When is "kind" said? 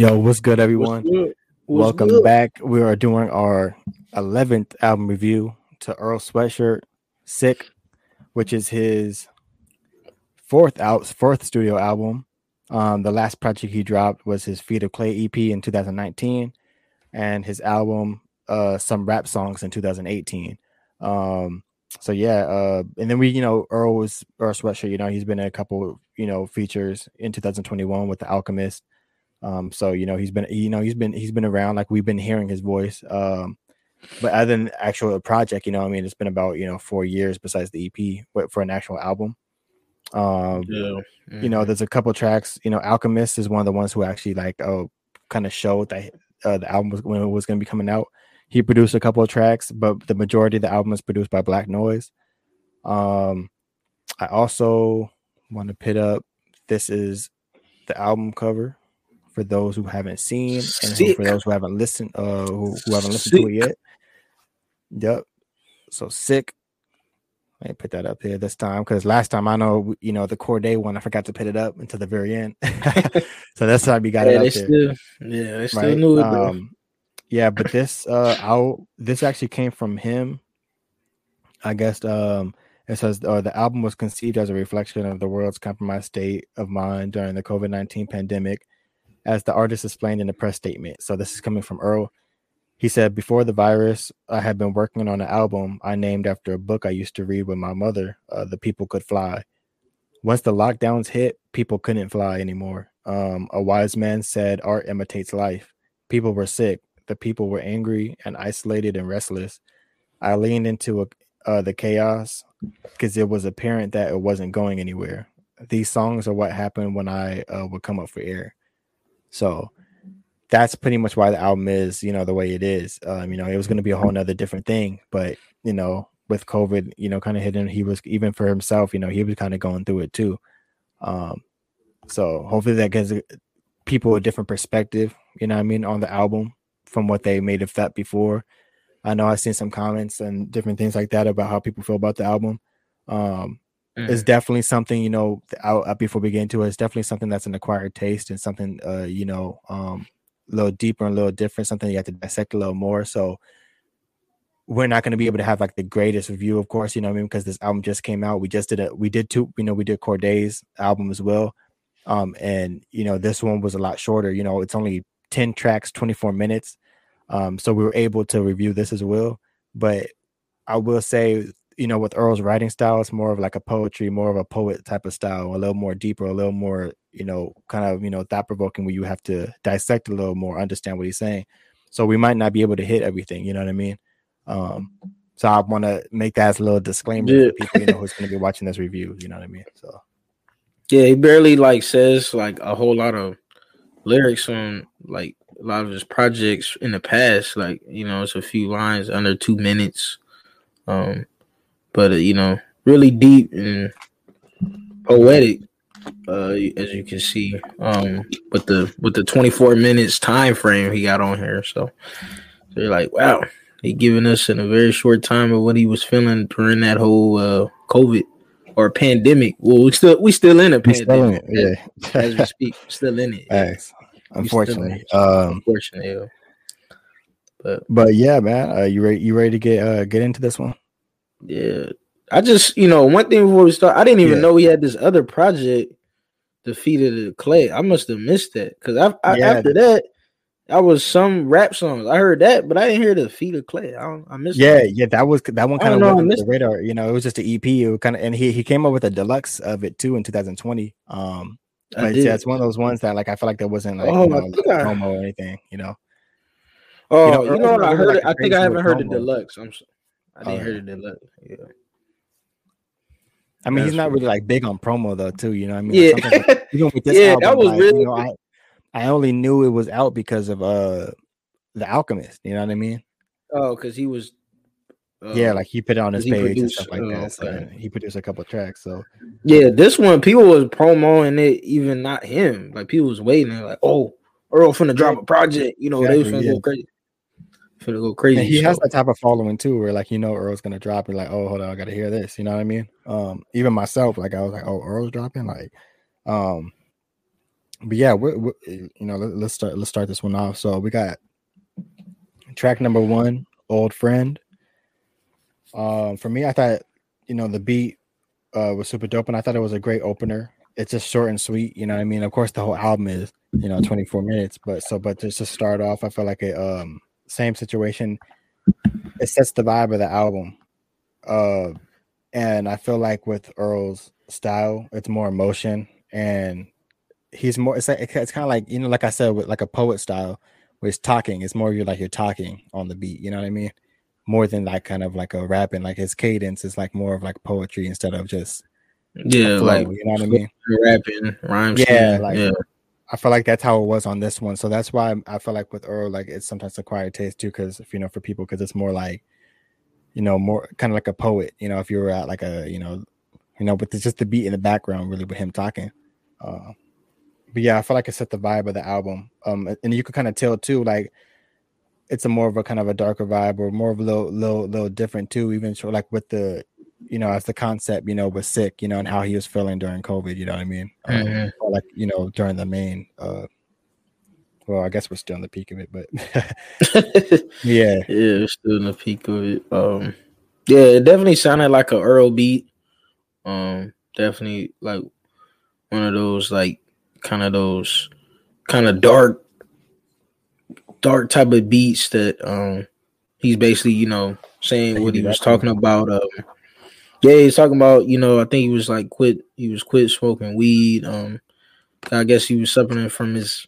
45.28-45.46, 127.20-127.36, 129.36-129.54, 177.68-177.86, 245.80-245.94, 247.98-248.14, 328.32-328.42, 334.84-335.02, 350.76-350.92, 360.14-360.28, 362.62-362.80, 387.20-387.42, 388.68-388.86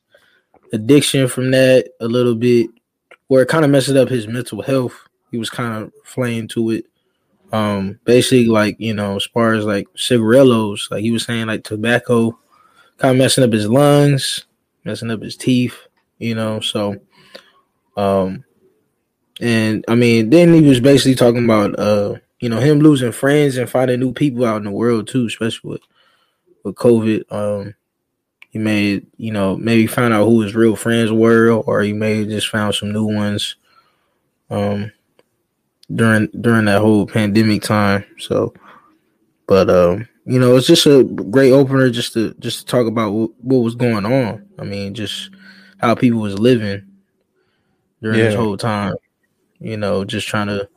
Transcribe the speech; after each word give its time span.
addiction 0.73 1.29
from 1.29 1.51
that 1.51 1.91
a 2.01 2.07
little 2.07 2.35
bit 2.35 2.69
where 3.29 3.43
it 3.43 3.49
kind 3.49 3.65
of 3.65 3.71
messed 3.71 3.91
up 3.91 4.09
his 4.09 4.27
mental 4.27 4.63
health 4.63 5.09
he 5.31 5.39
was 5.39 5.51
kind 5.51 5.83
of 5.83 5.93
flaying 6.05 6.49
to 6.49 6.71
it 6.71 6.87
um 7.53 7.99
basically 8.05 8.47
like 8.47 8.77
you 8.79 8.95
know 8.95 9.17
as 9.17 9.27
far 9.27 9.53
as 9.53 9.65
like 9.67 9.87
cigarillos 9.95 10.89
like 10.91 11.03
he 11.03 11.11
was 11.11 11.25
saying 11.25 11.47
like 11.47 11.63
tobacco 11.63 12.39
kind 13.03 13.17
of 13.17 13.19
messing 13.19 13.43
up 13.43 13.53
his 13.53 13.69
lungs, 13.69 14.45
messing 14.85 15.11
up 15.11 15.21
his 15.21 15.37
teeth, 15.37 15.77
you 16.19 16.37
know. 16.37 16.61
So, 16.61 16.97
um, 17.97 18.45
and 19.41 19.85
I 19.89 19.97
mean, 19.97 20.31
then 20.31 20.55
he 20.55 20.63
was 20.63 20.79
basically 20.79 21.17
talking 21.17 21.45
about, 21.45 21.79
uh, 21.79 22.15
you 22.43 22.49
know, 22.49 22.59
him 22.59 22.81
losing 22.81 23.13
friends 23.13 23.57
and 23.57 23.71
finding 23.71 24.01
new 24.01 24.13
people 24.13 24.45
out 24.45 24.57
in 24.57 24.65
the 24.65 24.71
world 24.71 25.07
too, 25.07 25.27
especially 25.27 25.71
with 25.71 25.83
with 26.65 26.75
COVID. 26.75 27.33
Um, 27.33 27.75
he 28.51 28.59
may, 28.59 29.03
you 29.17 29.31
know, 29.31 29.57
maybe 29.57 29.87
find 29.87 30.13
out 30.13 30.27
who 30.27 30.41
his 30.43 30.55
real 30.55 30.77
friends 30.77 31.13
were, 31.13 31.53
or 31.53 31.83
he 31.83 31.93
may 31.93 32.27
just 32.27 32.49
found 32.49 32.75
some 32.75 32.93
new 32.93 33.05
ones. 33.05 33.55
Um, 34.51 34.93
during 35.95 36.27
during 36.41 36.65
that 36.65 36.81
whole 36.81 37.07
pandemic 37.07 37.63
time. 37.63 38.05
So, 38.19 38.55
but 39.47 39.71
um, 39.71 40.09
you 40.25 40.41
know, 40.41 40.57
it's 40.57 40.67
just 40.67 40.87
a 40.87 41.05
great 41.05 41.53
opener 41.53 41.91
just 41.91 42.13
to 42.15 42.35
just 42.41 42.61
to 42.61 42.67
talk 42.67 42.89
about 42.89 43.13
what, 43.13 43.31
what 43.41 43.59
was 43.59 43.77
going 43.77 44.05
on. 44.05 44.47
I 44.59 44.65
mean, 44.65 44.95
just 44.95 45.31
how 45.79 45.95
people 45.95 46.21
was 46.21 46.39
living 46.39 46.83
during 48.03 48.19
yeah. 48.19 48.27
this 48.27 48.35
whole 48.35 48.57
time. 48.57 48.95
You 49.61 49.77
know, 49.77 50.05
just 50.05 50.27
trying 50.27 50.49
to, 50.49 50.69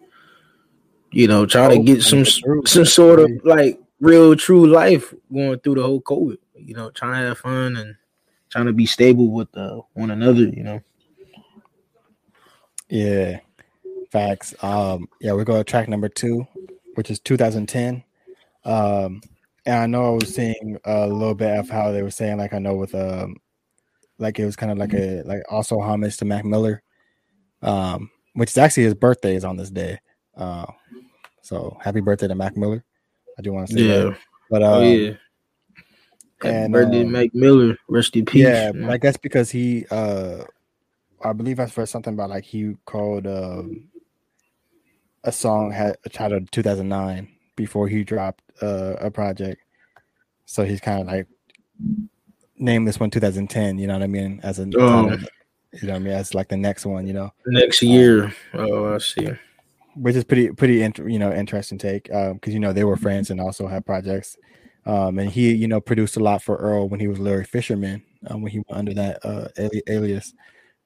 you 1.16 1.30
know, 1.30 1.46
trying 1.46 1.70
to 1.70 1.94
get 1.94 2.04
some 2.04 2.26
some 2.26 2.84
sort 2.84 3.20
of 3.20 3.32
like 3.46 3.80
real 4.02 4.36
true 4.36 4.68
life 4.68 5.14
going 5.34 5.58
through 5.60 5.76
the 5.76 5.82
whole 5.82 6.02
COVID. 6.02 6.38
You 6.56 6.76
know, 6.76 6.90
trying 6.92 7.22
to 7.22 7.28
have 7.30 7.38
fun 7.38 7.78
and 7.78 7.96
trying 8.50 8.66
to 8.66 8.74
be 8.74 8.86
stable 8.86 9.32
with 9.32 9.48
uh, 9.56 9.80
one 9.94 10.12
another. 10.12 10.42
You 10.42 10.64
know. 10.64 10.82
Yeah, 12.90 13.40
facts. 14.12 14.54
Um, 14.62 15.08
yeah, 15.22 15.32
we're 15.32 15.46
going 15.46 15.62
to 15.62 15.64
track 15.64 15.88
number 15.88 16.10
two, 16.10 16.46
which 16.96 17.10
is 17.10 17.22
2010. 17.22 18.04
Um, 18.66 19.22
and 19.66 19.76
I 19.76 19.86
know 19.88 20.06
I 20.08 20.16
was 20.16 20.36
seeing 20.36 20.78
a 20.84 21.08
little 21.08 21.34
bit 21.34 21.58
of 21.58 21.70
how 21.70 21.94
they 21.94 22.04
were 22.04 22.12
saying, 22.12 22.40
like 22.40 22.54
I 22.54 22.60
know 22.60 22.76
with 22.76 22.94
um, 22.94 23.38
like 24.18 24.38
it 24.38 24.46
was 24.46 24.58
kind 24.58 24.72
of 24.72 24.78
like 24.78 24.94
a 24.94 25.22
like 25.24 25.44
also 25.50 25.80
homage 25.80 26.18
to 26.18 26.26
Mac 26.26 26.44
Miller, 26.44 26.84
um, 27.62 28.12
which 28.34 28.50
is 28.50 28.58
actually 28.58 28.84
his 28.84 28.96
birthday 28.96 29.36
is 29.36 29.46
on 29.46 29.56
this 29.56 29.70
day. 29.70 30.00
Uh, 30.36 30.66
so 31.46 31.78
happy 31.80 32.02
birthday 32.02 32.28
to 32.28 32.34
Mac 32.34 32.58
Miller. 32.58 32.84
I 33.38 33.44
do 33.44 33.54
want 33.54 33.68
to 33.68 33.74
say 33.76 33.82
yeah. 33.82 33.98
that. 33.98 34.18
But 34.50 34.64
oh, 34.64 34.66
um, 34.66 34.74
oh 34.74 34.82
yeah. 34.82 35.14
Happy 36.42 36.56
and, 36.56 36.74
birthday, 36.74 37.02
um, 37.02 37.12
Mac 37.12 37.36
Miller. 37.36 37.78
Rest 37.88 38.16
in 38.16 38.26
peace. 38.26 38.44
Yeah, 38.44 38.72
man. 38.72 38.90
I 38.90 38.98
guess 38.98 39.16
because 39.16 39.52
he, 39.52 39.86
uh, 39.92 40.44
I 41.24 41.34
believe 41.34 41.60
I 41.60 41.70
read 41.76 41.88
something 41.88 42.14
about 42.14 42.32
like 42.32 42.46
he 42.46 42.76
called 42.86 43.28
um, 43.28 43.90
a 45.24 45.32
song 45.32 45.72
had 45.72 45.98
titled 46.12 46.52
2009 46.52 47.28
before 47.56 47.88
he 47.88 48.04
dropped 48.04 48.42
uh, 48.64 48.96
a 49.00 49.12
project. 49.12 49.62
So 50.46 50.64
he's 50.64 50.82
kind 50.82 51.02
of 51.02 51.08
like 51.08 51.28
named 52.58 52.88
this 52.88 53.00
one 53.00 53.12
2010. 53.12 53.78
You 53.78 53.86
know 53.86 53.94
what 53.94 54.02
I 54.04 54.08
mean? 54.08 54.40
As 54.42 54.58
a 54.58 54.64
oh. 54.64 54.66
you 54.72 55.88
know 55.88 55.94
what 55.94 55.94
I 55.94 56.00
mean 56.00 56.14
as 56.14 56.34
like 56.34 56.50
the 56.50 56.58
next 56.58 56.88
one. 56.88 57.06
You 57.06 57.14
know, 57.14 57.34
next 57.46 57.84
year. 57.84 58.26
Um, 58.54 58.72
oh, 58.72 58.96
I 58.96 58.98
see. 58.98 59.30
Which 59.96 60.16
is 60.16 60.24
pretty 60.24 60.52
pretty 60.52 60.82
int- 60.82 60.98
you 60.98 61.20
know 61.20 61.32
interesting 61.32 61.78
take 61.78 62.04
because 62.04 62.32
um, 62.32 62.40
you 62.52 62.60
know 62.60 62.74
they 62.74 62.84
were 62.84 62.98
friends 62.98 63.30
and 63.30 63.40
also 63.40 63.68
had 63.68 63.86
projects. 63.86 64.38
Um, 64.86 65.18
and 65.18 65.32
he 65.32 65.54
you 65.54 65.68
know 65.68 65.82
produced 65.82 66.18
a 66.18 66.20
lot 66.20 66.44
for 66.44 66.58
Earl 66.58 66.90
when 66.90 67.00
he 67.00 67.08
was 67.08 67.18
Larry 67.18 67.46
Fisherman 67.46 68.04
um, 68.28 68.42
when 68.42 68.52
he 68.52 68.60
went 68.60 68.78
under 68.80 68.94
that 68.94 69.26
uh, 69.26 69.48
alias. 69.88 70.34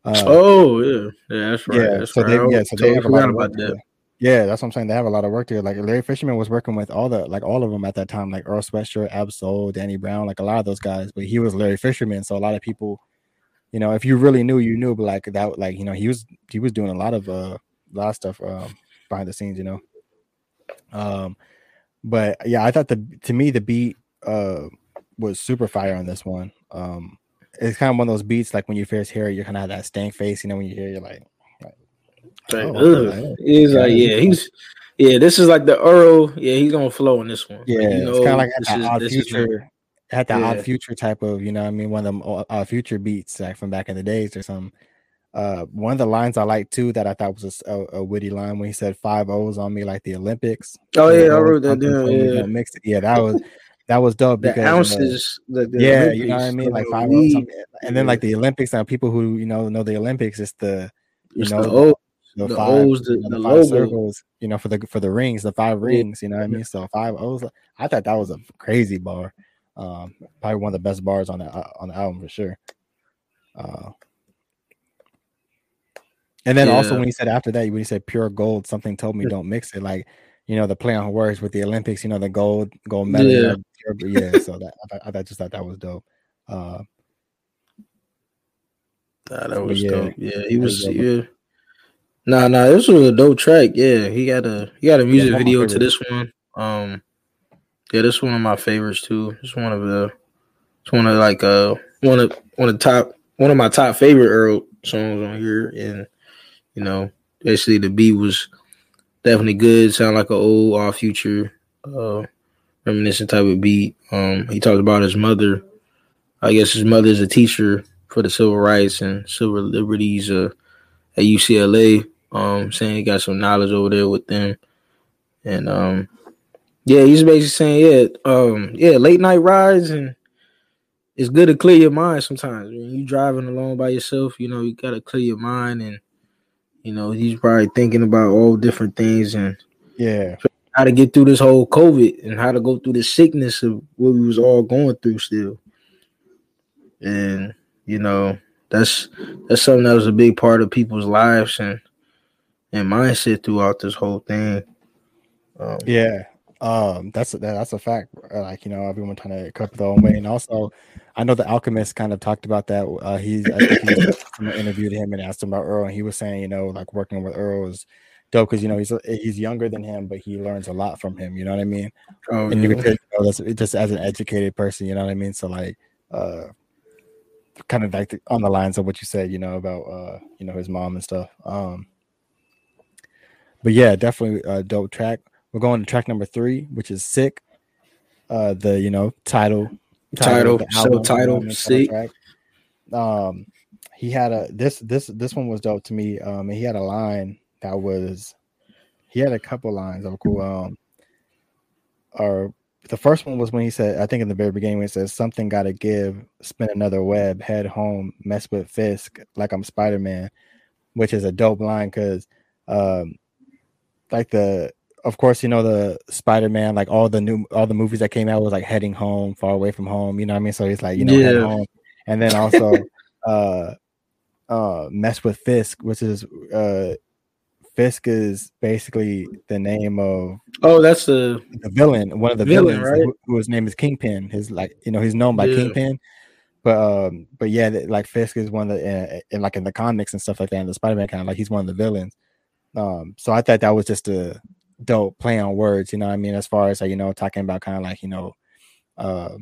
Uh, 0.06 0.24
oh 0.26 0.80
yeah, 0.82 1.10
yeah, 1.30 1.50
that's 1.52 1.68
right. 1.68 1.78
Yeah, 1.80 1.98
that's 1.98 2.14
so 2.14 2.22
right. 2.22 2.50
they 2.50 2.56
yeah, 2.56 2.64
so 2.64 2.76
they 2.78 2.94
have 2.94 3.06
a 3.06 3.10
lot 3.10 3.34
work. 3.34 3.52
That. 3.54 3.78
Yeah, 4.20 4.46
that's 4.46 4.62
what 4.62 4.68
I'm 4.68 4.72
saying. 4.74 4.88
They 4.88 4.94
have 4.94 5.06
a 5.06 5.10
lot 5.10 5.26
of 5.26 5.32
work 5.32 5.48
there. 5.48 5.62
Like 5.62 5.78
Larry 5.78 6.02
Fisherman 6.02 6.36
was 6.36 6.50
working 6.50 6.76
with 6.76 6.92
all 6.92 7.10
the 7.10 7.26
like 7.26 7.44
all 7.44 7.64
of 7.64 7.72
them 7.72 7.86
at 7.86 7.96
that 7.96 8.10
time, 8.10 8.32
like 8.32 8.48
Earl 8.48 8.62
Sweatshirt, 8.62 9.14
Ab-Soul, 9.14 9.72
Danny 9.72 9.98
Brown, 9.98 10.28
like 10.28 10.40
a 10.40 10.44
lot 10.44 10.60
of 10.60 10.66
those 10.66 10.80
guys. 10.80 11.12
But 11.12 11.26
he 11.26 11.40
was 11.40 11.56
Larry 11.56 11.78
Fisherman, 11.78 12.24
so 12.24 12.36
a 12.36 12.40
lot 12.40 12.56
of 12.56 12.62
people, 12.62 13.02
you 13.72 13.80
know, 13.80 13.92
if 13.92 14.04
you 14.04 14.18
really 14.18 14.44
knew, 14.44 14.60
you 14.60 14.78
knew. 14.78 14.96
But 14.96 15.04
like 15.04 15.26
that, 15.26 15.58
like 15.58 15.78
you 15.78 15.86
know, 15.86 15.94
he 15.94 16.08
was 16.08 16.26
he 16.52 16.60
was 16.60 16.72
doing 16.72 16.90
a 16.90 16.98
lot 16.98 17.14
of 17.14 17.28
uh, 17.30 17.58
a 17.62 17.98
lot 17.98 18.10
of 18.10 18.16
stuff 18.16 18.42
um, 18.42 18.76
behind 19.10 19.28
the 19.28 19.34
scenes, 19.34 19.58
you 19.58 19.64
know. 19.64 19.80
Um, 20.94 21.36
but 22.04 22.38
yeah, 22.46 22.64
I 22.64 22.72
thought 22.72 22.88
the 22.88 23.04
to 23.24 23.34
me 23.34 23.52
the 23.52 23.62
beat 23.62 23.98
uh 24.26 24.68
was 25.18 25.40
super 25.40 25.68
fire 25.68 25.96
on 25.96 26.06
this 26.06 26.26
one. 26.26 26.52
Um, 26.72 27.18
it's 27.60 27.78
kind 27.78 27.90
of 27.90 27.98
one 27.98 28.08
of 28.08 28.14
those 28.14 28.24
beats 28.24 28.54
like 28.54 28.68
when 28.68 28.78
you 28.78 28.86
first 28.86 29.12
hear 29.12 29.28
it, 29.28 29.34
you're 29.34 29.46
kind 29.46 29.58
of 29.58 29.62
have 29.62 29.70
that 29.70 29.86
stank 29.86 30.14
face, 30.14 30.44
you 30.44 30.50
know, 30.50 30.56
when 30.56 30.68
you 30.68 30.76
hear 30.76 30.88
it, 30.88 30.92
you're 30.92 31.02
like 31.02 31.24
like, 32.54 32.66
oh, 32.76 33.36
he's 33.40 33.74
like, 33.74 33.92
yeah, 33.92 34.18
he's 34.18 34.50
yeah. 34.98 35.18
This 35.18 35.40
is 35.40 35.48
like 35.48 35.66
the 35.66 35.80
Earl. 35.80 36.32
Yeah, 36.38 36.56
he's 36.56 36.72
gonna 36.72 36.90
flow 36.90 37.22
in 37.22 37.28
this 37.28 37.48
one. 37.48 37.64
Yeah, 37.68 37.80
like, 37.82 37.90
you 37.90 38.04
know, 38.06 38.12
it's 38.12 38.26
kind 38.26 38.30
of 38.30 38.38
like 38.38 38.50
at 38.68 38.82
odd 38.82 39.04
future, 39.04 39.70
at 40.12 40.28
the 40.28 40.38
yeah. 40.38 40.46
odd 40.46 40.62
future 40.62 40.96
type 40.96 41.22
of, 41.22 41.42
you 41.42 41.52
know, 41.52 41.66
I 41.66 41.72
mean, 41.72 41.90
one 41.90 42.06
of 42.06 42.06
them 42.06 42.24
odd 42.24 42.68
future 42.68 43.00
beats 43.00 43.40
like 43.40 43.58
from 43.58 43.70
back 43.70 43.90
in 43.90 43.96
the 43.96 44.04
days 44.04 44.36
or 44.36 44.42
something. 44.42 44.72
Uh, 45.34 45.64
one 45.66 45.92
of 45.92 46.00
the 46.00 46.06
lines 46.06 46.38
I 46.38 46.44
like 46.44 46.70
too 46.72 46.92
that 46.94 47.06
I 47.06 47.14
thought 47.14 47.36
was 47.36 47.62
a, 47.68 47.86
a, 47.94 48.04
witty 48.04 48.32
line 48.32 48.58
when 48.58 48.68
he 48.68 48.74
said 48.74 48.98
five 48.98 49.30
O's 49.30 49.60
on 49.60 49.74
me 49.74 49.84
like 49.84 50.02
the 50.02 50.16
Olympics. 50.16 50.76
Oh 50.98 51.10
yeah, 51.10 51.36
I 51.36 51.40
wrote 51.40 51.62
that 51.62 51.80
down. 51.80 52.12
Yeah, 52.12 52.42
mix 52.44 52.76
it. 52.76 52.82
yeah, 52.84 53.00
that 53.02 53.22
was 53.22 53.40
that 53.88 53.98
was 53.98 54.16
dope 54.16 54.42
because 54.42 54.56
the 54.56 54.68
ounces. 54.68 55.40
Uh, 55.42 55.60
the, 55.60 55.68
the 55.68 55.84
yeah, 55.84 56.02
Olympics, 56.02 56.18
you 56.18 56.28
know 56.28 56.36
what 56.36 56.44
I 56.44 56.52
mean, 56.52 56.70
like 56.72 56.86
five 56.92 57.10
O's. 57.12 57.36
And 57.84 57.96
then 57.96 58.08
like 58.08 58.22
the 58.22 58.34
Olympics 58.34 58.74
now, 58.74 58.84
people 58.84 59.12
who 59.12 59.38
you 59.38 59.46
know 59.46 59.70
know 59.70 59.84
the 59.84 59.98
Olympics, 59.98 60.40
it's 60.40 60.54
the 60.54 60.92
you 61.36 61.44
it's 61.44 61.52
know 61.52 61.62
the 61.62 61.96
the, 62.36 62.48
the 62.48 62.56
five, 62.56 62.70
O's, 62.70 63.02
the, 63.02 63.14
you 63.14 63.20
know, 63.22 63.30
the, 63.30 63.38
the 63.38 63.44
five 63.44 63.66
circles, 63.66 64.24
you 64.40 64.48
know, 64.48 64.58
for 64.58 64.70
the 64.70 64.80
for 64.90 65.00
the 65.00 65.12
rings, 65.12 65.44
the 65.44 65.52
five 65.52 65.82
rings, 65.82 66.22
you 66.22 66.30
know 66.30 66.38
what 66.38 66.44
I 66.44 66.48
mean? 66.48 66.64
So 66.64 66.88
five 66.92 67.16
O's. 67.18 67.44
I 67.78 67.88
thought 67.88 68.04
that 68.06 68.14
was 68.14 68.32
a 68.32 68.38
crazy 68.58 68.98
bar. 68.98 69.34
Um, 69.78 70.16
probably 70.42 70.56
one 70.56 70.74
of 70.74 70.82
the 70.82 70.90
best 70.90 71.04
bars 71.04 71.30
on 71.30 71.40
the 71.40 71.46
uh, 71.46 71.70
on 71.80 71.90
the 71.90 71.96
album 71.96 72.22
for 72.22 72.30
sure. 72.30 72.58
Uh, 73.56 73.92
and 76.46 76.58
then 76.58 76.68
yeah. 76.68 76.74
also 76.74 76.96
when 76.96 77.08
he 77.08 77.12
said 77.12 77.28
after 77.28 77.52
that, 77.52 77.70
when 77.70 77.78
he 77.78 77.84
said 77.84 78.06
pure 78.06 78.30
gold, 78.30 78.68
something 78.68 78.96
told 78.96 79.16
me 79.16 79.26
don't 79.26 79.50
mix 79.50 79.74
it. 79.76 79.84
Like, 79.84 80.08
you 80.48 80.56
know, 80.56 80.68
the 80.68 80.76
play 80.76 80.96
on 80.96 81.12
words 81.12 81.42
with 81.42 81.52
the 81.52 81.64
Olympics, 81.64 82.04
you 82.04 82.10
know, 82.10 82.18
the 82.18 82.30
gold, 82.30 82.72
gold 82.88 83.08
medal. 83.08 83.32
Yeah. 83.32 83.56
yeah 84.02 84.40
so 84.40 84.58
that 84.58 84.74
I, 84.92 85.20
I, 85.20 85.24
just 85.24 85.40
thought 85.40 85.52
that 85.52 85.66
was 85.66 85.78
dope. 85.78 86.06
Uh, 86.48 86.80
nah, 89.30 89.48
that 89.48 89.66
was 89.66 89.84
yeah, 89.84 89.92
dope. 89.92 90.14
Yeah, 90.18 90.42
he 90.48 90.58
was. 90.58 90.88
Yeah. 90.88 91.24
Nah, 92.26 92.48
nah, 92.48 92.66
this 92.66 92.88
was 92.88 93.08
a 93.08 93.12
dope 93.12 93.38
track. 93.38 93.72
Yeah, 93.74 94.08
he 94.08 94.26
got 94.26 94.46
a 94.46 94.72
he 94.80 94.88
got 94.88 95.02
a 95.02 95.06
music 95.06 95.32
yeah, 95.32 95.38
video 95.38 95.66
to 95.66 95.80
this 95.80 96.00
one. 96.10 96.32
Um, 96.56 97.02
yeah, 97.92 98.02
this 98.02 98.16
is 98.16 98.22
one 98.22 98.34
of 98.34 98.42
my 98.42 98.56
favorites 98.56 99.02
too. 99.02 99.36
It's 99.42 99.56
one 99.56 99.74
of 99.74 99.82
the, 99.82 100.12
it's 100.84 100.92
one 100.92 101.08
of 101.08 101.18
like 101.18 101.44
uh 101.44 101.76
one 102.02 102.20
of 102.20 102.32
one 102.56 102.70
of 102.70 102.80
top 102.80 103.12
one 103.38 103.52
of 103.52 103.58
my 103.58 103.70
top 103.70 103.96
favorite 103.96 104.28
Earl 104.30 104.66
songs 104.86 105.26
on 105.26 105.40
here, 105.40 105.70
and 105.70 106.08
you 106.80 106.86
know, 106.86 107.12
basically 107.42 107.78
the 107.78 107.90
beat 107.90 108.14
was 108.14 108.48
definitely 109.22 109.54
good. 109.54 109.94
Sound 109.94 110.16
like 110.16 110.30
an 110.30 110.38
old 110.38 110.80
Odd 110.80 110.96
Future 110.96 111.52
uh 111.84 112.24
reminiscent 112.86 113.30
type 113.30 113.46
of 113.46 113.60
beat. 113.60 113.98
Um 114.14 114.48
he 114.48 114.62
talked 114.62 114.80
about 114.80 115.02
his 115.02 115.18
mother. 115.18 115.62
I 116.42 116.54
guess 116.54 116.72
his 116.72 116.86
mother 116.86 117.10
is 117.10 117.20
a 117.20 117.28
teacher 117.28 117.84
for 118.08 118.24
the 118.24 118.30
civil 118.30 118.58
rights 118.58 119.02
and 119.02 119.30
civil 119.30 119.62
liberties 119.62 120.32
uh, 120.32 120.52
at 121.18 121.26
UCLA. 121.26 122.10
Um 122.32 122.72
saying 122.72 122.96
he 122.96 123.04
got 123.04 123.22
some 123.22 123.40
knowledge 123.40 123.72
over 123.72 123.90
there 123.90 124.08
with 124.08 124.26
them. 124.28 124.56
And 125.44 125.68
um 125.68 126.08
yeah, 126.86 127.04
he's 127.04 127.24
basically 127.24 127.48
saying, 127.50 128.10
yeah, 128.26 128.32
um, 128.32 128.72
yeah, 128.74 128.98
late 128.98 129.20
night 129.20 129.38
rides 129.38 129.90
and 129.90 130.16
it's 131.18 131.30
good 131.30 131.48
to 131.48 131.56
clear 131.58 131.76
your 131.76 131.92
mind 131.92 132.24
sometimes. 132.24 132.70
When 132.70 132.96
you're 132.96 133.06
driving 133.06 133.50
alone 133.50 133.76
by 133.76 133.90
yourself, 133.90 134.40
you 134.40 134.48
know, 134.48 134.62
you 134.62 134.74
gotta 134.74 135.02
clear 135.02 135.22
your 135.22 135.38
mind 135.38 135.82
and 135.82 136.00
you 136.84 136.94
know, 136.94 137.12
he's 137.12 137.40
probably 137.40 137.70
thinking 137.76 138.04
about 138.04 138.30
all 138.30 138.58
different 138.58 138.96
things 138.96 139.36
and 139.36 139.58
yeah, 139.98 140.36
how 140.74 140.84
to 140.84 140.92
get 140.92 141.14
through 141.14 141.26
this 141.26 141.40
whole 141.40 141.68
COVID 141.68 142.24
and 142.26 142.40
how 142.40 142.52
to 142.52 142.62
go 142.62 142.80
through 142.80 142.94
the 142.94 143.04
sickness 143.04 143.64
of 143.64 143.82
what 143.96 144.14
we 144.14 144.26
was 144.26 144.38
all 144.38 144.64
going 144.64 144.96
through 144.98 145.20
still. 145.20 145.60
And 147.02 147.54
you 147.86 148.00
know, 148.00 148.38
that's 148.70 149.10
that's 149.48 149.62
something 149.62 149.84
that 149.84 149.94
was 149.94 150.08
a 150.08 150.12
big 150.12 150.38
part 150.38 150.62
of 150.62 150.72
people's 150.72 151.06
lives 151.06 151.60
and 151.60 151.82
and 152.72 152.90
mindset 152.90 153.44
throughout 153.44 153.80
this 153.80 153.96
whole 153.96 154.20
thing. 154.20 154.64
Um, 155.60 155.80
yeah, 155.86 156.24
um, 156.62 157.12
that's 157.12 157.32
that's 157.32 157.74
a 157.74 157.80
fact. 157.80 158.10
Like 158.34 158.66
you 158.66 158.72
know, 158.72 158.88
everyone 158.88 159.16
trying 159.16 159.46
to 159.46 159.52
cut 159.52 159.72
their 159.74 159.88
own 159.88 160.02
way, 160.02 160.12
and 160.12 160.28
also 160.28 160.72
I 161.16 161.24
know 161.24 161.36
the 161.36 161.48
Alchemist 161.48 161.96
kind 161.96 162.12
of 162.12 162.20
talked 162.20 162.46
about 162.46 162.68
that. 162.68 162.86
Uh, 162.86 163.18
he's 163.18 163.50
I 163.50 163.58
think 163.60 164.18
he 164.40 164.60
interviewed 164.60 164.92
him 164.92 165.14
and 165.14 165.22
asked 165.22 165.42
him 165.42 165.54
about 165.54 165.66
Earl, 165.66 165.86
and 165.86 165.94
he 165.94 166.02
was 166.02 166.18
saying, 166.18 166.42
you 166.42 166.48
know, 166.48 166.68
like 166.68 166.94
working 166.94 167.24
with 167.24 167.38
Earl 167.38 167.68
is 167.70 167.86
dope 168.32 168.50
because 168.50 168.62
you 168.62 168.70
know 168.70 168.78
he's 168.78 168.92
he's 169.06 169.40
younger 169.40 169.70
than 169.70 169.84
him, 169.84 170.08
but 170.08 170.20
he 170.20 170.38
learns 170.38 170.68
a 170.68 170.74
lot 170.74 171.00
from 171.00 171.18
him. 171.18 171.38
You 171.38 171.46
know 171.46 171.52
what 171.52 171.62
I 171.62 171.66
mean? 171.66 171.92
Oh, 172.32 172.50
and 172.50 172.62
yeah. 172.62 172.70
you 172.70 172.76
can 172.76 172.86
you 172.92 172.98
know, 173.20 173.26
that's 173.26 173.40
just 173.56 173.76
as 173.76 173.92
an 173.92 174.00
educated 174.00 174.56
person. 174.56 174.86
You 174.86 174.96
know 174.96 175.06
what 175.06 175.12
I 175.12 175.16
mean? 175.16 175.34
So 175.34 175.48
like, 175.48 175.78
uh, 176.12 176.48
kind 177.70 177.86
of 177.86 177.94
like 177.94 178.10
the, 178.10 178.22
on 178.28 178.42
the 178.42 178.50
lines 178.50 178.78
of 178.78 178.86
what 178.86 179.02
you 179.02 179.06
said, 179.06 179.32
you 179.32 179.40
know, 179.40 179.56
about 179.56 179.84
uh, 179.84 180.20
you 180.40 180.46
know, 180.46 180.54
his 180.54 180.68
mom 180.68 180.96
and 180.96 181.04
stuff. 181.04 181.30
Um, 181.46 181.88
but 183.64 183.74
yeah, 183.74 183.96
definitely 183.96 184.42
a 184.50 184.62
dope 184.62 184.92
track. 184.92 185.22
We're 185.52 185.60
going 185.60 185.82
to 185.82 185.86
track 185.86 186.08
number 186.08 186.26
three, 186.26 186.68
which 186.74 186.92
is 186.92 187.04
"Sick." 187.04 187.42
Uh, 188.30 188.54
the 188.54 188.80
you 188.80 188.92
know 188.92 189.14
title 189.26 189.72
title, 190.16 190.60
title 190.60 191.02
title, 191.02 191.52
sick. 191.52 191.92
Um, 192.92 193.46
he 193.96 194.12
had 194.12 194.32
a 194.32 194.48
this 194.52 194.80
this 194.80 195.08
this 195.08 195.36
one 195.36 195.48
was 195.48 195.62
dope 195.62 195.84
to 195.86 195.94
me. 195.94 196.20
Um, 196.20 196.50
and 196.50 196.54
he 196.54 196.64
had 196.64 196.76
a 196.76 196.82
line 196.82 197.38
that 197.62 197.80
was 197.80 198.34
he 199.08 199.20
had 199.20 199.34
a 199.34 199.40
couple 199.40 199.74
lines 199.74 200.04
that 200.04 200.12
were 200.12 200.18
cool. 200.18 200.42
Um, 200.42 200.78
or 202.12 202.54
the 202.88 202.98
first 202.98 203.26
one 203.26 203.38
was 203.38 203.52
when 203.52 203.64
he 203.64 203.70
said, 203.70 204.00
I 204.00 204.08
think 204.08 204.22
in 204.22 204.30
the 204.30 204.36
very 204.36 204.52
beginning 204.52 204.78
when 204.78 204.88
he 204.88 204.92
says 204.92 205.14
something 205.14 205.50
gotta 205.50 205.74
give, 205.74 206.24
spin 206.42 206.70
another 206.74 207.04
web, 207.04 207.42
head 207.42 207.66
home, 207.66 208.14
mess 208.24 208.48
with 208.52 208.70
Fisk 208.70 209.20
like 209.36 209.52
I'm 209.52 209.64
Spider 209.64 210.00
Man, 210.00 210.30
which 210.94 211.14
is 211.14 211.24
a 211.24 211.32
dope 211.32 211.60
line 211.60 211.90
because 211.90 212.28
um 212.68 213.16
like 214.12 214.30
the 214.30 214.72
of 215.04 215.18
course, 215.18 215.44
you 215.44 215.50
know 215.50 215.64
the 215.64 215.98
Spider 216.10 216.50
Man, 216.50 216.76
like 216.76 216.90
all 216.90 217.10
the 217.10 217.22
new 217.22 217.46
all 217.52 217.68
the 217.68 217.74
movies 217.74 218.00
that 218.00 218.10
came 218.10 218.30
out 218.30 218.42
was 218.42 218.52
like 218.52 218.64
heading 218.64 218.94
home, 218.94 219.36
far 219.36 219.52
away 219.52 219.72
from 219.72 219.88
home. 219.88 220.20
You 220.20 220.26
know 220.26 220.34
what 220.34 220.40
I 220.40 220.44
mean? 220.44 220.54
So 220.54 220.68
he's 220.68 220.82
like, 220.82 220.98
you 220.98 221.06
know, 221.06 221.14
yeah. 221.14 221.42
home, 221.42 221.66
and 222.08 222.22
then 222.22 222.36
also 222.36 222.74
uh 223.28 223.74
uh 224.50 224.88
mess 224.92 225.24
with 225.24 225.38
Fisk, 225.38 225.82
which 225.84 226.02
is 226.02 226.24
uh 226.54 226.96
Fisk 227.76 228.08
is 228.08 228.52
basically 228.62 229.28
the 229.48 229.60
name 229.60 230.00
of 230.00 230.38
oh, 230.64 230.82
that's 230.82 231.06
the 231.06 231.42
the 231.62 231.70
villain, 231.70 232.20
one 232.20 232.32
of 232.32 232.38
the 232.38 232.46
villain, 232.46 232.82
villains, 232.82 232.92
right? 232.92 233.04
who, 233.04 233.16
whose 233.26 233.50
name 233.50 233.68
is 233.68 233.76
Kingpin. 233.76 234.30
His 234.30 234.52
like 234.52 234.76
you 234.86 234.92
know 234.92 235.02
he's 235.02 235.16
known 235.16 235.36
by 235.36 235.46
yeah. 235.46 235.56
Kingpin, 235.56 236.00
but 236.64 236.78
um 236.78 237.28
but 237.38 237.50
yeah, 237.50 237.70
like 237.88 238.08
Fisk 238.08 238.38
is 238.38 238.52
one 238.52 238.70
of 238.70 238.78
the 238.78 239.16
in, 239.16 239.22
in 239.32 239.42
like 239.42 239.56
in 239.56 239.64
the 239.64 239.72
comics 239.72 240.14
and 240.14 240.22
stuff 240.22 240.40
like 240.40 240.50
that. 240.50 240.62
In 240.62 240.68
the 240.68 240.74
Spider 240.74 240.96
Man 240.96 241.08
kind 241.08 241.22
of 241.22 241.28
like 241.28 241.38
he's 241.38 241.50
one 241.50 241.62
of 241.62 241.68
the 241.68 241.74
villains. 241.74 242.16
Um, 242.76 243.16
so 243.18 243.32
I 243.32 243.42
thought 243.42 243.62
that 243.62 243.70
was 243.70 243.86
just 243.86 244.08
a 244.08 244.40
dope 244.84 245.18
play 245.20 245.40
on 245.40 245.56
words, 245.56 245.92
you 245.92 246.00
know 246.00 246.10
I 246.10 246.18
mean? 246.18 246.36
As 246.36 246.48
far 246.48 246.70
as 246.70 246.82
like, 246.82 246.90
you 246.90 246.96
know, 246.96 247.14
talking 247.14 247.42
about 247.42 247.62
kind 247.62 247.78
of 247.78 247.84
like, 247.84 248.02
you 248.02 248.10
know, 248.10 248.34
uh, 248.98 249.36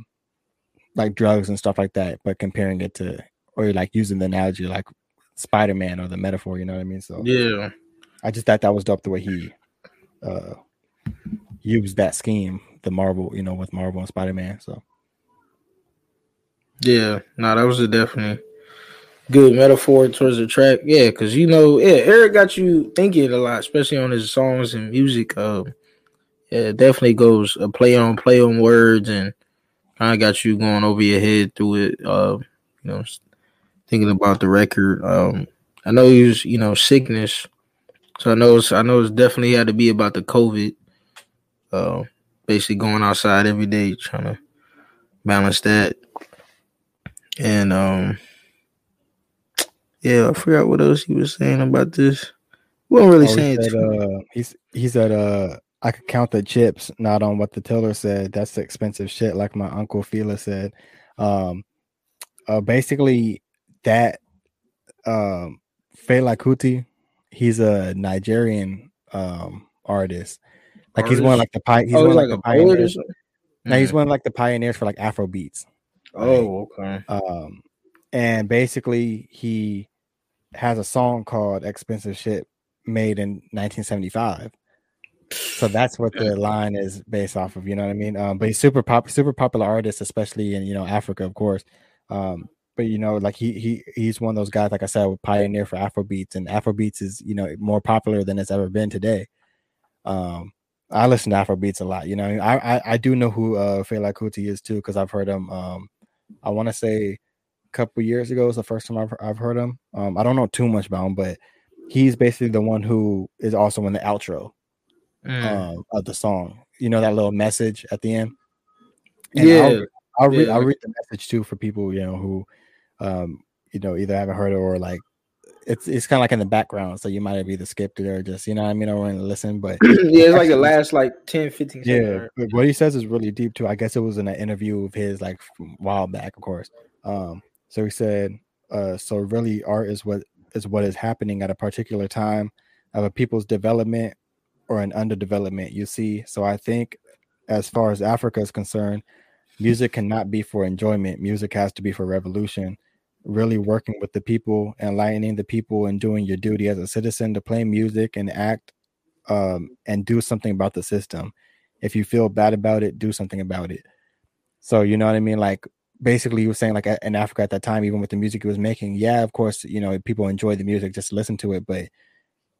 like 0.95 1.15
drugs 1.15 1.49
and 1.49 1.57
stuff 1.57 1.77
like 1.77 1.93
that, 1.93 2.19
but 2.23 2.39
comparing 2.39 2.81
it 2.81 2.93
to 2.95 3.23
or 3.55 3.71
like 3.73 3.91
using 3.93 4.19
the 4.19 4.25
analogy 4.25 4.67
like 4.67 4.85
Spider 5.35 5.73
Man 5.73 5.99
or 5.99 6.07
the 6.07 6.17
metaphor, 6.17 6.57
you 6.57 6.65
know 6.65 6.73
what 6.73 6.81
I 6.81 6.85
mean? 6.85 7.01
So 7.01 7.21
yeah. 7.23 7.69
I 8.23 8.31
just 8.31 8.45
thought 8.45 8.61
that 8.61 8.73
was 8.73 8.83
dope 8.83 9.03
the 9.03 9.09
way 9.09 9.21
he 9.21 9.53
uh 10.23 10.55
used 11.61 11.97
that 11.97 12.15
scheme, 12.15 12.59
the 12.83 12.91
Marvel, 12.91 13.31
you 13.35 13.43
know, 13.43 13.53
with 13.53 13.73
Marvel 13.73 13.99
and 13.99 14.07
Spider 14.07 14.33
Man. 14.33 14.59
So 14.59 14.83
yeah, 16.81 17.19
no, 17.37 17.55
that 17.55 17.63
was 17.63 17.79
a 17.79 17.87
definitely 17.87 18.43
good 19.31 19.53
metaphor 19.53 20.07
towards 20.07 20.37
the 20.37 20.47
track. 20.47 20.79
Yeah, 20.83 21.09
because 21.09 21.35
you 21.35 21.47
know, 21.47 21.79
yeah, 21.79 21.87
Eric 21.87 22.33
got 22.33 22.57
you 22.57 22.91
thinking 22.95 23.31
a 23.31 23.37
lot, 23.37 23.59
especially 23.59 23.97
on 23.97 24.11
his 24.11 24.31
songs 24.31 24.73
and 24.73 24.91
music. 24.91 25.37
Um, 25.37 25.73
yeah, 26.49 26.71
definitely 26.71 27.13
goes 27.13 27.57
a 27.59 27.69
play 27.69 27.95
on 27.95 28.15
play 28.15 28.41
on 28.41 28.61
words 28.61 29.09
and 29.09 29.33
kind 29.97 30.13
of 30.13 30.19
got 30.19 30.45
you 30.45 30.57
going 30.57 30.83
over 30.83 31.01
your 31.01 31.19
head 31.19 31.55
through 31.55 31.75
it. 31.75 32.05
Uh, 32.05 32.37
you 32.83 32.91
know, 32.91 33.03
thinking 33.87 34.09
about 34.09 34.39
the 34.39 34.47
record. 34.47 35.03
Um, 35.03 35.47
I 35.85 35.91
know 35.91 36.07
he 36.07 36.23
was, 36.23 36.45
you 36.45 36.57
know, 36.57 36.73
sickness, 36.73 37.47
so 38.19 38.31
I 38.31 38.35
know 38.35 38.57
it's, 38.57 38.71
I 38.71 38.81
know 38.81 39.01
it's 39.01 39.11
definitely 39.11 39.53
had 39.53 39.67
to 39.67 39.73
be 39.73 39.89
about 39.89 40.13
the 40.13 40.21
COVID. 40.21 40.75
Uh, 41.71 42.03
basically 42.45 42.75
going 42.75 43.03
outside 43.03 43.45
every 43.45 43.65
day, 43.65 43.93
trying 43.93 44.23
to 44.23 44.39
balance 45.25 45.59
that, 45.61 45.97
and 47.39 47.73
um 47.73 48.17
yeah, 50.07 50.29
I 50.29 50.33
forgot 50.33 50.67
what 50.67 50.79
else 50.79 51.03
he 51.03 51.13
was 51.13 51.35
saying 51.35 51.61
about 51.61 51.91
this. 51.91 52.31
We 52.89 53.01
weren't 53.01 53.11
really 53.11 53.27
oh, 53.27 53.35
saying 53.35 53.61
he 53.61 53.69
said, 53.69 53.75
uh, 53.75 54.19
he's 54.31 54.55
he 54.71 54.87
said 54.87 55.11
uh 55.11 55.57
I 55.81 55.91
could 55.91 56.07
count 56.07 56.31
the 56.31 56.41
chips, 56.41 56.91
not 56.97 57.21
on 57.21 57.37
what 57.37 57.51
the 57.51 57.61
teller 57.61 57.93
said. 57.93 58.31
That's 58.31 58.57
expensive 58.57 59.11
shit, 59.11 59.35
like 59.35 59.55
my 59.55 59.69
uncle 59.69 60.03
Fela 60.03 60.39
said. 60.39 60.71
Um 61.17 61.65
uh 62.47 62.61
basically 62.61 63.41
that 63.83 64.21
um 65.05 65.59
Fela 66.07 66.37
Kuti, 66.37 66.85
he's 67.29 67.59
a 67.59 67.93
Nigerian 67.93 68.91
um 69.11 69.67
artist. 69.83 70.39
Like 70.95 71.03
artist? 71.03 71.11
he's 71.11 71.21
one 71.21 71.33
of 71.33 71.39
like 71.39 71.51
the 71.51 71.59
pi- 71.59 71.83
he's 71.83 71.95
oh, 71.95 72.07
one 72.07 72.15
like, 72.15 72.29
like 72.29 72.37
the 72.37 72.41
pioneers. 72.43 72.97
Now 73.65 73.75
mm. 73.75 73.79
he's 73.81 73.91
one 73.91 74.03
of 74.03 74.09
like 74.09 74.23
the 74.23 74.31
pioneers 74.31 74.77
for 74.77 74.85
like 74.85 74.99
Afro 74.99 75.27
beats. 75.27 75.65
Oh, 76.13 76.69
okay. 76.79 77.03
Um 77.09 77.61
and 78.13 78.47
basically 78.47 79.27
he 79.31 79.89
has 80.57 80.77
a 80.79 80.83
song 80.83 81.23
called 81.23 81.63
"Expensive 81.63 82.17
Shit" 82.17 82.47
made 82.85 83.19
in 83.19 83.41
1975. 83.51 84.51
So 85.31 85.67
that's 85.67 85.99
what 85.99 86.13
the 86.13 86.35
line 86.35 86.75
is 86.75 87.01
based 87.09 87.35
off 87.35 87.55
of. 87.57 87.67
You 87.67 87.75
know 87.75 87.83
what 87.83 87.91
I 87.91 87.93
mean? 87.93 88.15
Um, 88.15 88.37
but 88.37 88.47
he's 88.47 88.57
super 88.57 88.81
pop, 88.81 89.09
super 89.09 89.33
popular 89.33 89.65
artist, 89.65 90.01
especially 90.01 90.55
in 90.55 90.63
you 90.65 90.73
know 90.73 90.85
Africa, 90.85 91.25
of 91.25 91.33
course. 91.33 91.63
Um, 92.09 92.49
but 92.77 92.85
you 92.85 92.97
know, 92.97 93.17
like 93.17 93.35
he 93.35 93.53
he 93.53 93.83
he's 93.95 94.21
one 94.21 94.31
of 94.31 94.35
those 94.35 94.49
guys, 94.49 94.71
like 94.71 94.83
I 94.83 94.85
said, 94.85 95.05
would 95.05 95.21
pioneer 95.23 95.65
for 95.65 95.77
Afrobeats, 95.77 96.35
and 96.35 96.47
Afrobeats 96.47 97.01
is 97.01 97.21
you 97.25 97.35
know 97.35 97.53
more 97.59 97.81
popular 97.81 98.23
than 98.23 98.39
it's 98.39 98.51
ever 98.51 98.69
been 98.69 98.89
today. 98.89 99.27
Um, 100.05 100.53
I 100.91 101.07
listen 101.07 101.31
to 101.31 101.37
Afrobeats 101.37 101.81
a 101.81 101.85
lot. 101.85 102.07
You 102.07 102.15
know, 102.15 102.25
I 102.25 102.77
I, 102.77 102.81
I 102.93 102.97
do 102.97 103.15
know 103.15 103.31
who 103.31 103.57
uh 103.57 103.83
Fela 103.83 104.13
Kuti 104.13 104.47
is 104.47 104.61
too 104.61 104.75
because 104.75 104.95
I've 104.95 105.11
heard 105.11 105.27
him. 105.27 105.49
Um, 105.49 105.89
I 106.43 106.51
want 106.51 106.69
to 106.69 106.73
say 106.73 107.17
couple 107.77 108.03
years 108.03 108.31
ago. 108.31 108.47
It's 108.47 108.57
the 108.57 108.63
first 108.63 108.87
time 108.87 108.97
I've, 108.97 109.13
I've 109.21 109.37
heard 109.37 109.57
him. 109.57 109.79
Um, 109.93 110.17
I 110.17 110.23
don't 110.23 110.35
know 110.35 110.47
too 110.47 110.67
much 110.67 110.87
about 110.87 111.05
him, 111.05 111.15
but 111.15 111.37
he's 111.89 112.15
basically 112.15 112.49
the 112.49 112.61
one 112.61 112.83
who 112.83 113.29
is 113.39 113.53
also 113.53 113.85
in 113.87 113.93
the 113.93 113.99
outro 113.99 114.51
mm. 115.25 115.45
um, 115.45 115.83
of 115.93 116.05
the 116.05 116.13
song. 116.13 116.63
You 116.79 116.89
know 116.89 117.01
that 117.01 117.13
little 117.13 117.31
message 117.31 117.85
at 117.91 118.01
the 118.01 118.15
end. 118.15 118.31
And 119.35 119.47
yeah, 119.47 119.79
I'll 120.19 120.29
read 120.29 120.47
Yeah, 120.47 120.53
I'll 120.53 120.63
read 120.63 120.77
the 120.81 120.93
message 121.01 121.27
too 121.27 121.43
for 121.43 121.55
people 121.55 121.93
you 121.93 122.01
know 122.01 122.17
who, 122.17 122.45
um, 122.99 123.43
you 123.71 123.79
know, 123.79 123.95
either 123.95 124.15
haven't 124.15 124.35
heard 124.35 124.53
it 124.53 124.57
or 124.57 124.77
like 124.77 124.99
it's 125.67 125.87
it's 125.87 126.07
kind 126.07 126.19
of 126.19 126.21
like 126.21 126.31
in 126.31 126.39
the 126.39 126.45
background, 126.45 126.99
so 126.99 127.09
you 127.09 127.21
might 127.21 127.35
have 127.35 127.49
either 127.49 127.65
skipped 127.65 127.99
it 127.99 128.07
or 128.07 128.23
just 128.23 128.47
you 128.47 128.55
know 128.55 128.63
what 128.63 128.69
I 128.69 128.73
mean 128.73 128.89
or 128.89 128.95
want 128.95 129.17
to 129.17 129.23
listen. 129.23 129.59
But 129.59 129.77
yeah, 129.83 130.25
it's 130.25 130.33
like 130.33 130.47
the 130.47 130.55
last 130.55 130.93
like 130.93 131.13
10, 131.27 131.51
15 131.51 131.83
seconds. 131.83 132.29
yeah, 132.37 132.45
what 132.51 132.65
he 132.65 132.73
says 132.73 132.95
is 132.95 133.05
really 133.05 133.31
deep 133.31 133.53
too. 133.53 133.67
I 133.67 133.75
guess 133.75 133.95
it 133.95 133.99
was 133.99 134.17
in 134.17 134.27
an 134.27 134.35
interview 134.35 134.85
of 134.85 134.93
his 134.93 135.21
like 135.21 135.39
from 135.55 135.75
a 135.79 135.83
while 135.83 136.07
back, 136.07 136.35
of 136.37 136.41
course. 136.41 136.71
Um, 137.03 137.41
so 137.69 137.83
he 137.83 137.89
said, 137.89 138.39
uh, 138.71 138.97
so 138.97 139.17
really 139.17 139.63
art 139.63 139.89
is 139.89 140.05
what 140.05 140.23
is 140.53 140.67
what 140.67 140.83
is 140.83 140.95
happening 140.95 141.41
at 141.41 141.51
a 141.51 141.55
particular 141.55 142.07
time 142.07 142.51
of 142.93 143.03
a 143.03 143.11
people's 143.11 143.45
development 143.45 144.13
or 144.67 144.81
an 144.81 144.91
underdevelopment. 144.91 145.71
You 145.71 145.85
see, 145.85 146.23
so 146.25 146.43
I 146.43 146.57
think 146.57 146.97
as 147.47 147.69
far 147.69 147.91
as 147.91 148.01
Africa 148.01 148.41
is 148.41 148.51
concerned, 148.51 149.03
music 149.59 149.93
cannot 149.93 150.29
be 150.31 150.41
for 150.41 150.65
enjoyment. 150.65 151.21
Music 151.21 151.53
has 151.53 151.71
to 151.73 151.81
be 151.81 151.91
for 151.91 152.05
revolution. 152.05 152.77
Really 153.23 153.57
working 153.57 153.95
with 153.99 154.13
the 154.13 154.21
people, 154.21 154.73
enlightening 154.79 155.35
the 155.35 155.43
people, 155.43 155.85
and 155.87 155.99
doing 155.99 156.25
your 156.25 156.37
duty 156.37 156.69
as 156.69 156.77
a 156.77 156.87
citizen 156.87 157.33
to 157.33 157.41
play 157.41 157.63
music 157.63 158.15
and 158.15 158.31
act 158.31 158.73
um, 159.27 159.69
and 159.85 160.05
do 160.05 160.21
something 160.21 160.51
about 160.51 160.73
the 160.73 160.83
system. 160.83 161.33
If 161.81 161.95
you 161.95 162.05
feel 162.05 162.29
bad 162.29 162.53
about 162.53 162.83
it, 162.83 162.97
do 162.97 163.11
something 163.11 163.41
about 163.41 163.71
it. 163.71 163.85
So 164.59 164.81
you 164.81 164.97
know 164.97 165.05
what 165.05 165.15
I 165.15 165.19
mean? 165.19 165.37
Like 165.37 165.67
basically, 166.01 166.41
he 166.43 166.47
was 166.47 166.57
saying 166.59 166.73
like 166.73 166.87
in 166.87 167.15
Africa 167.15 167.43
at 167.43 167.49
that 167.51 167.63
time, 167.63 167.83
even 167.85 167.99
with 168.01 168.09
the 168.09 168.15
music 168.15 168.43
he 168.43 168.47
was 168.47 168.59
making, 168.59 168.95
yeah, 168.95 169.23
of 169.23 169.31
course, 169.33 169.63
you 169.63 169.79
know, 169.81 169.97
people 169.99 170.27
enjoy 170.27 170.55
the 170.55 170.63
music, 170.63 170.93
just 170.93 171.11
listen 171.13 171.37
to 171.37 171.53
it, 171.53 171.65
but 171.65 171.89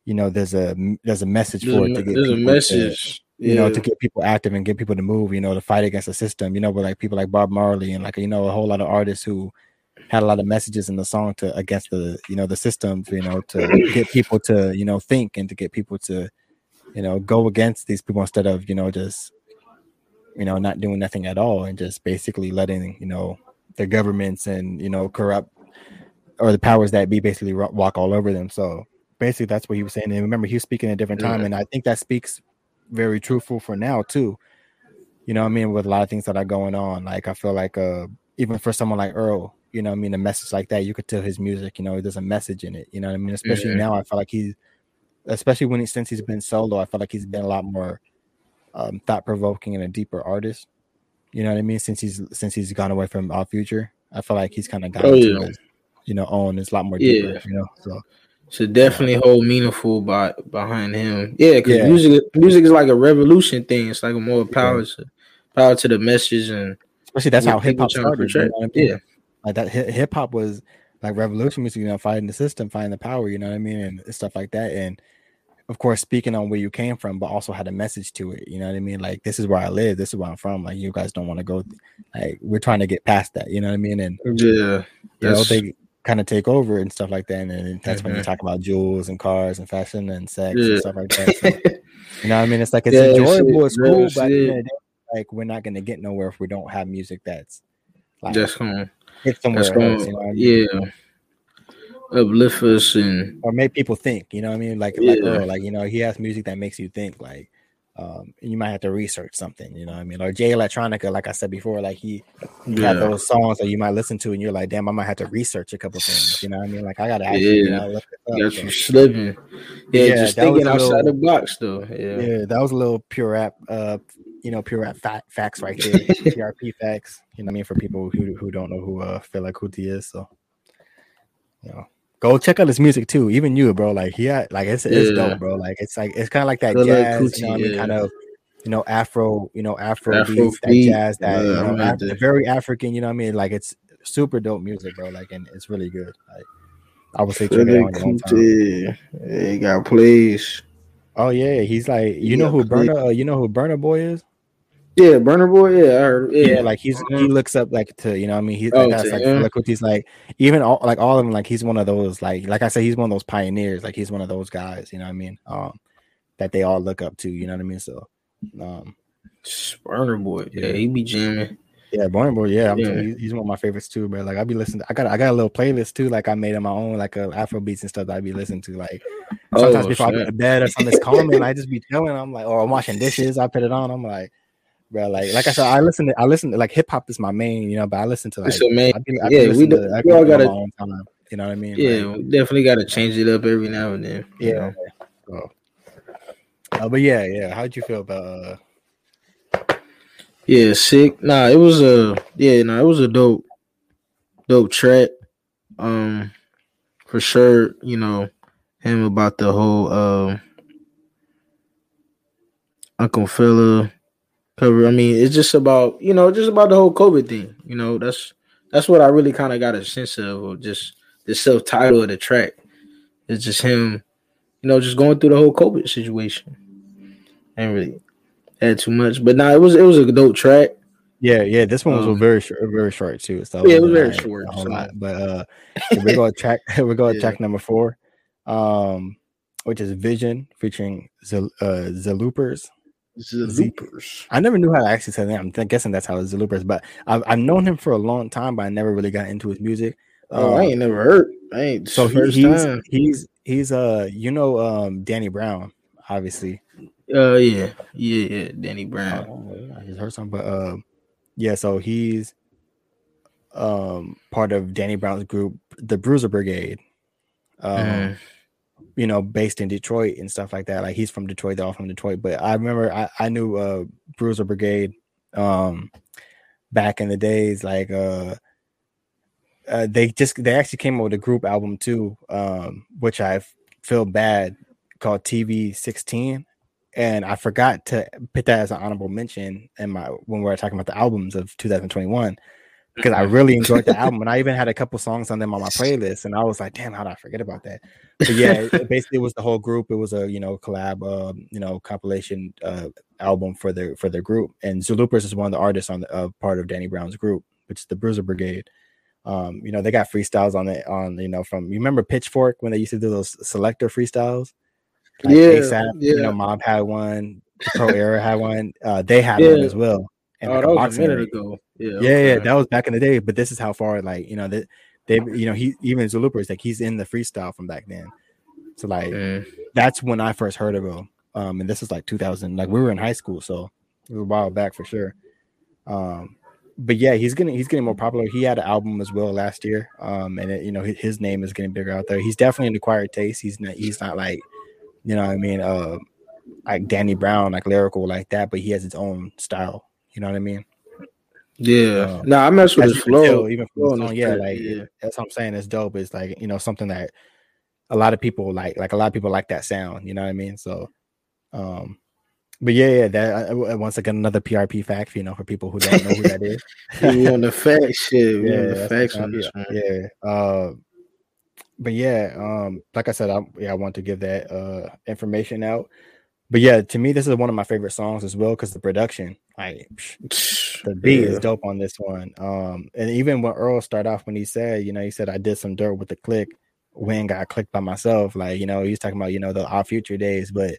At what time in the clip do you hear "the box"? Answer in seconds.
121.05-121.57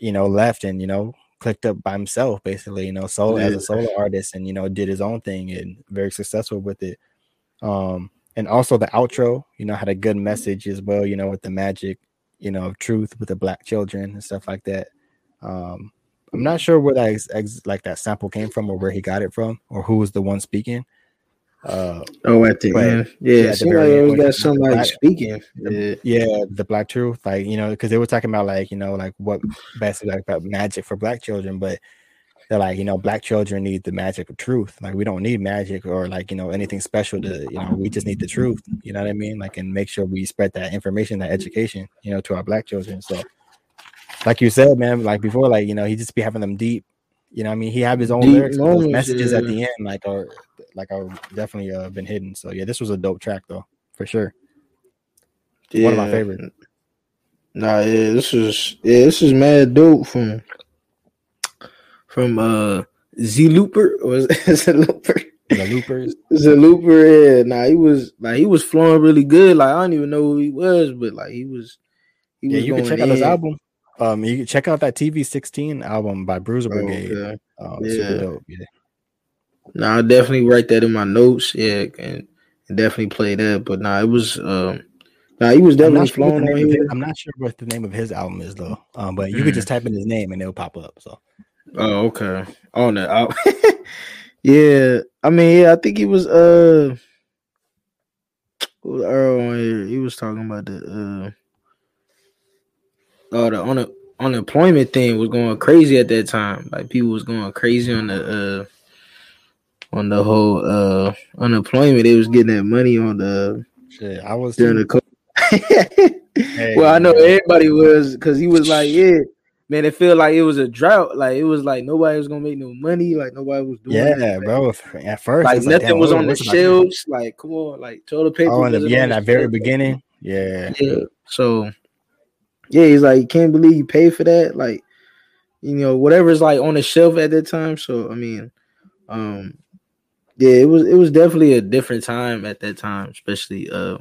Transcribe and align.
you 0.00 0.12
know, 0.12 0.26
left 0.26 0.64
and 0.64 0.80
you 0.80 0.86
know 0.86 1.14
clicked 1.40 1.66
up 1.66 1.82
by 1.82 1.92
himself, 1.92 2.42
basically, 2.42 2.86
you 2.86 2.92
know, 2.92 3.06
solo 3.06 3.36
as 3.36 3.54
a 3.54 3.60
solo 3.60 3.86
artist, 3.98 4.34
and 4.34 4.46
you 4.46 4.52
know, 4.54 4.68
did 4.68 4.88
his 4.88 5.02
own 5.02 5.20
thing 5.20 5.50
and 5.50 5.76
very 5.90 6.10
successful 6.10 6.58
with 6.58 6.82
it. 6.82 6.98
Um, 7.60 8.10
and 8.34 8.48
also 8.48 8.78
the 8.78 8.86
outro, 8.86 9.44
you 9.58 9.66
know, 9.66 9.74
had 9.74 9.90
a 9.90 9.94
good 9.94 10.16
message 10.16 10.66
as 10.66 10.80
well, 10.80 11.04
you 11.04 11.16
know, 11.16 11.28
with 11.28 11.42
the 11.42 11.50
magic, 11.50 11.98
you 12.38 12.50
know, 12.50 12.66
of 12.66 12.78
truth 12.78 13.18
with 13.18 13.28
the 13.28 13.36
black 13.36 13.64
children 13.64 14.12
and 14.12 14.22
stuff 14.24 14.46
like 14.48 14.64
that. 14.64 14.88
Um, 15.42 15.92
I'm 16.32 16.42
not 16.42 16.60
sure 16.60 16.80
where 16.80 16.94
that 16.94 17.10
ex- 17.10 17.28
ex- 17.32 17.60
like 17.66 17.82
that 17.82 17.98
sample 17.98 18.28
came 18.28 18.48
from 18.50 18.68
or 18.70 18.76
where 18.76 18.90
he 18.90 19.00
got 19.00 19.22
it 19.22 19.32
from 19.32 19.60
or 19.70 19.82
who 19.82 19.96
was 19.96 20.10
the 20.12 20.22
one 20.22 20.40
speaking. 20.40 20.84
Uh, 21.64 22.02
Oh, 22.26 22.44
at 22.44 22.60
the 22.60 22.76
end. 22.76 23.08
yeah, 23.20 23.34
Yeah, 23.36 23.42
it 23.42 23.46
the 23.46 23.56
seemed 23.56 23.74
like 23.76 23.88
it 23.88 24.02
was 24.02 24.20
got 24.20 24.34
somebody 24.34 24.74
black- 24.74 24.86
speaking. 24.86 25.42
Yeah. 25.56 25.94
yeah, 26.02 26.44
the 26.50 26.64
black 26.64 26.88
truth, 26.88 27.24
like 27.24 27.46
you 27.46 27.56
know, 27.56 27.70
because 27.70 27.88
they 27.90 27.96
were 27.98 28.06
talking 28.06 28.30
about 28.30 28.46
like 28.46 28.70
you 28.70 28.76
know, 28.76 28.94
like 28.96 29.14
what 29.18 29.40
basically 29.80 30.12
like 30.12 30.20
about 30.22 30.42
magic 30.42 30.84
for 30.84 30.96
black 30.96 31.22
children, 31.22 31.58
but 31.58 31.78
they're 32.48 32.58
like 32.58 32.78
you 32.78 32.84
know, 32.84 32.98
black 32.98 33.22
children 33.22 33.64
need 33.64 33.84
the 33.84 33.92
magic 33.92 34.30
of 34.30 34.36
truth. 34.36 34.76
Like 34.80 34.94
we 34.94 35.04
don't 35.04 35.22
need 35.22 35.40
magic 35.40 35.86
or 35.86 36.08
like 36.08 36.30
you 36.30 36.36
know 36.36 36.50
anything 36.50 36.80
special 36.80 37.20
to 37.22 37.42
you 37.50 37.58
know, 37.58 37.74
we 37.76 37.88
just 37.88 38.06
need 38.06 38.20
the 38.20 38.26
truth. 38.26 38.60
You 38.82 38.92
know 38.92 39.00
what 39.00 39.08
I 39.08 39.14
mean? 39.14 39.38
Like 39.38 39.56
and 39.56 39.72
make 39.72 39.88
sure 39.88 40.04
we 40.04 40.24
spread 40.24 40.52
that 40.54 40.74
information, 40.74 41.18
that 41.20 41.30
education, 41.30 41.88
you 42.02 42.12
know, 42.12 42.20
to 42.22 42.34
our 42.34 42.42
black 42.42 42.66
children. 42.66 43.00
So, 43.02 43.20
like 44.26 44.40
you 44.40 44.50
said, 44.50 44.78
man, 44.78 45.02
like 45.02 45.20
before, 45.20 45.48
like 45.48 45.66
you 45.66 45.74
know, 45.74 45.84
he 45.84 45.96
just 45.96 46.14
be 46.14 46.22
having 46.22 46.40
them 46.40 46.56
deep. 46.56 46.84
You 47.30 47.42
know, 47.42 47.50
what 47.50 47.54
I 47.54 47.56
mean, 47.56 47.72
he 47.72 47.80
have 47.80 47.98
his 47.98 48.12
own 48.12 48.20
Deep 48.20 48.32
lyrics, 48.32 48.58
moments, 48.58 48.92
messages 48.92 49.32
at 49.32 49.44
the 49.44 49.62
end, 49.62 49.74
like 49.80 50.06
are 50.06 50.28
like 50.74 50.90
are 50.92 51.08
definitely 51.34 51.72
uh, 51.72 51.90
been 51.90 52.06
hidden. 52.06 52.34
So 52.34 52.52
yeah, 52.52 52.64
this 52.64 52.80
was 52.80 52.90
a 52.90 52.96
dope 52.96 53.20
track 53.20 53.42
though, 53.48 53.66
for 53.94 54.06
sure. 54.06 54.34
One 55.72 55.94
of 55.94 55.98
my 55.98 56.10
favorite. 56.10 56.52
Nah, 57.54 57.80
yeah, 57.80 58.10
this 58.10 58.34
is 58.34 58.76
yeah, 58.82 59.04
this 59.04 59.22
is 59.22 59.32
mad 59.32 59.74
dope 59.74 60.06
from 60.06 60.42
from 62.14 62.38
uh 62.38 62.84
Z 63.20 63.48
Looper 63.48 63.98
was 64.02 64.26
Z 64.56 64.72
Looper. 64.72 65.20
The 65.50 65.66
loopers. 65.66 66.14
Z 66.36 66.48
Looper, 66.54 67.06
yeah. 67.06 67.42
Nah, 67.42 67.64
he 67.64 67.74
was 67.74 68.12
like 68.20 68.36
he 68.36 68.46
was 68.46 68.64
flowing 68.64 69.02
really 69.02 69.24
good. 69.24 69.56
Like 69.56 69.68
I 69.68 69.82
don't 69.82 69.92
even 69.92 70.10
know 70.10 70.22
who 70.22 70.38
he 70.38 70.50
was, 70.50 70.92
but 70.92 71.12
like 71.12 71.32
he 71.32 71.44
was 71.44 71.78
he 72.40 72.48
Yeah, 72.48 72.56
was 72.56 72.64
you 72.66 72.74
can 72.74 72.84
check 72.84 73.00
out 73.00 73.08
his 73.08 73.22
album. 73.22 73.56
Um, 74.00 74.24
you 74.24 74.38
can 74.38 74.46
check 74.46 74.66
out 74.68 74.80
that 74.80 74.94
TV 74.96 75.24
16 75.24 75.82
album 75.82 76.24
by 76.24 76.38
Bruiser 76.38 76.70
Oh, 76.70 76.74
Brigade. 76.74 77.10
okay. 77.12 77.36
Um, 77.60 77.88
super 77.88 78.14
Yeah. 78.14 78.20
dope. 78.20 78.44
Yeah. 78.48 78.64
Nah, 79.74 79.98
I 79.98 80.02
definitely 80.02 80.46
write 80.46 80.68
that 80.68 80.84
in 80.84 80.92
my 80.92 81.04
notes. 81.04 81.54
Yeah, 81.54 81.86
and, 81.98 82.26
and 82.68 82.76
definitely 82.78 83.08
play 83.08 83.34
that. 83.34 83.64
But 83.64 83.80
nah, 83.80 84.00
it 84.00 84.08
was 84.08 84.38
um 84.38 84.82
nah, 85.40 85.50
he 85.50 85.58
was 85.60 85.76
definitely 85.76 86.06
sure 86.06 86.16
flowing 86.16 86.34
the 86.44 86.52
on 86.52 86.56
name 86.56 86.64
of 86.64 86.70
here. 86.70 86.82
his, 86.82 86.90
I'm 86.90 87.00
not 87.00 87.16
sure 87.16 87.32
what 87.38 87.58
the 87.58 87.66
name 87.66 87.84
of 87.84 87.92
his 87.92 88.12
album 88.12 88.40
is 88.40 88.54
though. 88.54 88.78
Um, 88.94 89.14
but 89.14 89.30
you 89.32 89.44
could 89.44 89.52
Mm. 89.52 89.54
just 89.54 89.68
type 89.68 89.86
in 89.86 89.94
his 89.94 90.06
name 90.06 90.32
and 90.32 90.40
it'll 90.42 90.52
pop 90.52 90.76
up. 90.76 90.94
So 91.00 91.20
Oh, 91.76 92.06
okay. 92.06 92.44
On 92.74 92.94
the 92.94 93.10
out. 93.10 93.34
yeah. 94.42 95.00
I 95.22 95.30
mean, 95.30 95.62
yeah, 95.62 95.72
I 95.72 95.76
think 95.76 95.98
he 95.98 96.04
was 96.04 96.26
uh 96.26 96.96
what 98.82 98.94
was 98.94 99.02
Earl 99.04 99.40
on 99.40 99.58
here. 99.58 99.84
He 99.86 99.98
was 99.98 100.16
talking 100.16 100.44
about 100.44 100.66
the 100.66 100.76
uh 100.76 101.30
oh 103.32 103.50
the 103.50 103.64
un- 103.64 103.92
unemployment 104.20 104.92
thing 104.92 105.18
was 105.18 105.28
going 105.28 105.56
crazy 105.58 105.98
at 105.98 106.08
that 106.08 106.28
time. 106.28 106.68
Like 106.70 106.90
people 106.90 107.10
was 107.10 107.22
going 107.22 107.50
crazy 107.52 107.92
on 107.92 108.08
the 108.08 108.68
uh 109.92 109.96
on 109.96 110.08
the 110.08 110.22
whole 110.22 110.64
uh 110.64 111.14
unemployment. 111.38 112.04
They 112.04 112.14
was 112.14 112.28
getting 112.28 112.54
that 112.54 112.64
money 112.64 112.98
on 112.98 113.18
the 113.18 113.64
shit, 113.88 114.20
I 114.22 114.34
was 114.34 114.56
during 114.56 114.76
the 114.76 114.84
COVID. 114.84 115.00
well, 116.76 116.94
I 116.94 116.98
know 116.98 117.12
man. 117.12 117.22
everybody 117.22 117.70
was 117.70 118.14
because 118.14 118.38
he 118.38 118.46
was 118.46 118.68
like, 118.68 118.90
yeah, 118.90 119.18
man, 119.68 119.84
it 119.84 119.94
felt 119.96 120.18
like 120.18 120.34
it 120.34 120.42
was 120.42 120.58
a 120.58 120.68
drought. 120.68 121.16
Like 121.16 121.36
it 121.36 121.44
was 121.44 121.64
like 121.64 121.84
nobody 121.84 122.18
was 122.18 122.28
gonna 122.28 122.40
make 122.40 122.58
no 122.58 122.72
money. 122.74 123.14
Like 123.14 123.32
nobody 123.34 123.64
was 123.66 123.78
doing. 123.80 123.96
yeah, 123.96 124.38
bro. 124.38 124.72
At 125.04 125.20
first, 125.22 125.44
Like 125.44 125.62
nothing 125.62 125.88
damn, 125.88 125.98
was 125.98 126.12
on 126.12 126.22
the 126.22 126.28
what's 126.28 126.40
about 126.42 126.52
to- 126.52 126.58
shelves. 126.58 127.04
Like 127.08 127.36
come 127.36 127.52
on, 127.52 127.80
like 127.80 128.04
toilet 128.06 128.34
paper. 128.36 128.52
Oh, 128.52 128.64
in 128.64 128.72
the, 128.72 128.88
yeah, 128.88 129.04
in 129.04 129.10
that 129.10 129.24
very 129.24 129.48
beginning. 129.48 130.02
Yeah, 130.20 130.72
Yeah. 130.80 131.00
So 131.26 131.70
yeah, 132.70 132.86
he's 132.86 133.02
like, 133.02 133.28
can't 133.28 133.52
believe 133.52 133.76
you 133.76 133.84
paid 133.84 134.14
for 134.16 134.24
that. 134.24 134.56
Like, 134.56 134.82
you 135.60 135.76
know, 135.76 135.96
whatever's 135.96 136.40
like 136.40 136.60
on 136.60 136.74
the 136.74 136.82
shelf 136.82 137.16
at 137.18 137.30
that 137.30 137.46
time. 137.46 137.76
So 137.76 138.10
I 138.10 138.14
mean, 138.14 138.50
um, 139.08 139.58
yeah, 140.36 140.54
it 140.56 140.68
was 140.68 140.86
it 140.86 140.94
was 140.94 141.10
definitely 141.10 141.54
a 141.54 141.60
different 141.60 142.04
time 142.04 142.44
at 142.44 142.60
that 142.60 142.76
time, 142.78 143.10
especially 143.10 143.70
uh 143.70 143.98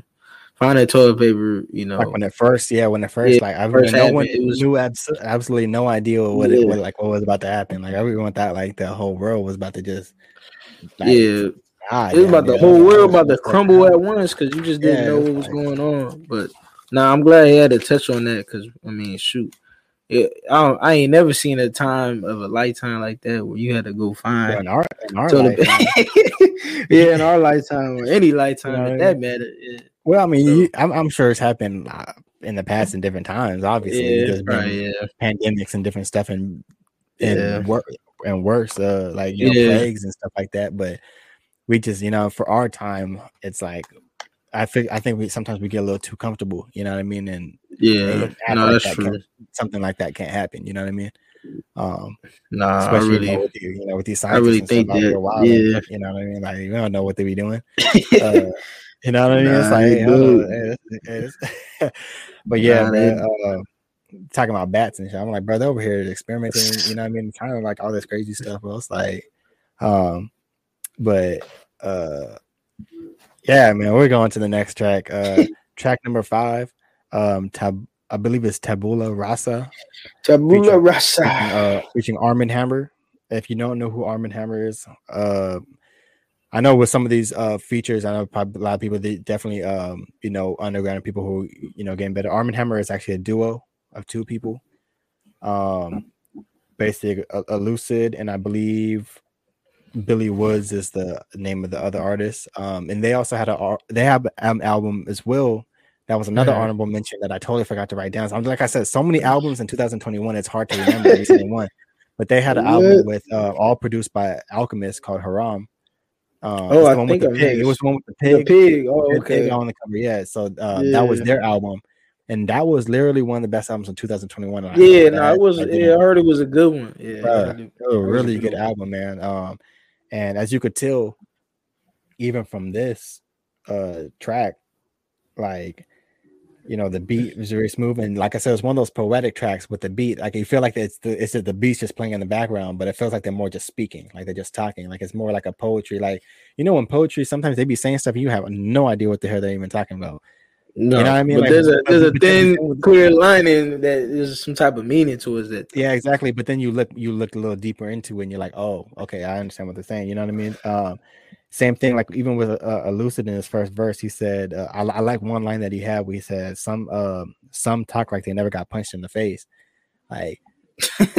find 0.64 0.78
that 0.78 0.90
toilet 0.90 1.20
paper, 1.20 1.64
you 1.72 1.86
know, 1.86 1.98
like 1.98 2.12
when 2.12 2.24
it 2.24 2.34
first, 2.34 2.72
yeah, 2.72 2.88
when 2.88 3.04
it 3.04 3.12
first, 3.12 3.36
yeah, 3.36 3.42
like 3.42 3.56
I 3.56 3.70
first 3.70 3.94
no 3.94 4.12
one 4.12 4.28
was, 4.46 4.62
knew 4.62 4.78
abs- 4.78 5.10
absolutely 5.22 5.68
no 5.68 5.88
idea 5.88 6.28
what 6.30 6.50
yeah. 6.50 6.60
it 6.60 6.68
was 6.68 6.78
like, 6.78 7.02
what 7.02 7.12
was 7.12 7.24
about 7.24 7.42
to 7.42 7.48
happen. 7.48 7.82
Like 7.82 7.94
everyone 7.94 8.34
thought 8.34 8.56
like 8.56 8.78
the 8.78 8.88
whole 8.88 9.16
world 9.16 9.46
was 9.46 9.56
about 9.56 9.74
to 9.76 9.82
just, 9.82 10.14
like, 11.00 11.10
yeah, 11.10 11.48
ah, 11.92 12.10
it 12.10 12.18
was 12.18 12.30
about 12.30 12.46
the 12.46 12.58
whole 12.58 12.84
world 12.84 13.10
about 13.10 13.28
to 13.28 13.38
crumble 13.38 13.86
at 13.86 14.00
once 14.00 14.34
because 14.34 14.56
you 14.56 14.62
just 14.62 14.82
didn't 14.82 15.04
yeah, 15.04 15.10
know 15.10 15.20
what 15.20 15.34
was 15.34 15.46
like, 15.46 15.54
going 15.54 15.80
on. 15.80 16.26
But 16.28 16.52
now 16.92 17.08
nah, 17.08 17.14
I'm 17.14 17.22
glad 17.22 17.48
he 17.48 17.58
had 17.58 17.72
to 17.72 17.80
touch 17.80 18.10
on 18.10 18.24
that 18.26 18.46
because 18.46 18.68
I 18.86 18.92
mean, 18.92 19.18
shoot, 19.18 19.56
it, 20.10 20.32
I, 20.50 20.72
I 20.72 20.94
ain't 20.94 21.12
never 21.12 21.34
seen 21.34 21.60
a 21.60 21.70
time 21.70 22.24
of 22.24 22.42
a 22.42 22.48
lifetime 22.48 23.02
like 23.02 23.22
that 23.22 23.46
where 23.46 23.58
you 23.58 23.74
had 23.74 23.86
to 23.86 23.94
go 23.94 24.14
find. 24.14 24.54
Yeah, 24.54 24.60
in 24.60 24.68
our, 24.68 24.86
in 25.10 25.18
our 25.18 25.30
lifetime. 25.30 25.88
yeah, 26.90 27.16
in 27.16 27.22
our 27.22 27.40
lifetime 27.40 27.98
or 27.98 28.06
any 28.06 28.32
lifetime, 28.32 28.74
you 28.74 28.98
know, 28.98 28.98
that 28.98 29.20
matter. 29.20 29.52
Well, 30.06 30.22
I 30.22 30.26
mean, 30.26 30.46
so, 30.46 30.54
you, 30.54 30.70
I'm, 30.76 30.92
I'm 30.92 31.10
sure 31.10 31.32
it's 31.32 31.40
happened 31.40 31.88
uh, 31.90 32.14
in 32.42 32.56
the 32.56 32.64
past 32.64 32.94
in 32.94 33.02
different 33.02 33.26
times. 33.26 33.64
Obviously, 33.64 34.26
yeah, 34.26 34.42
been 34.46 34.92
yeah. 34.92 35.08
pandemics 35.22 35.74
and 35.74 35.84
different 35.84 36.08
stuff 36.08 36.30
and 36.30 36.64
and 37.20 37.40
yeah. 37.40 37.60
work 37.60 37.86
and 38.26 38.44
worse, 38.44 38.78
uh, 38.80 39.12
like 39.14 39.36
you 39.38 39.48
know, 39.48 39.54
yeah. 39.54 39.78
plagues 39.78 40.04
and 40.04 40.14
stuff 40.14 40.32
like 40.38 40.52
that. 40.52 40.76
But 40.76 41.00
we 41.68 41.80
just, 41.80 42.02
you 42.02 42.12
know, 42.12 42.30
for 42.30 42.50
our 42.50 42.68
time, 42.70 43.22
it's 43.42 43.62
like 43.62 43.86
I 44.54 44.66
think 44.66 44.92
I 44.92 45.00
think 45.00 45.20
we 45.20 45.30
sometimes 45.30 45.60
we 45.60 45.68
get 45.68 45.80
a 45.80 45.84
little 45.84 46.00
too 46.00 46.16
comfortable. 46.16 46.68
You 46.74 46.84
know 46.84 46.92
what 46.92 47.00
I 47.00 47.04
mean? 47.04 47.28
And 47.28 47.58
yeah, 47.80 48.04
no, 48.50 48.66
like 48.66 48.84
that's 48.84 48.84
that 48.84 48.96
true. 48.96 49.20
something 49.52 49.82
like 49.82 49.98
that 49.98 50.16
can't 50.16 50.32
happen. 50.32 50.68
You 50.68 50.74
know 50.74 50.82
what 50.82 50.90
I 50.90 50.92
mean? 50.92 51.12
Um, 51.76 52.18
nah, 52.52 52.80
especially 52.80 53.10
really, 53.10 53.28
you 53.28 53.34
know, 53.34 53.42
with, 53.42 53.54
the, 53.54 53.60
you 53.62 53.86
know, 53.86 53.96
with 53.98 54.06
these 54.06 54.20
scientists 54.20 54.42
I 54.42 54.46
really 54.46 54.62
think 54.62 54.88
that, 54.90 54.96
yeah. 55.00 55.80
you 55.90 56.00
know 56.00 56.14
what 56.14 56.22
I 56.22 56.26
mean? 56.26 56.42
Like 56.42 56.58
we 56.58 56.70
don't 56.70 56.92
know 56.92 57.04
what 57.04 57.16
they 57.18 57.24
be 57.24 57.36
doing. 57.36 57.62
uh, 58.22 58.52
you 59.04 59.12
know 59.12 59.28
what 59.28 59.38
I 59.38 59.44
mean? 59.44 59.52
Nah, 59.52 59.60
it's 59.60 59.72
like, 59.72 61.04
hey, 61.06 61.28
it's, 61.82 61.98
but 62.46 62.60
yeah, 62.60 62.84
nah, 62.84 62.92
man. 62.92 63.20
Uh, 63.20 63.58
talking 64.32 64.52
about 64.52 64.72
bats 64.72 65.00
and 65.00 65.10
shit. 65.10 65.20
I'm 65.20 65.32
like, 65.32 65.46
brother, 65.46 65.66
over 65.66 65.82
here 65.82 66.02
experimenting. 66.02 66.80
You 66.88 66.96
know 66.96 67.04
what 67.04 67.08
I 67.08 67.12
mean? 67.12 67.32
Kind 67.32 67.54
of 67.54 67.64
like 67.64 67.84
all 67.84 67.92
this 67.92 68.06
crazy 68.06 68.34
stuff. 68.34 68.62
But 68.62 68.76
it's 68.76 68.90
like, 68.92 69.26
um, 69.80 70.32
but 71.00 71.48
uh, 71.82 72.38
yeah, 73.48 73.74
man, 73.74 73.94
we're 73.94 74.08
going 74.08 74.32
to 74.32 74.40
the 74.40 74.48
next 74.48 74.78
track. 74.78 75.12
Uh, 75.12 75.46
track 75.76 76.00
number 76.04 76.24
five. 76.24 76.74
Um, 77.12 77.50
tab- 77.50 77.88
I 78.10 78.18
believe 78.18 78.46
it's 78.46 78.60
Tabula 78.60 79.12
Rasa. 79.14 79.70
Tabula 80.24 80.64
featuring, 80.64 80.84
Rasa. 80.84 81.26
Uh, 81.26 81.82
featuring 81.94 82.18
Armand 82.18 82.52
Hammer. 82.52 82.92
If 83.30 83.50
you 83.50 83.56
don't 83.56 83.80
know 83.80 83.90
who 83.90 84.04
Armand 84.04 84.34
Hammer 84.34 84.68
is, 84.68 84.86
uh, 85.10 85.60
I 86.54 86.62
know 86.62 86.76
with 86.76 86.90
some 86.90 87.04
of 87.04 87.10
these 87.10 87.34
uh, 87.34 87.58
features, 87.58 88.06
I 88.06 88.14
know 88.14 88.28
probably 88.28 88.62
a 88.62 88.64
lot 88.64 88.76
of 88.76 88.80
people 88.80 89.00
they 89.00 89.18
definitely 89.18 89.64
um, 89.64 90.06
you 90.22 90.30
know 90.30 90.56
underground 90.60 91.04
people 91.04 91.26
who 91.26 91.50
you 91.76 91.84
know 91.84 91.96
getting 91.96 92.14
better. 92.14 92.32
Armand 92.32 92.56
Hammer 92.56 92.80
is 92.80 92.92
actually 92.92 93.16
a 93.16 93.20
duo 93.20 93.64
of 93.94 94.06
two 94.06 94.24
people. 94.24 94.62
Um, 95.42 96.12
basically 96.78 97.26
a, 97.32 97.44
Elucid 97.46 98.16
and 98.18 98.30
I 98.30 98.38
believe 98.38 99.20
Billy 100.06 100.30
Woods 100.30 100.72
is 100.72 100.92
the 100.92 101.24
name 101.36 101.64
of 101.64 101.72
the 101.72 101.82
other 101.82 102.02
artist. 102.02 102.48
Um, 102.56 102.90
and 102.90 103.04
they 103.04 103.14
also 103.14 103.36
had 103.36 103.50
a 103.50 103.78
they 103.90 104.04
have 104.04 104.28
an 104.38 104.62
album 104.62 105.06
as 105.08 105.26
well. 105.26 105.66
That 106.08 106.20
was 106.20 106.28
another 106.28 106.52
mm-hmm. 106.52 106.62
honorable 106.62 106.86
mention 106.86 107.20
that 107.22 107.32
I 107.32 107.40
totally 107.40 107.64
forgot 107.64 107.90
to 107.90 107.96
write 107.96 108.12
down. 108.12 108.30
So 108.30 108.36
I'm 108.36 108.44
like 108.44 108.62
I 108.62 108.66
said, 108.68 108.88
so 108.88 109.02
many 109.02 109.24
albums 109.24 109.60
in 109.60 109.68
2021, 109.68 110.36
it's 110.36 110.48
hard 110.48 110.70
to 110.70 110.80
remember 110.80 111.26
single 111.26 111.50
one. 111.50 111.68
But 112.18 112.28
they 112.28 112.42
had 112.42 112.58
an 112.58 112.68
album 112.68 113.06
with 113.06 113.24
uh, 113.32 113.54
all 113.58 113.76
produced 113.76 114.14
by 114.14 114.40
Alchemist 114.52 115.02
called 115.02 115.22
Haram. 115.22 115.68
Uh, 116.44 116.68
oh, 116.72 116.86
I 116.86 117.08
think 117.08 117.22
the 117.22 117.30
pig. 117.30 117.60
It 117.60 117.66
was 117.66 117.82
one 117.82 117.96
with 117.96 118.06
the 118.06 118.14
pig. 118.16 118.38
The 118.40 118.44
pig. 118.44 118.88
Oh, 118.88 119.16
okay. 119.18 119.44
Pig 119.44 119.52
on 119.52 119.68
the 119.68 119.74
cover. 119.74 119.96
Yeah. 119.96 120.26
So 120.26 120.48
uh, 120.60 120.82
yeah. 120.84 120.92
that 120.92 121.08
was 121.08 121.22
their 121.22 121.42
album, 121.42 121.80
and 122.28 122.50
that 122.50 122.68
was 122.68 122.90
literally 122.90 123.22
one 123.22 123.38
of 123.38 123.42
the 123.44 123.48
best 123.48 123.70
albums 123.70 123.88
in 123.88 123.96
2021. 123.96 124.64
Yeah, 124.76 125.10
no, 125.10 125.34
it 125.34 125.40
was. 125.40 125.58
Yeah, 125.60 125.96
I 125.96 126.00
heard 126.00 126.18
it 126.18 126.26
was 126.26 126.42
a 126.42 126.46
good 126.46 126.74
one. 126.74 126.96
Yeah, 127.00 127.22
uh, 127.22 127.56
it 127.58 127.72
was 127.80 127.96
a 127.96 128.00
really 128.00 128.38
good 128.40 128.54
album, 128.54 128.90
man. 128.90 129.24
Um, 129.24 129.58
and 130.12 130.38
as 130.38 130.52
you 130.52 130.60
could 130.60 130.76
tell, 130.76 131.18
even 132.20 132.44
from 132.44 132.74
this 132.74 133.22
uh 133.70 134.04
track, 134.20 134.56
like 135.38 135.88
you 136.66 136.78
know, 136.78 136.90
the 136.90 137.00
beat 137.00 137.38
was 137.38 137.52
very 137.52 137.70
smooth. 137.70 138.00
And 138.00 138.18
like 138.18 138.36
I 138.36 138.38
said, 138.38 138.54
it's 138.54 138.64
one 138.64 138.78
of 138.78 138.82
those 138.82 138.90
poetic 138.90 139.36
tracks 139.36 139.70
with 139.70 139.82
the 139.82 139.90
beat. 139.90 140.20
Like 140.20 140.36
you 140.36 140.46
feel 140.46 140.62
like 140.62 140.78
it's 140.78 140.98
the 141.00 141.22
it's 141.22 141.34
the 141.34 141.54
beats 141.54 141.80
just 141.80 141.96
playing 141.96 142.14
in 142.14 142.20
the 142.20 142.26
background, 142.26 142.80
but 142.80 142.88
it 142.88 142.96
feels 142.96 143.14
like 143.14 143.24
they're 143.24 143.32
more 143.32 143.50
just 143.50 143.68
speaking, 143.68 144.10
like 144.14 144.26
they're 144.26 144.34
just 144.34 144.56
talking. 144.56 144.90
Like 144.90 145.02
it's 145.02 145.14
more 145.14 145.32
like 145.32 145.46
a 145.46 145.54
poetry. 145.54 146.00
Like 146.00 146.24
you 146.58 146.64
know, 146.64 146.78
in 146.80 146.88
poetry, 146.88 147.26
sometimes 147.26 147.58
they 147.58 147.66
be 147.66 147.76
saying 147.76 148.00
stuff 148.00 148.16
you 148.16 148.30
have 148.30 148.50
no 148.50 148.88
idea 148.88 149.10
what 149.10 149.22
the 149.22 149.28
hell 149.28 149.42
they're 149.42 149.54
even 149.54 149.70
talking 149.70 149.98
about. 149.98 150.22
No, 150.76 150.98
you 150.98 151.04
know 151.04 151.12
what 151.12 151.20
I 151.20 151.24
mean. 151.24 151.40
Like, 151.40 151.50
there's 151.52 151.68
a 151.68 151.82
there's 151.86 152.02
a 152.02 152.12
thin 152.14 152.82
clear 152.82 153.12
line 153.12 153.46
in 153.46 153.82
that 153.82 154.08
there's 154.10 154.44
some 154.44 154.56
type 154.56 154.76
of 154.76 154.86
meaning 154.86 155.20
to 155.20 155.38
it. 155.38 155.44
That 155.50 155.76
yeah, 155.76 155.92
exactly. 155.92 156.32
But 156.32 156.48
then 156.48 156.60
you 156.60 156.72
look 156.72 156.90
you 156.96 157.12
look 157.12 157.36
a 157.36 157.40
little 157.40 157.56
deeper 157.56 157.90
into 157.90 158.20
it, 158.20 158.24
and 158.24 158.32
you're 158.32 158.40
like, 158.40 158.58
oh, 158.58 158.88
okay, 158.98 159.24
I 159.24 159.40
understand 159.40 159.68
what 159.68 159.76
they're 159.76 159.84
saying. 159.84 160.10
You 160.10 160.16
know 160.16 160.22
what 160.22 160.30
I 160.30 160.38
mean? 160.38 160.58
Um, 160.64 161.00
same 161.54 161.76
thing. 161.76 161.96
Like 161.96 162.10
even 162.16 162.36
with 162.36 162.50
uh, 162.64 162.90
Lucid 162.90 163.28
in 163.28 163.36
his 163.36 163.46
first 163.46 163.74
verse, 163.74 164.00
he 164.00 164.10
said, 164.10 164.56
uh, 164.56 164.70
I, 164.74 164.82
I, 164.82 165.00
like 165.02 165.22
one 165.22 165.44
line 165.44 165.60
that 165.60 165.72
he 165.72 165.80
had 165.80 166.00
where 166.08 166.16
he 166.16 166.20
said, 166.20 166.58
"Some 166.58 166.90
uh, 166.92 167.26
some 167.52 167.86
talk 167.86 168.12
like 168.12 168.26
they 168.26 168.34
never 168.34 168.50
got 168.50 168.70
punched 168.70 168.96
in 168.96 169.02
the 169.02 169.10
face." 169.10 169.46
Like 170.10 170.42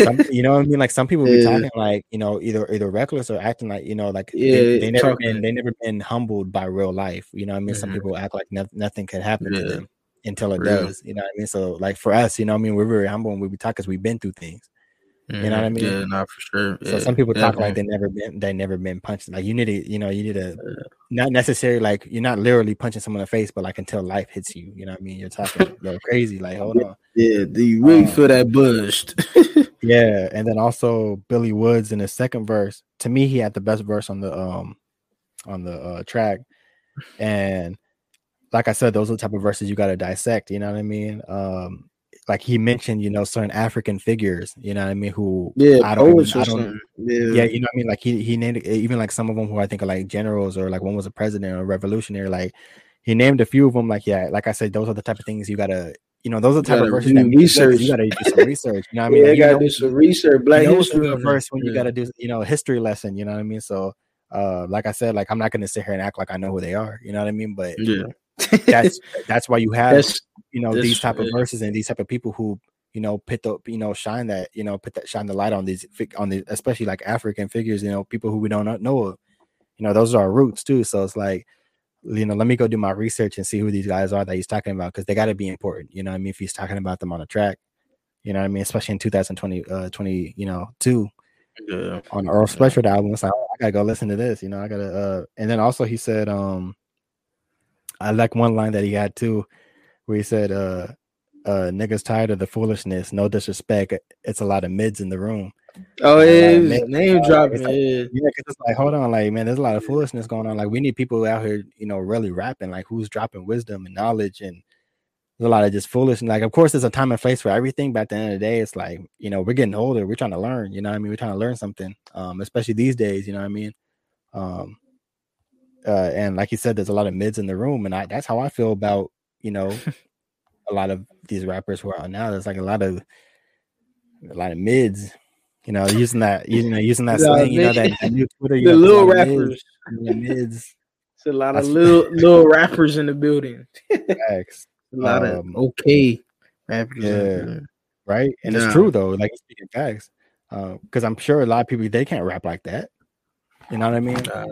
some, 0.02 0.18
you 0.32 0.42
know 0.42 0.54
what 0.54 0.62
I 0.62 0.64
mean? 0.64 0.80
Like 0.80 0.90
some 0.90 1.06
people 1.06 1.28
yeah. 1.28 1.36
be 1.36 1.44
talking 1.44 1.70
like 1.76 2.04
you 2.10 2.18
know 2.18 2.40
either 2.42 2.68
either 2.72 2.90
reckless 2.90 3.30
or 3.30 3.40
acting 3.40 3.68
like 3.68 3.84
you 3.84 3.94
know 3.94 4.10
like 4.10 4.32
yeah, 4.34 4.56
they, 4.56 4.78
they 4.80 4.90
never 4.90 5.14
been 5.14 5.40
they 5.40 5.52
never 5.52 5.72
been 5.80 6.00
humbled 6.00 6.50
by 6.50 6.64
real 6.64 6.92
life. 6.92 7.28
You 7.32 7.46
know 7.46 7.52
what 7.52 7.58
I 7.58 7.60
mean? 7.60 7.74
Mm-hmm. 7.76 7.80
Some 7.80 7.92
people 7.92 8.16
act 8.16 8.34
like 8.34 8.48
no, 8.50 8.66
nothing 8.72 9.06
could 9.06 9.22
happen 9.22 9.54
yeah. 9.54 9.60
to 9.60 9.68
them 9.68 9.88
until 10.24 10.52
it 10.52 10.60
real. 10.60 10.86
does. 10.86 11.00
You 11.04 11.14
know 11.14 11.22
what 11.22 11.30
I 11.36 11.38
mean? 11.38 11.46
So 11.46 11.74
like 11.74 11.96
for 11.96 12.12
us, 12.12 12.40
you 12.40 12.44
know 12.44 12.54
what 12.54 12.58
I 12.58 12.62
mean? 12.62 12.74
We're 12.74 12.86
very 12.86 13.06
humble 13.06 13.30
and 13.30 13.40
we 13.40 13.56
talk 13.56 13.76
because 13.76 13.86
we've 13.86 14.02
been 14.02 14.18
through 14.18 14.32
things. 14.32 14.68
Mm-hmm. 15.32 15.44
You 15.44 15.50
know 15.50 15.56
what 15.56 15.64
I 15.64 15.68
mm-hmm. 15.68 15.74
mean? 15.74 16.00
Yeah, 16.00 16.04
not 16.06 16.28
for 16.28 16.40
sure. 16.40 16.78
So 16.84 16.98
some 16.98 17.16
people 17.16 17.32
talk 17.32 17.56
like 17.56 17.74
they 17.74 17.82
never 17.82 18.10
been 18.10 18.38
they 18.40 18.52
never 18.52 18.76
been 18.76 19.00
punched. 19.00 19.30
Like 19.30 19.44
you 19.44 19.54
need 19.54 19.64
to, 19.66 19.90
you 19.90 19.98
know, 19.98 20.10
you 20.10 20.22
need 20.22 20.34
to 20.34 20.56
not 21.10 21.32
necessarily 21.32 21.80
like 21.80 22.06
you're 22.10 22.20
not 22.20 22.38
literally 22.38 22.74
punching 22.74 23.00
someone 23.00 23.20
in 23.20 23.22
the 23.22 23.28
face, 23.28 23.50
but 23.50 23.64
like 23.64 23.78
until 23.78 24.02
life 24.02 24.28
hits 24.30 24.54
you. 24.54 24.70
You 24.74 24.84
know 24.84 24.92
what 24.92 25.00
I 25.00 25.04
mean? 25.04 25.18
You're 25.18 25.30
talking 25.30 25.62
a 25.62 25.76
little 25.80 26.00
crazy. 26.00 26.38
Like 26.38 26.58
hold 26.58 26.82
on. 26.82 26.94
Yeah, 27.16 27.44
do 27.50 27.64
you 27.64 27.82
really 27.82 28.04
um, 28.04 28.10
feel 28.10 28.28
that 28.28 28.52
burst? 28.52 29.14
yeah, 29.82 30.28
and 30.32 30.46
then 30.46 30.58
also 30.58 31.16
Billy 31.28 31.52
Woods 31.52 31.90
in 31.90 32.00
the 32.00 32.08
second 32.08 32.46
verse. 32.46 32.82
To 32.98 33.08
me, 33.08 33.26
he 33.26 33.38
had 33.38 33.54
the 33.54 33.60
best 33.60 33.82
verse 33.82 34.10
on 34.10 34.20
the 34.20 34.36
um 34.38 34.76
on 35.46 35.64
the 35.64 35.72
uh, 35.72 36.02
track, 36.06 36.40
and 37.18 37.78
like 38.52 38.68
I 38.68 38.72
said, 38.72 38.92
those 38.92 39.10
are 39.10 39.14
the 39.14 39.18
type 39.18 39.32
of 39.32 39.40
verses 39.40 39.70
you 39.70 39.74
got 39.74 39.86
to 39.86 39.96
dissect. 39.96 40.50
You 40.50 40.58
know 40.58 40.70
what 40.70 40.78
I 40.78 40.82
mean? 40.82 41.22
Um, 41.28 41.88
like 42.28 42.42
he 42.42 42.58
mentioned, 42.58 43.02
you 43.02 43.10
know, 43.10 43.24
certain 43.24 43.50
African 43.50 43.98
figures, 43.98 44.54
you 44.58 44.74
know 44.74 44.84
what 44.84 44.90
I 44.90 44.94
mean, 44.94 45.12
who 45.12 45.52
yeah, 45.56 45.80
I 45.84 45.94
don't, 45.94 46.36
I 46.36 46.44
don't 46.44 46.80
yeah. 46.96 47.42
yeah, 47.42 47.44
you 47.44 47.60
know 47.60 47.66
what 47.72 47.74
I 47.74 47.76
mean. 47.76 47.86
Like 47.86 48.00
he 48.00 48.22
he 48.22 48.36
named 48.36 48.58
even 48.58 48.98
like 48.98 49.12
some 49.12 49.28
of 49.28 49.36
them 49.36 49.48
who 49.48 49.58
I 49.58 49.66
think 49.66 49.82
are 49.82 49.86
like 49.86 50.06
generals 50.06 50.56
or 50.56 50.70
like 50.70 50.82
one 50.82 50.94
was 50.94 51.06
a 51.06 51.10
president 51.10 51.52
or 51.52 51.60
a 51.60 51.64
revolutionary. 51.64 52.28
Like 52.28 52.54
he 53.02 53.14
named 53.14 53.40
a 53.40 53.46
few 53.46 53.66
of 53.66 53.74
them. 53.74 53.88
Like 53.88 54.06
yeah, 54.06 54.28
like 54.30 54.46
I 54.46 54.52
said, 54.52 54.72
those 54.72 54.88
are 54.88 54.94
the 54.94 55.02
type 55.02 55.18
of 55.18 55.24
things 55.24 55.48
you 55.48 55.56
gotta. 55.56 55.94
You 56.22 56.30
know, 56.30 56.40
those 56.40 56.56
are 56.56 56.62
the 56.62 56.68
type 56.68 56.80
of 56.80 56.88
verses 56.88 57.12
that 57.12 57.26
research. 57.26 57.80
You 57.80 57.88
gotta 57.88 58.08
do 58.08 58.30
some 58.30 58.46
research. 58.46 58.86
You 58.90 58.96
know 58.96 59.02
what 59.02 59.06
I 59.06 59.10
mean? 59.10 59.20
Yeah, 59.20 59.28
like, 59.28 59.36
you 59.36 59.44
gotta 59.44 59.58
do 59.58 59.68
some 59.68 59.92
research. 59.92 60.44
Black 60.46 60.62
you 60.62 60.68
know, 60.70 60.76
history 60.76 61.22
first 61.22 61.52
when 61.52 61.62
yeah. 61.62 61.68
you 61.68 61.74
gotta 61.74 61.92
do, 61.92 62.10
you 62.16 62.28
know, 62.28 62.40
history 62.40 62.80
lesson. 62.80 63.14
You 63.18 63.26
know 63.26 63.32
what 63.32 63.40
I 63.40 63.42
mean? 63.42 63.60
So, 63.60 63.92
uh, 64.32 64.66
like 64.70 64.86
I 64.86 64.92
said, 64.92 65.14
like 65.14 65.30
I'm 65.30 65.36
not 65.36 65.50
gonna 65.50 65.68
sit 65.68 65.84
here 65.84 65.92
and 65.92 66.00
act 66.00 66.16
like 66.16 66.30
I 66.30 66.38
know 66.38 66.50
who 66.50 66.62
they 66.62 66.74
are. 66.74 66.98
You 67.04 67.12
know 67.12 67.18
what 67.18 67.28
I 67.28 67.32
mean? 67.32 67.54
But 67.54 67.74
yeah, 67.78 68.04
that's 68.66 68.98
that's 69.26 69.48
why 69.48 69.58
you 69.58 69.70
have 69.72 69.94
that's, 69.94 70.20
you 70.50 70.60
know 70.60 70.72
these 70.72 71.00
type 71.00 71.18
of 71.18 71.28
verses 71.32 71.62
and 71.62 71.74
these 71.74 71.86
type 71.86 72.00
of 72.00 72.08
people 72.08 72.32
who 72.32 72.58
you 72.92 73.00
know 73.00 73.18
put 73.18 73.42
the 73.42 73.58
you 73.66 73.78
know 73.78 73.92
shine 73.92 74.28
that 74.28 74.48
you 74.54 74.64
know 74.64 74.78
put 74.78 74.94
that 74.94 75.08
shine 75.08 75.26
the 75.26 75.34
light 75.34 75.52
on 75.52 75.64
these 75.64 75.84
on 76.16 76.28
the 76.28 76.42
especially 76.46 76.86
like 76.86 77.02
African 77.04 77.48
figures 77.48 77.82
you 77.82 77.90
know 77.90 78.04
people 78.04 78.30
who 78.30 78.38
we 78.38 78.48
don't 78.48 78.82
know 78.82 79.02
of. 79.04 79.18
You 79.76 79.84
know 79.84 79.92
those 79.92 80.14
are 80.14 80.22
our 80.22 80.32
roots 80.32 80.62
too. 80.62 80.84
So 80.84 81.02
it's 81.02 81.16
like 81.16 81.46
you 82.04 82.24
know 82.24 82.34
let 82.34 82.46
me 82.46 82.56
go 82.56 82.68
do 82.68 82.76
my 82.76 82.92
research 82.92 83.36
and 83.36 83.46
see 83.46 83.58
who 83.58 83.70
these 83.70 83.86
guys 83.86 84.12
are 84.12 84.24
that 84.24 84.36
he's 84.36 84.46
talking 84.46 84.72
about 84.72 84.92
because 84.92 85.04
they 85.06 85.14
got 85.14 85.26
to 85.26 85.34
be 85.34 85.48
important 85.48 85.94
you 85.94 86.02
know 86.02 86.12
I 86.12 86.18
mean 86.18 86.28
if 86.28 86.38
he's 86.38 86.52
talking 86.52 86.78
about 86.78 87.00
them 87.00 87.12
on 87.12 87.20
a 87.20 87.26
track. 87.26 87.58
You 88.22 88.32
know 88.32 88.40
I 88.40 88.48
mean? 88.48 88.62
Especially 88.62 88.92
in 88.92 88.98
2020 89.00 89.64
uh 89.66 89.90
20 89.90 90.34
you 90.36 90.46
know 90.46 90.68
two. 90.80 91.08
Yeah. 91.68 92.00
on 92.10 92.28
Earl 92.28 92.46
Sweatshirt 92.46 92.84
album 92.84 93.12
it's 93.12 93.22
like 93.22 93.32
oh, 93.32 93.46
I 93.54 93.56
gotta 93.60 93.72
go 93.72 93.82
listen 93.82 94.08
to 94.08 94.16
this 94.16 94.42
you 94.42 94.48
know 94.48 94.60
I 94.60 94.66
gotta 94.66 94.92
uh 94.92 95.24
and 95.36 95.48
then 95.48 95.60
also 95.60 95.84
he 95.84 95.96
said 95.96 96.28
um 96.28 96.74
I 98.00 98.10
like 98.10 98.34
one 98.34 98.54
line 98.54 98.72
that 98.72 98.84
he 98.84 98.92
had 98.92 99.16
too 99.16 99.46
where 100.06 100.16
he 100.16 100.22
said 100.22 100.52
uh 100.52 100.88
uh 101.46 101.70
niggas 101.70 102.04
tired 102.04 102.30
of 102.30 102.38
the 102.38 102.46
foolishness. 102.46 103.12
No 103.12 103.28
disrespect. 103.28 103.94
It's 104.22 104.40
a 104.40 104.44
lot 104.44 104.64
of 104.64 104.70
mids 104.70 105.00
in 105.00 105.08
the 105.08 105.18
room. 105.18 105.52
Oh 106.02 106.20
yeah, 106.20 106.58
like, 106.58 106.86
name 106.86 107.18
uh, 107.18 107.26
dropping. 107.26 107.62
Like, 107.62 107.74
yeah, 107.74 108.04
because 108.12 108.44
it's 108.46 108.60
like, 108.66 108.76
hold 108.76 108.94
on, 108.94 109.10
like 109.10 109.32
man, 109.32 109.46
there's 109.46 109.58
a 109.58 109.62
lot 109.62 109.76
of 109.76 109.84
foolishness 109.84 110.26
going 110.26 110.46
on. 110.46 110.56
Like 110.56 110.70
we 110.70 110.80
need 110.80 110.96
people 110.96 111.24
out 111.24 111.44
here, 111.44 111.64
you 111.76 111.86
know, 111.86 111.98
really 111.98 112.30
rapping. 112.30 112.70
Like 112.70 112.86
who's 112.88 113.08
dropping 113.08 113.46
wisdom 113.46 113.86
and 113.86 113.94
knowledge 113.94 114.40
and 114.40 114.62
there's 115.38 115.46
a 115.46 115.50
lot 115.50 115.64
of 115.64 115.72
just 115.72 115.88
foolishness. 115.88 116.28
Like, 116.28 116.42
of 116.42 116.52
course, 116.52 116.72
there's 116.72 116.84
a 116.84 116.90
time 116.90 117.10
and 117.10 117.20
place 117.20 117.40
for 117.40 117.48
everything. 117.48 117.92
But 117.92 118.02
at 118.02 118.08
the 118.10 118.16
end 118.16 118.34
of 118.34 118.40
the 118.40 118.46
day, 118.46 118.60
it's 118.60 118.76
like, 118.76 119.00
you 119.18 119.30
know, 119.30 119.42
we're 119.42 119.54
getting 119.54 119.74
older. 119.74 120.06
We're 120.06 120.14
trying 120.14 120.30
to 120.30 120.38
learn. 120.38 120.72
You 120.72 120.80
know 120.80 120.92
I 120.92 120.98
mean? 120.98 121.10
We're 121.10 121.16
trying 121.16 121.32
to 121.32 121.38
learn 121.38 121.56
something. 121.56 121.94
Um, 122.14 122.40
especially 122.40 122.74
these 122.74 122.94
days. 122.94 123.26
You 123.26 123.32
know 123.32 123.40
what 123.40 123.46
I 123.46 123.48
mean? 123.48 123.72
Um, 124.32 124.76
uh, 125.86 126.10
and 126.14 126.36
like 126.36 126.50
you 126.52 126.58
said, 126.58 126.76
there's 126.76 126.88
a 126.88 126.92
lot 126.94 127.06
of 127.06 127.14
mids 127.14 127.38
in 127.38 127.46
the 127.46 127.56
room, 127.56 127.86
and 127.86 127.94
I 127.94 128.06
that's 128.06 128.26
how 128.26 128.38
I 128.38 128.48
feel 128.48 128.72
about 128.72 129.10
you 129.40 129.50
know, 129.50 129.70
a 130.70 130.74
lot 130.74 130.90
of 130.90 131.04
these 131.28 131.44
rappers 131.44 131.80
who 131.80 131.90
are 131.90 132.00
out 132.00 132.10
now, 132.10 132.30
there's 132.30 132.46
like 132.46 132.56
a 132.56 132.62
lot 132.62 132.82
of 132.82 133.02
a 134.30 134.34
lot 134.34 134.52
of 134.52 134.58
mids, 134.58 135.10
you 135.66 135.72
know, 135.72 135.86
using 135.88 136.20
that, 136.20 136.48
you 136.48 136.70
know, 136.70 136.78
using 136.78 137.06
that 137.06 137.20
slang, 137.20 137.52
you 137.52 137.62
know, 137.62 137.72
that, 137.72 137.92
that 138.00 138.12
new 138.12 138.26
Twitter, 138.38 138.56
you 138.56 138.68
the 138.68 138.72
know, 138.74 138.78
little 138.78 139.06
mids, 139.06 139.18
rappers. 139.18 139.64
you 140.00 140.14
mids, 140.14 140.74
It's 141.16 141.26
a 141.26 141.32
lot 141.32 141.52
That's- 141.52 141.66
of 141.68 141.72
little 141.74 142.10
little 142.12 142.46
rappers 142.48 142.96
in 142.96 143.06
the 143.06 143.14
building. 143.14 143.66
facts, 144.28 144.66
A 144.92 144.96
lot 144.96 145.26
Um, 145.26 145.54
of 145.54 145.62
okay 145.80 146.20
rappers. 146.68 147.04
yeah. 147.04 147.58
right? 148.06 148.30
And 148.44 148.56
it's 148.56 148.72
true 148.72 148.90
though, 148.90 149.10
like 149.10 149.30
speaking 149.36 149.68
facts, 149.72 150.08
because 150.50 151.04
I'm 151.04 151.16
sure 151.16 151.42
a 151.42 151.46
lot 151.46 151.60
of 151.60 151.66
people 151.66 151.86
they 151.88 152.04
can't 152.06 152.24
rap 152.24 152.44
like 152.46 152.62
that. 152.62 152.88
You 153.70 153.76
know 153.78 153.86
what 153.90 153.96
I 153.96 154.00
mean? 154.00 154.14
Nah, 154.22 154.46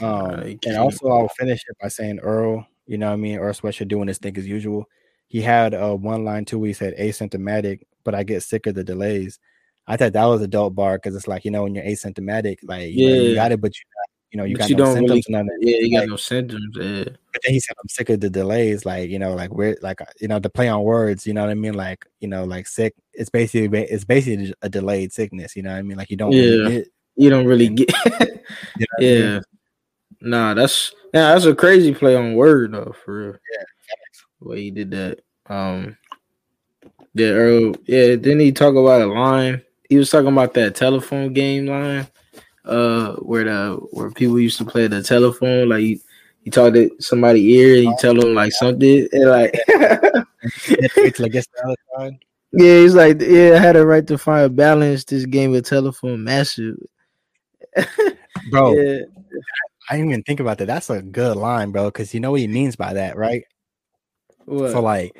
Um, 0.00 0.58
and 0.66 0.76
also, 0.76 1.08
I'll 1.08 1.28
finish 1.28 1.60
it 1.68 1.76
by 1.80 1.88
saying 1.88 2.18
Earl, 2.20 2.66
you 2.86 2.98
know 2.98 3.06
what 3.08 3.12
I 3.14 3.16
mean? 3.16 3.38
Earl 3.38 3.52
Sweatshirt 3.54 3.88
doing 3.88 4.08
his 4.08 4.18
thing 4.18 4.36
as 4.36 4.46
usual. 4.46 4.86
He 5.28 5.40
had 5.40 5.74
uh, 5.74 5.94
one 5.94 6.24
line 6.24 6.44
too 6.44 6.58
where 6.58 6.68
he 6.68 6.72
said 6.74 6.96
asymptomatic, 6.98 7.82
but 8.04 8.14
I 8.14 8.22
get 8.22 8.42
sick 8.42 8.66
of 8.66 8.74
the 8.74 8.84
delays. 8.84 9.38
I 9.86 9.96
thought 9.96 10.12
that 10.12 10.24
was 10.24 10.42
a 10.42 10.46
dope 10.48 10.74
bar 10.74 10.96
because 10.98 11.16
it's 11.16 11.26
like, 11.28 11.44
you 11.44 11.50
know, 11.50 11.62
when 11.64 11.74
you're 11.74 11.84
asymptomatic, 11.84 12.58
like, 12.64 12.90
you, 12.92 13.08
know, 13.08 13.22
you 13.22 13.34
got 13.34 13.50
it, 13.52 13.60
but 13.60 13.72
you, 13.74 13.82
got, 13.94 14.08
you 14.30 14.38
know, 14.38 14.44
you 14.44 14.54
But 14.56 14.60
got 14.60 14.70
you 14.70 14.76
no 14.76 14.94
symptoms. 14.94 15.26
really- 15.28 15.48
yeah, 15.60 15.76
you 15.78 15.90
got 15.92 16.00
like- 16.00 16.08
no 16.10 16.16
symptoms. 16.16 16.76
Yeah. 16.78 17.04
But 17.32 17.40
then 17.44 17.54
he 17.54 17.60
said, 17.60 17.74
I'm 17.82 17.88
sick 17.88 18.10
of 18.10 18.20
the 18.20 18.30
delays. 18.30 18.84
Like, 18.84 19.08
you 19.10 19.18
know, 19.18 19.34
like, 19.34 19.50
we're 19.52 19.76
like, 19.82 20.00
uh, 20.02 20.06
you 20.20 20.28
know, 20.28 20.38
the 20.38 20.50
play 20.50 20.68
on 20.68 20.82
words, 20.82 21.26
you 21.26 21.32
know 21.34 21.40
what 21.40 21.50
I 21.50 21.54
mean? 21.54 21.74
Like, 21.74 22.04
you 22.20 22.28
know, 22.28 22.44
like 22.44 22.66
sick, 22.66 22.94
it's 23.14 23.30
basically, 23.30 23.80
it's 23.84 24.04
basically 24.04 24.52
a 24.62 24.68
delayed 24.68 25.12
sickness, 25.12 25.56
you 25.56 25.62
know 25.62 25.70
what 25.72 25.78
I 25.78 25.82
mean? 25.82 25.96
Like, 25.96 26.10
you 26.10 26.16
don't 26.16 26.30
really 26.30 26.62
Yeah. 26.62 26.68
get, 26.80 26.88
You 27.16 27.30
don't 27.30 27.46
really 27.46 27.68
get. 27.70 27.88
you 28.20 28.20
know 28.20 28.86
what 28.98 28.98
I 28.98 29.00
mean? 29.00 29.42
Nah, 30.22 30.54
that's 30.54 30.94
yeah, 31.12 31.32
that's 31.32 31.44
a 31.44 31.54
crazy 31.54 31.94
play 31.94 32.16
on 32.16 32.34
word 32.34 32.72
though, 32.72 32.94
for 33.04 33.14
real. 33.14 33.32
Yeah, 33.32 33.64
The 34.40 34.48
way 34.48 34.62
he 34.62 34.70
did 34.70 34.90
that. 34.92 35.20
Um 35.46 35.96
yeah, 37.14 37.28
Earl, 37.28 37.74
yeah, 37.84 38.16
didn't 38.16 38.40
he 38.40 38.52
talk 38.52 38.74
about 38.74 39.02
a 39.02 39.06
line? 39.06 39.62
He 39.88 39.98
was 39.98 40.10
talking 40.10 40.32
about 40.32 40.54
that 40.54 40.74
telephone 40.74 41.34
game 41.34 41.66
line, 41.66 42.06
uh, 42.64 43.12
where 43.16 43.44
the 43.44 43.76
where 43.90 44.10
people 44.10 44.40
used 44.40 44.56
to 44.58 44.64
play 44.64 44.86
the 44.86 45.02
telephone, 45.02 45.68
like 45.68 45.82
you, 45.82 46.00
you 46.44 46.50
talk 46.50 46.72
to 46.72 46.90
somebody 47.00 47.52
ear 47.52 47.74
and 47.74 47.84
you 47.84 47.96
tell 47.98 48.14
them 48.14 48.34
like 48.34 48.52
something 48.52 49.06
and 49.12 49.28
like 49.28 49.52
Wait 50.42 51.14
till 51.14 51.26
it 51.26 51.32
the 51.32 51.76
other. 51.98 52.18
Yeah, 52.52 52.80
he's 52.80 52.94
like, 52.94 53.20
yeah, 53.20 53.52
I 53.54 53.58
had 53.58 53.76
a 53.76 53.86
right 53.86 54.06
to 54.06 54.18
find 54.18 54.44
a 54.44 54.48
balance. 54.48 55.04
This 55.04 55.24
game 55.24 55.54
of 55.54 55.64
telephone 55.64 56.24
massive. 56.24 56.76
Bro, 58.50 58.74
Yeah, 58.74 58.98
I 59.90 59.96
didn't 59.96 60.10
even 60.10 60.22
think 60.22 60.40
about 60.40 60.58
that. 60.58 60.66
That's 60.66 60.90
a 60.90 61.02
good 61.02 61.36
line, 61.36 61.72
bro, 61.72 61.86
because 61.86 62.14
you 62.14 62.20
know 62.20 62.30
what 62.32 62.40
he 62.40 62.48
means 62.48 62.76
by 62.76 62.94
that, 62.94 63.16
right? 63.16 63.44
what? 64.44 64.72
So 64.72 64.80
like 64.80 65.16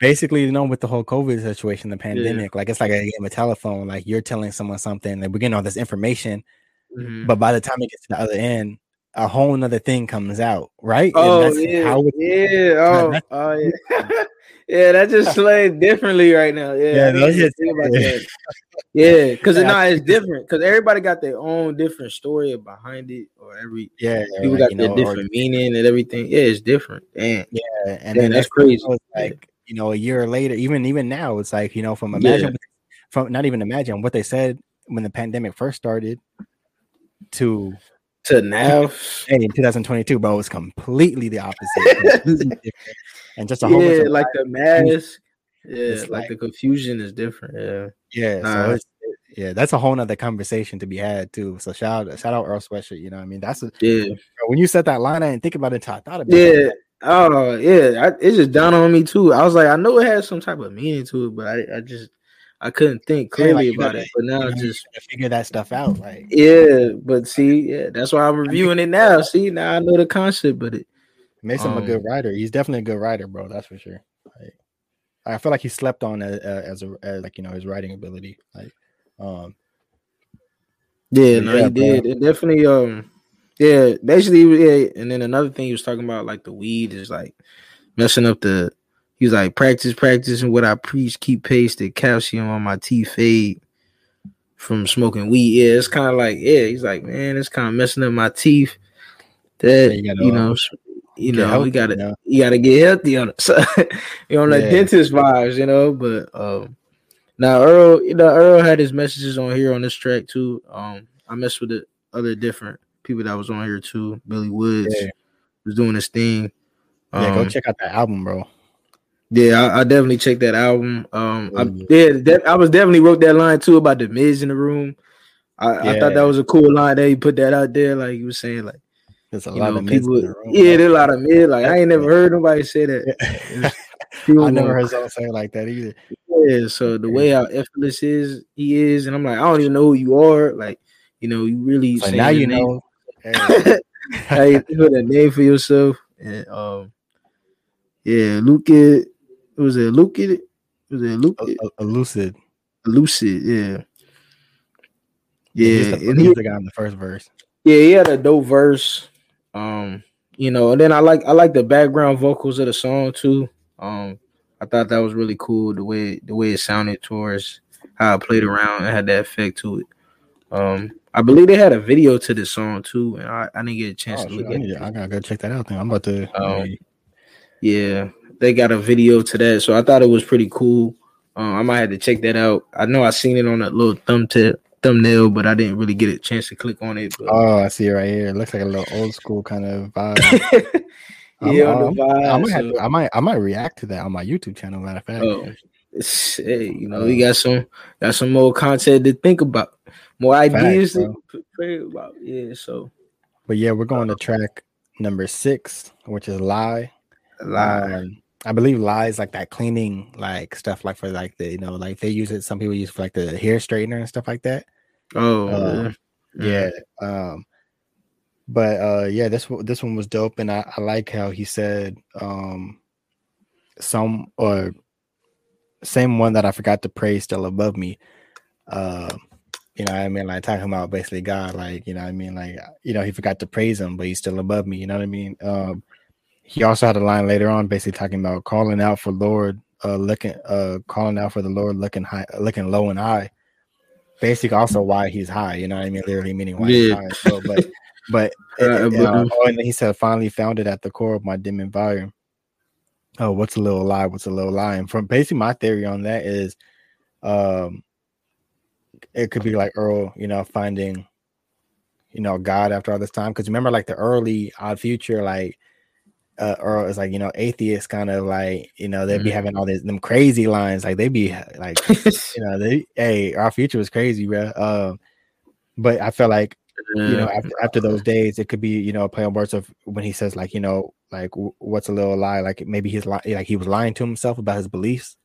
basically, 0.00 0.44
you 0.44 0.52
know, 0.52 0.64
with 0.64 0.80
the 0.80 0.86
whole 0.86 1.04
COVID 1.04 1.42
situation, 1.42 1.90
the 1.90 1.96
pandemic, 1.96 2.54
like 2.54 2.68
it's 2.68 2.80
like 2.80 2.90
a 2.90 3.00
game 3.10 3.24
of 3.24 3.30
telephone. 3.30 3.86
Like 3.88 4.06
you're 4.06 4.20
telling 4.20 4.52
someone 4.52 4.78
something, 4.78 5.20
like 5.20 5.30
we're 5.30 5.38
getting 5.38 5.54
all 5.54 5.62
this 5.62 5.76
information, 5.76 6.42
Mhm. 6.98 7.26
but 7.26 7.38
by 7.38 7.52
the 7.52 7.60
time 7.60 7.76
it 7.80 7.90
gets 7.90 8.02
to 8.02 8.08
the 8.10 8.20
other 8.20 8.32
end, 8.34 8.78
a 9.16 9.28
whole 9.28 9.56
nother 9.56 9.78
thing 9.78 10.06
comes 10.06 10.40
out, 10.40 10.70
right? 10.82 11.12
And 11.14 11.14
Oh 11.14 11.40
that's 11.40 11.58
yeah, 11.58 11.82
how 11.84 12.02
it- 12.06 12.14
yeah, 12.16 12.74
oh, 12.78 13.20
oh 13.30 13.52
yeah, 13.52 13.70
yeah. 14.68 14.92
That 14.92 15.10
just 15.10 15.34
slayed 15.34 15.80
differently 15.80 16.32
right 16.32 16.54
now. 16.54 16.72
Yeah, 16.72 16.92
Yeah, 16.94 17.02
I 17.08 17.12
didn't 17.12 17.20
those 17.20 17.30
even 17.30 17.40
hits- 17.44 17.54
think 17.58 17.72
about 17.72 17.92
that. 17.92 18.26
Yeah, 18.92 19.30
because 19.32 19.56
Yeah, 19.56 19.62
it's 19.62 19.70
I 19.70 19.72
not 19.72 19.92
it's 19.92 20.00
different. 20.02 20.46
Because 20.48 20.64
everybody 20.64 21.00
got 21.00 21.20
their 21.20 21.38
own 21.38 21.76
different 21.76 22.12
story 22.12 22.56
behind 22.56 23.10
it, 23.10 23.28
or 23.40 23.56
every 23.58 23.90
yeah, 23.98 24.24
people 24.36 24.50
like, 24.52 24.58
got 24.58 24.76
their 24.76 24.88
know, 24.88 24.92
or- 24.94 24.96
different 24.96 25.30
meaning 25.32 25.76
and 25.76 25.86
everything. 25.86 26.26
Yeah, 26.26 26.40
it's 26.40 26.60
different. 26.60 27.04
Damn. 27.16 27.46
yeah, 27.50 27.62
and 28.00 28.16
Yeah, 28.16 28.22
then 28.22 28.30
that's 28.32 28.48
crazy. 28.48 28.82
Yeah. 28.88 28.96
like 29.14 29.48
you 29.66 29.74
know, 29.74 29.92
a 29.92 29.96
year 29.96 30.26
later, 30.26 30.54
even 30.54 30.84
even 30.86 31.08
now, 31.08 31.38
it's 31.38 31.52
like 31.52 31.74
you 31.76 31.82
know, 31.82 31.94
from 31.94 32.12
Yeah. 32.12 32.18
imagine, 32.18 32.56
from 33.10 33.32
not 33.32 33.46
even 33.46 33.62
imagine 33.62 34.02
what 34.02 34.12
they 34.12 34.22
said 34.22 34.58
when 34.86 35.02
the 35.04 35.10
pandemic 35.10 35.54
first 35.54 35.76
started 35.76 36.20
to 37.32 37.74
To 38.26 38.40
now, 38.40 38.86
Hey, 39.26 39.36
in 39.36 39.50
2022, 39.50 40.18
bro, 40.18 40.38
it's 40.38 40.48
completely 40.48 41.28
the 41.28 41.40
opposite. 41.40 42.58
And 43.36 43.48
just 43.48 43.62
a 43.64 43.68
whole 43.68 43.82
yeah, 43.82 44.04
like 44.06 44.26
the 44.32 44.44
mask. 44.46 45.18
Yeah, 45.64 45.96
like, 46.02 46.08
like- 46.08 46.28
the 46.28 46.36
confusion 46.36 47.00
is 47.00 47.12
different. 47.12 47.54
Yeah. 47.58 47.88
yeah, 48.36 48.40
Nah. 48.40 48.76
so 48.76 48.78
yeah, 49.36 49.52
that's 49.52 49.72
a 49.72 49.78
whole 49.78 49.96
nother 49.96 50.14
conversation 50.14 50.78
to 50.78 50.86
be 50.86 50.96
had 50.98 51.32
too. 51.32 51.58
So 51.58 51.72
shout 51.72 52.08
out, 52.08 52.18
shout 52.18 52.32
out 52.32 52.44
Earl 52.46 52.60
Sweatshirt. 52.60 53.00
You 53.00 53.10
know, 53.10 53.16
what 53.16 53.24
I 53.24 53.26
mean, 53.26 53.40
that's 53.40 53.62
a, 53.64 53.72
Yeah. 53.80 54.04
bro, 54.06 54.16
when 54.46 54.58
you 54.58 54.68
said 54.68 54.84
that 54.84 55.00
line, 55.00 55.22
I 55.24 55.32
didn't 55.32 55.42
think 55.42 55.56
about 55.56 55.72
it 55.72 55.76
until 55.76 55.94
I 55.94 56.00
thought 56.00 56.20
about 56.20 56.36
Yeah. 56.36 56.68
it. 56.68 56.74
Oh, 57.02 57.56
yeah. 57.56 58.04
I, 58.04 58.08
it 58.24 58.36
just 58.36 58.52
dawned 58.52 58.74
on 58.76 58.92
me 58.92 59.02
too. 59.02 59.32
I 59.34 59.42
was 59.42 59.54
like, 59.54 59.66
I 59.66 59.74
know 59.76 59.98
it 59.98 60.06
had 60.06 60.24
some 60.24 60.40
type 60.40 60.60
of 60.60 60.72
meaning 60.72 61.04
to 61.06 61.26
it, 61.26 61.30
but 61.34 61.46
I, 61.48 61.78
I 61.78 61.80
just 61.80 62.10
I 62.64 62.70
couldn't 62.70 63.04
think 63.04 63.30
Yeah, 63.36 63.44
clearly 63.44 63.70
like, 63.70 63.76
about 63.76 63.96
it. 63.96 64.08
But 64.14 64.24
now 64.24 64.40
You, 64.40 64.46
I 64.46 64.50
know, 64.50 64.56
just 64.56 64.88
figure 65.10 65.28
that 65.28 65.46
stuff 65.46 65.70
out. 65.70 66.00
Like, 66.00 66.26
yeah. 66.30 66.88
But 66.96 67.28
see, 67.28 67.70
yeah, 67.70 67.90
that's 67.90 68.12
why 68.12 68.26
I'm 68.26 68.36
reviewing 68.36 68.78
it 68.78 68.88
now. 68.88 69.20
See, 69.20 69.50
now 69.50 69.74
I 69.74 69.78
know 69.80 69.96
the 69.98 70.06
concept, 70.06 70.58
but 70.58 70.74
it 70.74 70.86
makes 71.42 71.62
him 71.62 71.76
a 71.76 71.82
good 71.82 72.00
Um, 72.00 72.04
writer. 72.04 72.32
He's 72.32 72.50
definitely 72.50 72.80
a 72.80 72.94
good 72.94 73.00
writer, 73.00 73.26
bro. 73.26 73.48
That's 73.48 73.66
for 73.66 73.78
sure. 73.78 74.02
Like, 74.40 74.56
I 75.26 75.38
feel 75.38 75.52
like 75.52 75.60
he 75.60 75.68
slept 75.68 76.02
on 76.02 76.22
as, 76.22 76.38
as 76.38 76.82
a 76.82 76.96
as 77.02 77.22
like 77.22 77.36
you 77.36 77.44
know 77.44 77.50
his 77.50 77.66
writing 77.66 77.92
ability. 77.92 78.38
Like, 78.54 78.72
um, 79.18 79.54
yeah, 81.10 81.40
no, 81.40 81.56
yeah, 81.56 81.64
he 81.64 81.70
bro. 81.70 81.86
did. 81.86 82.06
It 82.06 82.20
definitely 82.20 82.66
um 82.66 83.10
yeah, 83.58 83.92
basically 84.04 84.42
yeah, 84.42 84.88
and 84.96 85.10
then 85.10 85.22
another 85.22 85.50
thing 85.50 85.66
he 85.66 85.72
was 85.72 85.82
talking 85.82 86.04
about 86.04 86.26
like 86.26 86.44
the 86.44 86.52
weed 86.52 86.94
is 86.94 87.10
like 87.10 87.34
messing 87.96 88.26
up 88.26 88.40
the 88.40 88.72
he 89.16 89.26
was 89.26 89.32
like 89.32 89.54
practice, 89.54 89.94
practice, 89.94 90.42
and 90.42 90.52
what 90.52 90.64
I 90.64 90.74
preach, 90.74 91.20
keep 91.20 91.44
pace, 91.44 91.76
the 91.76 91.90
calcium 91.90 92.48
on 92.48 92.62
my 92.62 92.76
teeth 92.76 93.14
fade 93.14 93.60
from 94.56 94.86
smoking 94.86 95.28
weed. 95.30 95.50
Yeah, 95.62 95.74
it's 95.78 95.88
kind 95.88 96.08
of 96.08 96.16
like, 96.16 96.38
yeah, 96.38 96.64
he's 96.66 96.82
like, 96.82 97.04
man, 97.04 97.36
it's 97.36 97.48
kind 97.48 97.68
of 97.68 97.74
messing 97.74 98.02
up 98.02 98.12
my 98.12 98.28
teeth. 98.30 98.76
That 99.58 99.90
Yeah, 99.90 99.96
you 99.96 100.02
you, 100.18 100.32
gotta, 100.32 100.32
know, 100.32 100.52
uh, 100.52 100.56
you 101.16 101.32
know, 101.32 101.46
healthy, 101.48 101.64
we 101.64 101.70
gotta 101.70 101.92
you 101.92 101.98
know? 101.98 102.14
you 102.24 102.42
gotta 102.42 102.58
get 102.58 102.82
healthy 102.86 103.16
on 103.16 103.28
it. 103.30 103.36
So 103.40 103.56
you 104.28 104.36
know, 104.38 104.44
like 104.44 104.64
Yeah. 104.64 104.70
dentist 104.70 105.12
vibes, 105.12 105.56
you 105.56 105.66
know. 105.66 105.92
But 105.92 106.28
um 106.34 106.76
now 107.38 107.62
Earl, 107.62 108.02
you 108.02 108.14
know, 108.14 108.28
Earl 108.28 108.62
had 108.62 108.78
his 108.78 108.92
messages 108.92 109.38
on 109.38 109.54
here 109.54 109.72
on 109.74 109.82
this 109.82 109.94
track 109.94 110.26
too. 110.26 110.62
Um, 110.68 111.06
I 111.28 111.34
messed 111.34 111.60
with 111.60 111.70
the 111.70 111.84
other 112.12 112.34
different 112.34 112.80
people 113.04 113.24
that 113.24 113.34
was 113.34 113.50
on 113.50 113.64
here 113.64 113.80
too. 113.80 114.20
Billy 114.26 114.50
Woods 114.50 114.94
Yeah. 115.00 115.10
was 115.64 115.74
doing 115.74 115.94
his 115.94 116.08
thing. 116.08 116.50
yeah, 117.12 117.30
go 117.30 117.42
Um, 117.42 117.48
check 117.48 117.66
out 117.68 117.76
that 117.80 117.92
album, 117.94 118.24
bro. 118.24 118.44
Yeah, 119.30 119.62
I, 119.62 119.80
I 119.80 119.84
definitely 119.84 120.18
checked 120.18 120.40
that 120.40 120.54
album. 120.54 121.06
Um, 121.12 121.52
I, 121.56 121.62
Yeah. 121.64 121.86
yeah, 121.88 122.12
that, 122.22 122.42
I 122.46 122.54
was 122.56 122.70
definitely 122.70 123.00
wrote 123.00 123.20
that 123.20 123.34
line 123.34 123.60
too 123.60 123.76
about 123.76 123.98
the 123.98 124.08
mids 124.08 124.42
in 124.42 124.48
the 124.48 124.54
room. 124.54 124.96
I, 125.58 125.90
I 125.90 126.00
thought 126.00 126.14
that 126.14 126.22
was 126.22 126.38
a 126.38 126.44
cool 126.44 126.72
line 126.72 126.96
that 126.96 127.08
he 127.08 127.16
put 127.16 127.36
that 127.36 127.54
out 127.54 127.72
there. 127.72 127.94
Like 127.94 128.18
you 128.18 128.26
was 128.26 128.38
saying, 128.38 128.64
like 128.64 128.80
There's 129.30 129.46
a 129.46 129.50
lot 129.52 129.72
know, 129.72 129.78
of 129.78 129.86
people. 129.86 130.16
in 130.16 130.22
the 130.22 130.28
room. 130.28 130.54
Yeah, 130.54 130.76
there's 130.76 130.90
a 130.90 130.94
lot 130.94 131.10
of 131.10 131.20
mid. 131.20 131.48
Like 131.48 131.66
I 131.66 131.78
ain't 131.78 131.88
never 131.88 132.04
heard 132.04 132.32
nobody 132.32 132.62
say 132.64 132.86
that. 132.86 133.72
I 134.40 134.50
never 134.50 134.74
heard 134.74 134.88
someone 134.88 135.10
say 135.10 135.24
it 135.24 135.32
like 135.32 135.52
that 135.52 135.68
either. 135.68 135.94
Yeah, 136.28 136.66
so 136.68 136.98
the 136.98 137.08
way 137.08 137.30
how 137.30 137.44
effortless 137.44 138.02
is 138.02 138.44
he 138.56 138.74
is, 138.76 139.06
and 139.06 139.14
I'm 139.14 139.24
like, 139.24 139.38
I 139.38 139.42
don't 139.42 139.60
even 139.60 139.72
know 139.72 139.84
who 139.84 139.94
you 139.94 140.18
are. 140.20 140.52
Like, 140.52 140.80
you 141.20 141.28
know, 141.28 141.44
you 141.44 141.58
really 141.58 141.98
So 141.98 142.10
now 142.10 142.28
you 142.28 142.46
name. 142.46 142.66
know. 142.66 142.84
Hey, 143.22 143.78
how 144.26 144.42
you 144.42 144.60
put 144.76 144.92
a 144.92 145.02
name 145.02 145.30
for 145.30 145.42
yourself. 145.42 145.96
And 146.18 146.46
um, 146.48 146.92
yeah, 148.04 148.40
Luke 148.42 148.68
it 148.68 149.08
was 149.56 149.76
it 149.76 149.92
Luke 149.92 150.18
it 150.18 150.40
was 150.90 151.02
it 151.02 151.10
a- 151.14 151.82
Elucid. 151.82 152.34
Lucid, 152.86 153.42
yeah. 153.42 153.82
he's 155.54 155.88
Yeah, 155.88 155.96
the, 155.96 156.10
and 156.10 156.18
he's 156.20 156.28
he, 156.28 156.34
the 156.34 156.42
guy 156.42 156.56
in 156.56 156.64
the 156.64 156.70
first 156.72 156.96
verse. 156.96 157.28
yeah, 157.64 157.76
he 157.76 157.90
had 157.92 158.08
a 158.08 158.16
dope 158.16 158.44
verse. 158.44 159.08
Um, 159.54 160.02
you 160.36 160.50
know, 160.50 160.72
and 160.72 160.80
then 160.80 160.92
I 160.92 160.98
like 160.98 161.24
I 161.24 161.32
like 161.32 161.54
the 161.54 161.62
background 161.62 162.18
vocals 162.18 162.58
of 162.58 162.66
the 162.66 162.72
song 162.72 163.12
too. 163.12 163.48
Um, 163.78 164.18
I 164.60 164.66
thought 164.66 164.88
that 164.88 164.98
was 164.98 165.14
really 165.14 165.36
cool 165.38 165.72
the 165.74 165.84
way 165.84 166.18
the 166.24 166.34
way 166.34 166.50
it 166.52 166.58
sounded 166.60 167.02
towards 167.02 167.60
how 167.94 168.16
it 168.16 168.22
played 168.22 168.44
around. 168.44 168.84
It 168.84 168.90
had 168.92 169.06
that 169.06 169.20
effect 169.20 169.58
to 169.58 169.78
it. 169.80 169.86
Um, 170.50 170.90
I 171.14 171.22
believe 171.22 171.46
they 171.46 171.56
had 171.56 171.72
a 171.72 171.80
video 171.80 172.18
to 172.18 172.34
this 172.34 172.50
song 172.50 172.82
too, 172.82 173.16
and 173.16 173.28
I, 173.28 173.48
I 173.54 173.62
didn't 173.62 173.78
get 173.78 173.92
a 173.92 173.94
chance 173.94 174.22
Oh, 174.22 174.28
to 174.28 174.34
look 174.34 174.46
I, 174.46 174.54
at 174.54 174.60
need 174.60 174.70
it. 174.70 174.74
to, 174.78 174.84
I 174.84 174.90
gotta 174.90 175.08
go 175.08 175.20
check 175.20 175.38
that 175.40 175.52
out. 175.52 175.68
Then 175.68 175.78
I'm 175.78 175.88
about 175.88 176.02
to. 176.04 176.42
Um, 176.42 176.68
Yeah, 177.60 178.10
they 178.44 178.52
got 178.52 178.70
a 178.72 178.78
video 178.78 179.22
to 179.22 179.38
that, 179.38 179.62
so 179.62 179.76
I 179.76 179.82
thought 179.82 180.02
it 180.02 180.08
was 180.08 180.22
pretty 180.22 180.48
cool. 180.50 180.94
Um, 181.36 181.54
I 181.56 181.62
might 181.62 181.78
have 181.78 181.90
to 181.90 181.98
check 181.98 182.20
that 182.22 182.36
out. 182.36 182.64
I 182.74 182.86
know 182.86 183.02
I 183.02 183.10
seen 183.10 183.36
it 183.36 183.46
on 183.46 183.62
a 183.62 183.70
little 183.70 183.94
thumb 184.06 184.26
tip, 184.28 184.62
thumbnail, 184.82 185.30
but 185.30 185.46
I 185.46 185.54
didn't 185.54 185.78
really 185.78 185.94
get 185.94 186.14
a 186.14 186.18
chance 186.18 186.48
to 186.50 186.56
click 186.56 186.76
on 186.82 186.98
it. 186.98 187.14
But 187.18 187.28
oh, 187.30 187.58
I 187.58 187.68
see 187.68 187.86
it 187.86 187.92
right 187.92 188.08
here. 188.08 188.28
It 188.28 188.36
looks 188.36 188.52
like 188.54 188.62
a 188.62 188.66
little 188.66 188.86
old 189.00 189.14
school 189.14 189.42
kind 189.42 189.64
of 189.64 189.90
vibe. 189.92 190.84
Yeah, 191.42 191.64
I'm- 191.64 191.88
I 191.88 191.90
vibe. 191.92 192.40
might, 192.42 192.50
have 192.52 192.60
so- 192.62 192.72
to, 192.72 192.80
I 192.80 192.88
might, 192.88 193.10
I 193.12 193.20
might 193.20 193.34
react 193.34 193.78
to 193.80 193.86
that 193.86 194.04
on 194.06 194.12
my 194.12 194.24
YouTube 194.24 194.56
channel. 194.56 194.80
Matter 194.80 194.98
of 195.00 195.04
fact, 195.04 195.24
Oh, 195.24 195.44
hey, 196.42 196.64
you 196.70 196.88
know, 196.88 197.04
we 197.04 197.18
got 197.18 197.36
some 197.36 197.66
got 198.00 198.14
some 198.14 198.32
more 198.32 198.52
content 198.52 199.04
to 199.04 199.12
think 199.12 199.40
about, 199.42 199.74
more 200.18 200.34
ideas 200.34 200.94
Facts, 200.94 201.14
to 201.32 201.44
pray 201.54 201.78
about. 201.80 202.14
Yeah, 202.22 202.54
so 202.54 202.90
but 203.46 203.56
yeah, 203.58 203.72
we're 203.72 203.84
going 203.84 204.08
to 204.08 204.14
track 204.14 204.62
number 205.00 205.26
six, 205.26 205.92
which 206.06 206.28
is 206.28 206.40
"Lye." 206.40 206.90
lie. 207.44 207.92
Um, 207.92 208.22
I 208.44 208.52
believe 208.52 208.78
lye's 208.78 209.18
like 209.18 209.32
that 209.32 209.50
cleaning 209.50 210.12
like 210.16 210.54
stuff 210.54 210.84
like 210.84 210.96
for 210.96 211.08
like 211.10 211.36
the 211.38 211.52
you 211.52 211.58
know 211.58 211.76
like 211.76 212.00
they 212.00 212.10
use 212.10 212.30
it. 212.30 212.42
Some 212.42 212.58
people 212.58 212.74
use 212.74 212.90
for 212.90 213.02
like 213.02 213.14
the 213.14 213.36
hair 213.36 213.56
straightener 213.58 213.98
and 213.98 214.08
stuff 214.08 214.28
like 214.28 214.42
that. 214.42 214.66
Oh, 215.14 215.48
Um, 215.86 215.96
yeah. 216.38 216.70
Um, 217.00 217.44
but 218.46 218.80
uh, 218.80 219.04
yeah, 219.06 219.28
this 219.28 219.48
one 219.48 219.64
this 219.64 219.82
one 219.82 219.96
was 219.96 220.06
dope, 220.06 220.38
and 220.38 220.50
I, 220.50 220.70
I 220.76 220.80
like 220.80 221.08
how 221.10 221.30
he 221.30 221.44
said 221.44 221.96
um, 222.20 222.80
some 223.80 224.32
or 224.36 224.72
same 225.82 226.18
one 226.18 226.34
that 226.34 226.44
I 226.44 226.50
forgot 226.52 226.82
to 226.82 226.88
pray 226.88 227.18
still 227.20 227.46
above 227.46 227.76
me. 227.76 227.98
Uh, 228.66 229.16
you 229.76 229.84
know, 229.84 229.92
what 229.92 230.02
I 230.02 230.08
mean, 230.08 230.26
like 230.26 230.42
talking 230.42 230.64
about 230.64 230.90
basically 230.90 231.22
God, 231.22 231.54
like 231.54 231.86
you 231.86 231.94
know, 231.94 232.02
what 232.02 232.08
I 232.08 232.12
mean, 232.12 232.34
like 232.34 232.58
you 232.82 232.92
know, 232.92 233.02
he 233.02 233.12
forgot 233.12 233.38
to 233.40 233.46
praise 233.46 233.80
him, 233.80 233.96
but 233.96 234.06
he's 234.06 234.18
still 234.18 234.38
above 234.38 234.66
me. 234.66 234.76
You 234.76 234.86
know 234.86 234.94
what 234.94 235.02
I 235.02 235.06
mean? 235.06 235.36
Um, 235.42 235.82
he 236.44 236.62
also 236.62 236.86
had 236.86 236.96
a 236.96 237.00
line 237.00 237.26
later 237.26 237.48
on, 237.48 237.66
basically 237.66 237.98
talking 237.98 238.20
about 238.20 238.44
calling 238.44 238.80
out 238.80 239.00
for 239.00 239.10
Lord, 239.10 239.60
uh, 239.82 239.96
looking, 239.96 240.34
uh, 240.46 240.78
calling 240.86 241.18
out 241.18 241.32
for 241.32 241.42
the 241.42 241.48
Lord, 241.48 241.76
looking 241.76 242.04
high, 242.04 242.26
looking 242.38 242.70
low 242.70 242.90
and 242.90 242.98
high. 242.98 243.30
Basically, 244.20 244.56
also 244.56 244.80
why 244.82 245.08
he's 245.08 245.28
high. 245.28 245.56
You 245.56 245.68
know 245.68 245.76
what 245.76 245.86
I 245.86 245.90
mean? 245.90 246.02
Literally 246.06 246.34
meaning 246.34 246.58
why 246.58 246.70
he's 246.70 246.88
Yeah. 246.88 246.94
high. 246.94 247.10
So, 247.12 247.40
but 247.40 247.64
but 248.10 248.32
Uh, 248.60 248.64
uh, 248.64 249.02
uh, 249.04 249.24
oh, 249.32 249.46
and 249.46 249.60
he 249.60 249.72
said, 249.72 249.96
finally 249.96 250.28
found 250.28 250.58
it 250.58 250.66
at 250.66 250.82
the 250.82 250.90
core 250.90 251.14
of 251.14 251.24
my 251.24 251.36
dim 251.36 251.60
environment. 251.60 252.12
Oh, 253.18 253.32
what's 253.32 253.56
a 253.56 253.60
little 253.60 253.84
lie? 253.84 254.06
What's 254.06 254.26
a 254.26 254.30
little 254.30 254.52
lie? 254.52 254.76
And 254.76 254.90
from 254.90 255.06
basically 255.06 255.38
my 255.38 255.54
theory 255.54 255.84
on 255.84 256.02
that 256.02 256.24
is, 256.26 256.56
um, 257.22 257.82
it 259.14 259.30
could 259.30 259.42
be 259.42 259.56
like 259.56 259.72
Earl, 259.76 260.12
you 260.16 260.26
know, 260.26 260.44
finding, 260.44 261.06
you 262.12 262.20
know, 262.20 262.38
God 262.38 262.70
after 262.72 262.92
all 262.92 262.98
this 262.98 263.10
time. 263.10 263.30
Because 263.30 263.48
remember, 263.48 263.70
like 263.70 263.86
the 263.86 263.94
early 263.94 264.52
Odd 264.58 264.78
Future, 264.80 265.22
like 265.22 265.58
uh, 266.38 266.56
Earl 266.58 266.86
is 266.86 266.98
like, 266.98 267.12
you 267.12 267.18
know, 267.18 267.30
atheists 267.34 267.86
kind 267.86 268.10
of 268.10 268.24
like, 268.24 268.72
you 268.76 268.88
know, 268.88 269.06
they'd 269.06 269.22
be 269.22 269.30
Mhm. 269.30 269.34
having 269.34 269.56
all 269.56 269.64
these 269.64 269.82
them 269.82 269.98
crazy 269.98 270.46
lines, 270.46 270.84
like 270.84 270.96
they'd 270.96 271.12
be 271.12 271.34
like, 271.58 271.78
you 271.88 272.44
know, 272.44 272.58
they, 272.58 272.86
hey, 272.96 273.34
Odd 273.34 273.54
Future 273.54 273.78
was 273.78 273.90
crazy, 273.90 274.26
bro. 274.26 274.52
Um, 274.56 275.00
but 275.76 276.00
I 276.00 276.10
felt 276.10 276.30
like 276.30 276.56
you 276.96 277.16
know 277.16 277.28
after 277.28 277.50
after 277.62 277.80
those 277.80 278.02
days 278.02 278.38
it 278.38 278.48
could 278.48 278.60
be 278.60 278.80
you 278.80 278.92
know 278.92 279.04
a 279.04 279.08
play 279.08 279.24
on 279.24 279.32
words 279.32 279.54
of 279.54 279.72
when 279.84 280.04
he 280.04 280.10
says 280.10 280.34
like 280.34 280.52
you 280.52 280.58
know 280.60 280.92
like 281.12 281.30
what's 281.58 281.88
a 281.88 281.92
little 281.92 282.16
lie 282.16 282.40
like 282.40 282.66
maybe 282.66 282.90
he's 282.90 283.06
li- 283.06 283.20
like 283.26 283.46
he 283.46 283.56
was 283.56 283.68
lying 283.68 283.94
to 283.94 284.04
himself 284.04 284.38
about 284.38 284.56
his 284.56 284.66
beliefs 284.68 285.16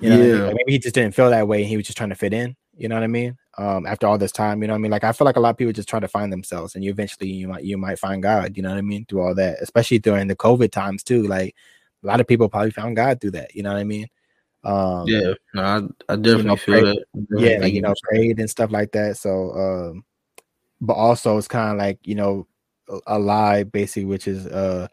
you 0.00 0.08
know 0.08 0.16
what 0.18 0.24
I 0.24 0.26
mean? 0.26 0.38
Yeah. 0.38 0.46
Like, 0.46 0.56
maybe 0.56 0.72
he 0.72 0.78
just 0.78 0.94
didn't 0.94 1.14
feel 1.14 1.30
that 1.30 1.46
way 1.46 1.60
and 1.60 1.68
he 1.68 1.76
was 1.76 1.86
just 1.86 1.98
trying 1.98 2.08
to 2.08 2.14
fit 2.16 2.32
in 2.32 2.56
you 2.76 2.88
know 2.88 2.94
what 2.96 3.04
i 3.04 3.08
mean 3.08 3.36
um 3.58 3.86
after 3.86 4.06
all 4.06 4.18
this 4.18 4.32
time 4.32 4.60
you 4.62 4.66
know 4.66 4.74
what 4.74 4.78
i 4.78 4.80
mean 4.80 4.90
like 4.90 5.04
i 5.04 5.12
feel 5.12 5.24
like 5.24 5.36
a 5.36 5.40
lot 5.40 5.50
of 5.50 5.56
people 5.56 5.72
just 5.72 5.88
try 5.88 6.00
to 6.00 6.08
find 6.08 6.32
themselves 6.32 6.74
and 6.74 6.84
you 6.84 6.90
eventually 6.90 7.28
you 7.30 7.48
might 7.48 7.64
you 7.64 7.76
might 7.76 7.98
find 7.98 8.22
god 8.22 8.56
you 8.56 8.62
know 8.62 8.70
what 8.70 8.78
i 8.78 8.82
mean 8.82 9.04
through 9.06 9.20
all 9.20 9.34
that 9.34 9.58
especially 9.60 9.98
during 9.98 10.26
the 10.26 10.36
covid 10.36 10.70
times 10.70 11.02
too 11.02 11.22
like 11.24 11.54
a 12.02 12.06
lot 12.06 12.20
of 12.20 12.26
people 12.26 12.48
probably 12.48 12.70
found 12.70 12.96
god 12.96 13.20
through 13.20 13.30
that 13.30 13.54
you 13.54 13.62
know 13.62 13.72
what 13.72 13.78
i 13.78 13.84
mean 13.84 14.08
um 14.64 15.06
yeah, 15.06 15.34
no, 15.52 15.62
I, 15.62 16.12
I 16.12 16.16
definitely 16.16 16.44
know, 16.44 16.56
feel 16.56 16.74
pray- 16.74 16.82
that. 16.82 17.04
Definitely 17.14 17.50
yeah, 17.50 17.58
like 17.58 17.74
you 17.74 17.82
know, 17.82 17.94
prayed 18.02 18.40
and 18.40 18.48
stuff 18.48 18.70
like 18.70 18.92
that. 18.92 19.16
So, 19.18 19.50
um, 19.52 20.04
but 20.80 20.94
also 20.94 21.36
it's 21.36 21.48
kind 21.48 21.72
of 21.72 21.78
like 21.78 21.98
you 22.02 22.14
know, 22.14 22.46
a, 22.88 22.98
a 23.08 23.18
lye 23.18 23.64
basically, 23.64 24.06
which 24.06 24.26
is 24.26 24.46
uh, 24.46 24.88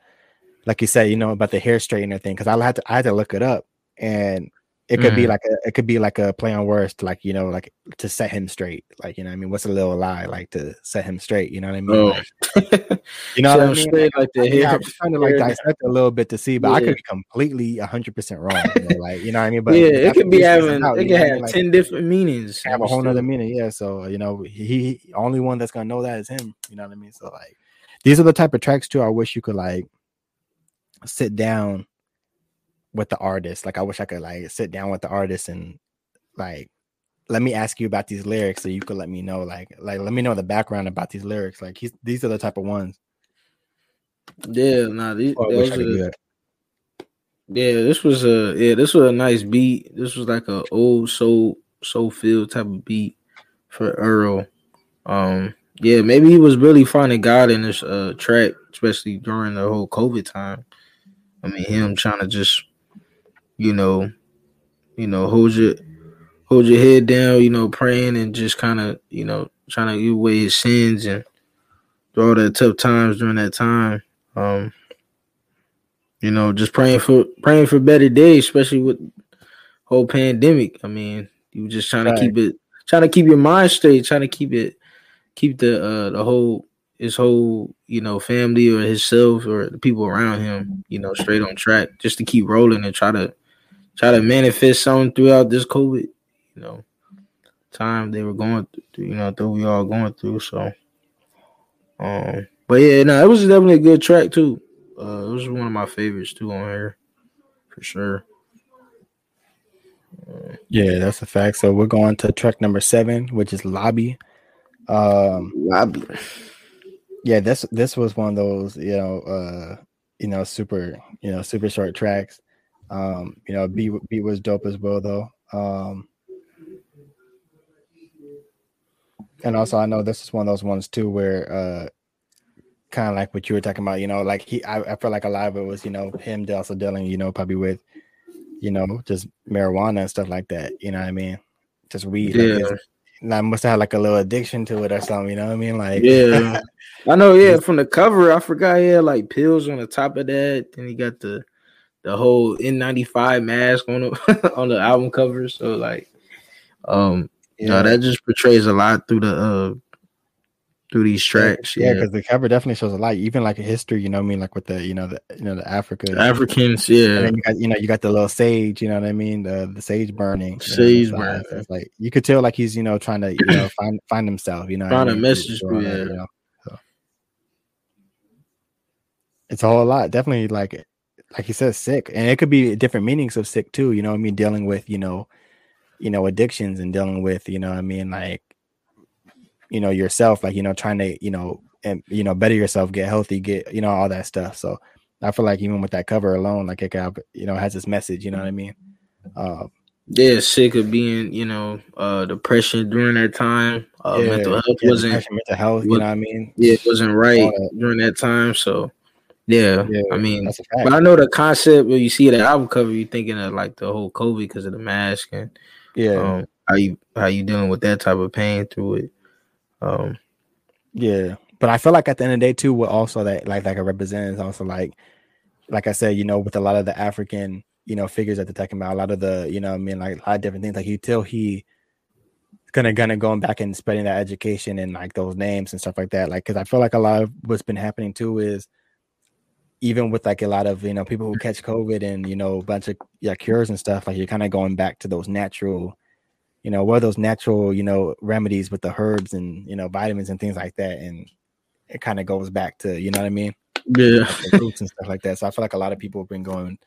like 0.66 0.82
you 0.82 0.88
said, 0.88 1.10
you 1.10 1.16
know, 1.16 1.32
about 1.32 1.52
the 1.52 1.60
hair 1.60 1.78
straightener 1.78 2.22
thing. 2.22 2.36
Because 2.36 2.48
I 2.48 2.62
had 2.64 2.76
to, 2.76 2.84
I 2.86 2.96
had 2.98 3.06
to 3.06 3.14
look 3.14 3.34
it 3.34 3.42
up, 3.42 3.66
and 3.98 4.52
it 4.92 5.00
could 5.00 5.16
be 5.16 5.24
Mhm. 5.24 5.30
like 5.30 5.42
a, 5.46 5.68
it 5.68 5.74
could 5.74 5.88
be 5.88 6.00
like 6.00 6.20
a 6.20 6.34
play 6.34 6.54
on 6.54 6.66
words 6.66 6.94
to 6.96 7.06
like 7.06 7.24
you 7.24 7.32
know, 7.32 7.46
like 7.48 7.74
to 7.98 8.10
set 8.10 8.30
him 8.30 8.48
straight. 8.50 8.84
Like 9.02 9.18
you 9.18 9.24
know, 9.24 9.32
I 9.32 9.38
mean, 9.38 9.50
what's 9.50 9.66
a 9.66 9.70
little 9.70 9.96
lie 9.96 10.26
like 10.26 10.50
to 10.52 10.76
set 10.84 11.06
him 11.06 11.18
straight? 11.18 11.52
You 11.52 11.62
know 11.62 11.68
what 11.70 11.78
I 11.78 11.82
mean? 11.82 11.96
Oh. 11.98 12.08
Like, 12.08 12.28
you 13.36 13.42
know 13.44 13.52
Set 13.56 13.60
what 13.60 13.62
I 13.62 13.66
mean? 13.68 13.76
straight 13.76 14.12
like 14.18 14.30
yeah, 14.36 14.44
hair. 14.44 14.68
I'm 14.76 14.82
trying 14.84 15.14
to 15.14 15.20
like 15.20 15.38
dissect 15.38 15.82
a 15.86 15.88
little 15.90 16.12
bit 16.12 16.28
to 16.30 16.38
see, 16.38 16.58
but 16.58 16.72
I 16.74 16.82
could 16.82 16.96
be 16.98 17.02
completely 17.04 17.78
hundred 17.78 18.16
percent 18.16 18.42
wrong. 18.42 18.62
You 18.76 18.90
know, 18.90 18.98
like 18.98 19.22
you 19.22 19.32
know 19.32 19.40
what 19.40 19.46
I 19.46 19.50
mean? 19.52 19.64
But 19.64 19.76
yeah, 19.76 19.88
it 19.88 20.14
could 20.14 20.30
be 20.30 20.42
having 20.42 20.84
out, 20.84 21.00
it 21.00 21.04
could 21.06 21.12
know 21.12 21.16
what 21.20 21.24
I 21.24 21.28
have? 21.30 21.42
Like, 21.42 21.52
ten 21.54 21.72
different 21.72 22.08
meanings. 22.08 22.62
have 22.64 22.82
a 22.82 22.86
whole 22.88 23.08
other 23.08 23.22
meaning. 23.22 23.56
Yeah. 23.56 23.70
So, 23.70 24.06
you 24.08 24.18
know, 24.18 24.42
he, 24.42 24.98
he 25.00 25.14
only 25.14 25.40
one 25.40 25.58
that's 25.58 25.72
gonna 25.72 25.86
know 25.86 26.02
that 26.02 26.20
is 26.20 26.28
him. 26.28 26.54
You 26.70 26.76
know 26.76 26.84
what 26.84 26.92
I 26.92 26.96
mean? 26.96 27.14
So 27.14 27.30
like 27.30 27.56
these 28.04 28.20
are 28.20 28.24
the 28.24 28.34
type 28.34 28.54
of 28.54 28.60
tracks 28.62 28.90
too. 28.90 29.02
I 29.02 29.08
wish 29.08 29.36
you 29.36 29.42
could 29.42 29.56
like 29.56 29.86
sit 31.06 31.36
down 31.36 31.86
with 32.94 33.10
the 33.10 33.18
artist. 33.18 33.66
Like 33.66 33.78
I 33.78 33.82
wish 33.82 34.00
I 34.00 34.06
could 34.06 34.22
like 34.22 34.50
sit 34.50 34.72
down 34.72 34.90
with 34.90 35.02
the 35.02 35.10
artist 35.10 35.50
and 35.50 35.80
like 36.38 36.70
let 37.30 37.42
me 37.42 37.54
ask 37.54 37.80
you 37.80 37.88
about 37.88 38.08
these 38.08 38.26
lyrics 38.26 38.64
so 38.64 38.70
you 38.70 38.82
could 38.82 38.98
let 38.98 39.10
me 39.10 39.22
know 39.22 39.44
like 39.44 39.70
like 39.80 40.00
let 40.02 40.14
me 40.14 40.22
know 40.22 40.34
the 40.34 40.44
background 40.44 40.88
about 40.88 41.10
these 41.10 41.24
lyrics. 41.24 41.62
Like 41.62 41.78
he's 41.78 41.94
these 42.04 42.24
are 42.24 42.30
the 42.30 42.38
type 42.38 42.58
of 42.58 42.66
ones. 42.66 43.00
Yeah, 44.50 44.88
nah, 44.88 45.14
these, 45.14 45.36
Oh, 45.38 45.46
I 45.46 45.48
wish 45.48 45.70
those 45.70 45.72
I 45.72 45.76
could 45.78 45.84
do 45.86 46.02
are, 46.02 46.04
that. 46.06 46.14
yeah, 47.48 47.74
this 47.74 48.04
was 48.04 48.24
a 48.24 48.54
yeah, 48.58 48.76
this 48.76 48.94
was 48.94 49.10
a 49.10 49.12
nice 49.12 49.44
beat. 49.44 49.96
This 49.96 50.16
was 50.16 50.28
like 50.28 50.48
a 50.48 50.64
old 50.72 51.10
soul 51.10 51.58
soul 51.84 52.12
feel 52.12 52.48
type 52.48 52.66
of 52.66 52.86
beat 52.86 53.18
for 53.70 53.92
Earl. 53.92 54.46
Um, 55.06 55.54
yeah, 55.80 56.02
maybe 56.02 56.30
he 56.30 56.38
was 56.38 56.58
really 56.58 56.86
finding 56.86 57.22
God 57.22 57.50
in 57.50 57.62
this 57.62 57.82
uh 57.84 58.14
track, 58.18 58.54
especially 58.72 59.18
during 59.18 59.56
the 59.56 59.68
whole 59.68 59.88
COVID 59.88 60.32
time. 60.32 60.66
I 61.44 61.48
mean, 61.48 61.64
him 61.64 61.96
trying 61.96 62.20
to 62.20 62.28
just, 62.28 62.64
you 63.62 63.74
know, 63.74 64.12
you 64.98 65.06
know, 65.08 65.28
hold 65.28 65.54
your 65.54 65.76
hold 66.46 66.66
your 66.66 66.80
head 66.82 67.06
down, 67.06 67.42
you 67.44 67.50
know, 67.50 67.70
praying 67.70 68.18
and 68.18 68.34
just 68.34 68.58
kind 68.58 68.80
of, 68.80 69.00
you 69.10 69.24
know, 69.24 69.50
trying 69.70 69.96
to 69.96 70.04
get 70.04 70.12
away 70.14 70.40
his 70.40 70.56
sins 70.56 71.06
and 71.06 71.24
through 72.14 72.30
all 72.30 72.36
the 72.36 72.50
tough 72.50 72.78
times 72.78 73.20
during 73.20 73.36
that 73.36 73.54
time. 73.54 74.02
Um, 74.36 74.74
you 76.22 76.32
know, 76.32 76.54
just 76.54 76.74
praying 76.74 77.00
for 77.00 77.26
praying 77.44 77.68
for 77.68 77.80
better 77.80 78.10
days, 78.10 78.46
especially 78.46 78.80
with 78.82 79.00
whole 79.86 80.08
pandemic. 80.08 80.80
I 80.84 80.88
mean, 80.88 81.30
you 81.52 81.64
were 81.64 81.70
just 81.70 81.90
trying 81.90 82.06
Right. 82.06 82.16
to 82.16 82.22
keep 82.22 82.38
it, 82.38 82.56
trying 82.88 83.04
to 83.04 83.10
keep 83.10 83.26
your 83.28 83.38
mind 83.38 83.72
straight, 83.72 84.06
trying 84.06 84.22
to 84.22 84.28
keep 84.28 84.54
it, 84.54 84.78
keep 85.36 85.60
the 85.60 85.84
uh 85.84 86.10
the 86.10 86.24
whole 86.24 86.66
his 86.98 87.16
whole 87.16 87.76
you 87.88 88.02
know 88.02 88.20
family 88.20 88.70
or 88.70 88.82
himself 88.82 89.46
or 89.46 89.70
the 89.70 89.78
people 89.78 90.06
around 90.06 90.42
him, 90.42 90.84
you 90.90 91.00
know, 91.00 91.14
straight 91.14 91.42
on 91.44 91.56
track, 91.56 91.90
just 92.00 92.18
to 92.18 92.24
keep 92.26 92.48
rolling 92.48 92.84
and 92.86 92.96
try 92.96 93.12
to 93.12 93.34
try 93.96 94.12
to 94.12 94.22
manifest 94.22 94.84
something 94.84 95.12
throughout 95.14 95.50
this 95.50 95.66
COVID, 95.66 96.08
you 96.56 96.62
know, 96.62 96.84
time 97.72 98.12
they 98.12 98.24
were 98.24 98.34
going 98.34 98.68
through, 98.94 99.06
you 99.06 99.16
know, 99.16 99.32
through 99.32 99.52
we 99.52 99.66
all 99.66 99.84
going 99.86 100.14
through. 100.14 100.40
So, 100.40 100.72
um, 102.00 102.48
but 102.68 102.76
yeah, 102.76 103.04
no, 103.04 103.24
it 103.24 103.28
was 103.28 103.42
definitely 103.42 103.76
a 103.76 103.80
good 103.80 104.02
track 104.02 104.32
too. 104.32 104.62
Uh, 105.00 105.26
it 105.26 105.30
was 105.30 105.50
one 105.50 105.68
of 105.68 105.72
my 105.72 105.86
favorites 105.86 106.34
too 106.34 106.52
on 106.52 106.70
here, 106.70 106.98
for 107.70 107.84
sure. 107.84 108.26
Yeah, 110.70 111.00
that's 111.00 111.22
a 111.22 111.26
fact. 111.26 111.58
So 111.58 111.74
we're 111.74 111.88
going 111.88 112.16
to 112.18 112.32
track 112.32 112.62
number 112.62 112.80
seven, 112.80 113.28
which 113.30 113.52
is 113.54 113.66
Lobby. 113.66 114.18
Um 114.88 115.52
Lobby. 115.56 116.04
yeah 117.24 117.40
this 117.40 117.66
this 117.72 117.96
was 117.96 118.18
one 118.18 118.30
of 118.30 118.36
those 118.36 118.76
you 118.76 118.98
know 118.98 119.20
uh 119.22 119.76
you 120.20 120.28
know 120.28 120.44
super 120.44 120.98
you 121.22 121.32
know 121.32 121.42
super 121.44 121.70
short 121.70 121.94
tracks 121.96 122.42
um 122.92 123.36
you 123.48 123.56
know 123.56 123.68
beat 123.68 123.92
beat 124.10 124.22
was 124.22 124.40
dope 124.40 124.66
as 124.66 124.78
well 124.78 125.02
though 125.02 125.28
um 125.54 126.08
and 129.44 129.56
also 129.56 129.78
i 129.78 129.86
know 129.86 130.04
this 130.04 130.22
is 130.24 130.32
one 130.34 130.48
of 130.48 130.52
those 130.52 130.64
ones 130.64 130.88
too 130.88 131.10
where 131.10 131.52
uh 131.52 131.90
kind 132.92 133.10
of 133.10 133.16
like 133.16 133.34
what 133.34 133.48
you 133.50 133.56
were 133.56 133.62
talking 133.62 133.84
about 133.84 134.02
you 134.02 134.08
know 134.08 134.22
like 134.22 134.42
he 134.42 134.64
I, 134.66 134.82
I 134.82 134.96
feel 134.98 135.10
like 135.12 135.24
a 135.24 135.30
lot 135.30 135.48
of 135.48 135.56
it 135.58 135.62
was 135.64 135.86
you 135.86 135.92
know 135.92 136.12
him 136.20 136.46
also 136.54 136.76
dealing 136.76 137.06
you 137.06 137.18
know 137.18 137.32
probably 137.32 137.56
with 137.56 137.82
you 138.60 138.70
know 138.70 139.02
just 139.06 139.28
marijuana 139.50 140.02
and 140.02 140.10
stuff 140.10 140.28
like 140.28 140.50
that 140.50 140.74
you 140.82 140.92
know 140.92 141.00
what 141.00 141.08
i 141.08 141.12
mean 141.12 141.40
just 141.90 142.06
weed 142.06 142.36
Yeah. 142.36 142.76
and 143.22 143.34
I 143.34 143.42
must 143.42 143.64
have 143.64 143.72
had 143.72 143.80
like 143.80 143.94
a 143.94 144.00
little 144.00 144.18
addiction 144.18 144.66
to 144.66 144.84
it 144.84 144.92
or 144.92 145.00
something, 145.00 145.30
you 145.30 145.36
know 145.36 145.46
what 145.46 145.54
I 145.54 145.56
mean? 145.56 145.78
Like, 145.78 146.04
Yeah, 146.04 146.60
I 147.08 147.16
know. 147.16 147.36
Yeah, 147.36 147.60
from 147.60 147.76
the 147.76 147.86
cover, 147.86 148.32
I 148.32 148.40
forgot 148.40 148.78
he 148.80 148.88
had 148.88 149.04
like 149.04 149.30
pills 149.30 149.70
on 149.70 149.78
the 149.78 149.86
top 149.86 150.18
of 150.18 150.26
that. 150.28 150.68
and 150.78 150.88
he 150.88 150.96
got 150.96 151.20
the 151.20 151.44
the 152.04 152.18
whole 152.18 152.58
N95 152.58 153.44
mask 153.44 153.88
on 153.88 154.02
the 154.02 154.54
on 154.56 154.70
the 154.70 154.80
album 154.80 155.12
cover. 155.12 155.48
So 155.50 155.76
like, 155.76 156.10
um, 156.86 157.30
yeah, 157.60 157.70
no, 157.70 157.84
that 157.84 158.02
just 158.02 158.24
portrays 158.26 158.66
a 158.66 158.74
lot 158.74 159.08
through 159.08 159.22
the 159.22 159.36
uh 159.36 159.74
through 160.92 161.06
these 161.06 161.24
tracks. 161.24 161.78
yeah, 161.78 161.88
Yeah, 161.88 161.94
because 161.94 162.12
the 162.12 162.24
cover 162.24 162.48
definitely 162.50 162.76
shows 162.76 162.92
a 162.92 162.98
lot, 162.98 163.16
even 163.16 163.44
like 163.44 163.58
a 163.60 163.64
history, 163.64 164.02
you 164.02 164.10
know 164.10 164.18
what 164.18 164.26
I 164.26 164.28
mean? 164.28 164.40
Like 164.42 164.56
with 164.56 164.66
the, 164.66 164.86
you 164.86 164.94
know, 164.94 165.08
the, 165.08 165.22
you 165.38 165.46
know, 165.46 165.56
the 165.56 165.66
Africa, 165.66 166.14
Africans. 166.20 166.90
Yeah, 166.90 167.30
you 167.30 167.42
got, 167.42 167.58
you 167.58 167.68
know, 167.70 167.78
you 167.78 167.88
got 167.88 168.02
the 168.02 168.12
little 168.12 168.28
sage, 168.28 168.82
you 168.82 168.90
know 168.90 169.00
what 169.00 169.08
I 169.08 169.14
mean? 169.14 169.44
The 169.44 169.72
the 169.74 169.82
sage 169.82 170.14
burning, 170.14 170.54
you 170.54 170.58
know, 170.58 170.66
Sage 170.66 171.12
burning. 171.12 171.44
It's 171.52 171.70
like 171.70 171.92
you 171.98 172.12
could 172.12 172.26
tell, 172.26 172.42
like 172.42 172.56
he's, 172.56 172.76
you 172.76 172.84
know, 172.84 172.98
trying 172.98 173.22
to, 173.22 173.32
you 173.32 173.46
know, 173.46 173.70
find 173.80 174.00
find 174.10 174.28
himself, 174.28 174.70
you 174.70 174.78
know, 174.78 174.90
Find 174.90 175.10
a 175.10 175.14
mean, 175.14 175.22
message 175.22 175.62
that, 175.62 175.82
yeah. 175.82 175.98
you 175.98 176.06
know? 176.06 176.28
So. 176.66 176.78
It's 179.50 179.64
a 179.64 179.68
whole 179.68 179.86
lot, 179.86 180.12
definitely. 180.12 180.50
Like, 180.50 180.86
like 181.34 181.46
he 181.46 181.54
says, 181.54 181.78
sick, 181.78 182.10
and 182.14 182.28
it 182.28 182.38
could 182.38 182.50
be 182.50 182.76
different 182.76 183.06
meanings 183.06 183.38
of 183.38 183.48
sick 183.48 183.72
too. 183.72 183.92
You 183.94 184.02
know, 184.02 184.10
what 184.10 184.16
I 184.16 184.20
mean, 184.20 184.36
dealing 184.36 184.66
with, 184.66 184.90
you 184.90 184.98
know, 184.98 185.28
you 186.00 186.10
know, 186.10 186.26
addictions 186.26 186.80
and 186.80 186.92
dealing 186.92 187.22
with, 187.24 187.48
you 187.48 187.60
know, 187.60 187.70
what 187.70 187.78
I 187.78 187.82
mean, 187.82 188.10
like, 188.10 188.42
you 189.70 189.80
know, 189.80 189.92
yourself, 189.92 190.44
like, 190.44 190.56
you 190.56 190.64
know, 190.64 190.74
trying 190.74 190.98
to, 190.98 191.24
you 191.24 191.32
know, 191.32 191.62
and 191.84 192.04
you 192.08 192.24
know, 192.24 192.36
better 192.36 192.56
yourself, 192.56 192.92
get 192.92 193.08
healthy, 193.08 193.40
get, 193.40 193.74
you 193.74 193.82
know, 193.82 193.90
all 193.90 194.10
that 194.10 194.26
stuff. 194.26 194.58
So 194.58 194.78
I 195.22 195.32
feel 195.32 195.46
like 195.46 195.62
even 195.62 195.82
with 195.82 195.92
that 195.92 196.08
cover 196.08 196.36
alone, 196.36 196.68
like 196.68 196.82
it 196.82 196.92
got, 196.92 197.18
you 197.34 197.46
know, 197.46 197.56
has 197.56 197.74
this 197.74 197.88
message. 197.88 198.26
You 198.26 198.32
know 198.32 198.40
what 198.40 198.48
I 198.48 198.52
mean? 198.52 198.76
Uh, 199.36 199.68
yeah, 200.08 200.40
sick 200.40 200.76
of 200.76 200.92
being, 200.92 201.32
you 201.32 201.46
know, 201.46 201.80
uh, 201.96 202.26
depression 202.26 202.90
during 202.90 203.16
that 203.16 203.34
time. 203.34 203.86
Uh, 204.04 204.20
yeah, 204.20 204.30
mental 204.30 204.54
health 204.54 204.78
yeah, 204.82 204.90
wasn't 204.90 205.14
mental 205.14 205.56
health. 205.56 205.84
You 205.86 205.92
know 205.92 206.00
what 206.00 206.12
I 206.12 206.16
mean? 206.16 206.54
Yeah, 206.58 206.74
it 206.74 206.82
wasn't 206.86 207.14
right 207.14 207.52
during 207.78 208.00
that 208.00 208.18
time. 208.18 208.54
So, 208.56 208.92
yeah, 209.52 209.86
yeah 209.90 210.02
I 210.12 210.18
mean, 210.18 210.50
but 210.84 210.94
I 210.94 211.00
know 211.00 211.16
the 211.16 211.28
concept 211.28 211.88
when 211.88 212.00
you 212.00 212.10
see 212.10 212.30
the 212.30 212.40
album 212.40 212.68
cover, 212.68 212.92
you're 212.92 213.08
thinking 213.08 213.38
of 213.38 213.54
like 213.54 213.76
the 213.76 213.92
whole 213.92 214.12
COVID 214.12 214.38
because 214.38 214.66
of 214.66 214.74
the 214.74 214.80
mask 214.80 215.30
and 215.32 215.58
yeah, 215.96 216.16
um, 216.16 216.46
how 216.68 216.76
you 216.76 216.98
how 217.16 217.26
you 217.26 217.44
dealing 217.44 217.70
with 217.70 217.82
that 217.82 218.00
type 218.00 218.18
of 218.18 218.32
pain 218.32 218.66
through 218.68 218.96
it. 218.96 219.12
Um, 219.82 220.18
yeah, 220.94 221.36
but 221.60 221.70
I 221.70 221.78
feel 221.78 221.94
like 221.94 222.08
at 222.08 222.18
the 222.18 222.24
end 222.24 222.34
of 222.34 222.40
the 222.40 222.46
day 222.46 222.54
too, 222.54 222.74
what 222.74 222.90
also 222.90 223.24
that 223.24 223.48
like 223.48 223.66
like 223.66 223.78
it 223.78 223.82
represents 223.82 224.40
also 224.40 224.64
like, 224.64 224.94
like 225.70 225.88
I 225.88 225.92
said, 225.92 226.16
you 226.16 226.24
know, 226.24 226.40
with 226.40 226.56
a 226.56 226.62
lot 226.62 226.76
of 226.76 226.86
the 226.86 226.98
African 226.98 227.64
you 227.86 227.96
know 227.96 228.08
figures 228.08 228.38
that 228.38 228.46
they're 228.46 228.54
talking 228.54 228.80
about, 228.80 228.94
a 228.94 228.98
lot 228.98 229.12
of 229.12 229.20
the 229.20 229.50
you 229.52 229.60
know 229.60 229.74
I 229.74 229.78
mean 229.78 230.00
like 230.00 230.18
a 230.18 230.30
lot 230.30 230.36
of 230.36 230.42
different 230.42 230.64
things. 230.64 230.76
Like 230.76 230.86
you 230.86 230.98
tell 230.98 231.24
he 231.24 231.66
gonna 232.72 232.94
gonna 232.94 233.18
going 233.18 233.40
back 233.40 233.60
and 233.60 233.76
spreading 233.76 234.06
that 234.06 234.20
education 234.20 234.80
and 234.80 234.94
like 234.94 235.14
those 235.14 235.36
names 235.36 235.74
and 235.74 235.82
stuff 235.82 235.98
like 235.98 236.12
that. 236.12 236.30
Like 236.30 236.46
because 236.46 236.58
I 236.58 236.64
feel 236.64 236.80
like 236.80 236.94
a 236.94 237.00
lot 237.00 237.24
of 237.24 237.32
what's 237.46 237.62
been 237.62 237.76
happening 237.76 238.14
too 238.14 238.40
is 238.40 238.68
even 239.82 240.12
with 240.12 240.26
like 240.26 240.44
a 240.44 240.48
lot 240.48 240.68
of 240.68 240.84
you 240.84 240.94
know 240.94 241.04
people 241.04 241.28
who 241.28 241.38
catch 241.40 241.64
COVID 241.64 242.04
and 242.04 242.28
you 242.28 242.36
know 242.36 242.60
a 242.60 242.64
bunch 242.64 242.88
of 242.88 242.96
yeah 243.20 243.36
cures 243.36 243.70
and 243.70 243.80
stuff, 243.80 244.08
like 244.08 244.16
you're 244.16 244.28
kind 244.28 244.44
of 244.44 244.52
going 244.52 244.76
back 244.76 245.00
to 245.00 245.08
those 245.08 245.28
natural, 245.28 245.98
you 246.64 246.70
know, 246.70 246.84
what 246.84 246.98
are 246.98 247.02
those 247.02 247.18
natural 247.18 247.74
you 247.74 247.84
know 247.84 248.16
remedies 248.22 248.70
with 248.70 248.82
the 248.82 248.94
herbs 248.98 249.34
and 249.34 249.68
you 249.68 249.76
know 249.76 249.88
vitamins 249.88 250.30
and 250.30 250.40
things 250.40 250.56
like 250.56 250.76
that, 250.76 251.00
and 251.00 251.30
it 251.88 252.00
kind 252.00 252.20
of 252.20 252.26
goes 252.28 252.50
back 252.50 252.78
to 252.80 253.00
you 253.02 253.10
know 253.10 253.20
what 253.20 253.26
I 253.26 253.30
mean, 253.30 253.54
yeah, 253.98 254.32
and 254.54 254.74
stuff 254.74 255.08
like 255.08 255.24
that. 255.24 255.40
So 255.40 255.48
I 255.48 255.52
feel 255.52 255.64
like 255.64 255.74
a 255.74 255.80
lot 255.80 255.92
of 255.92 256.00
people 256.00 256.22
have 256.22 256.30
been 256.30 256.44
going 256.44 256.78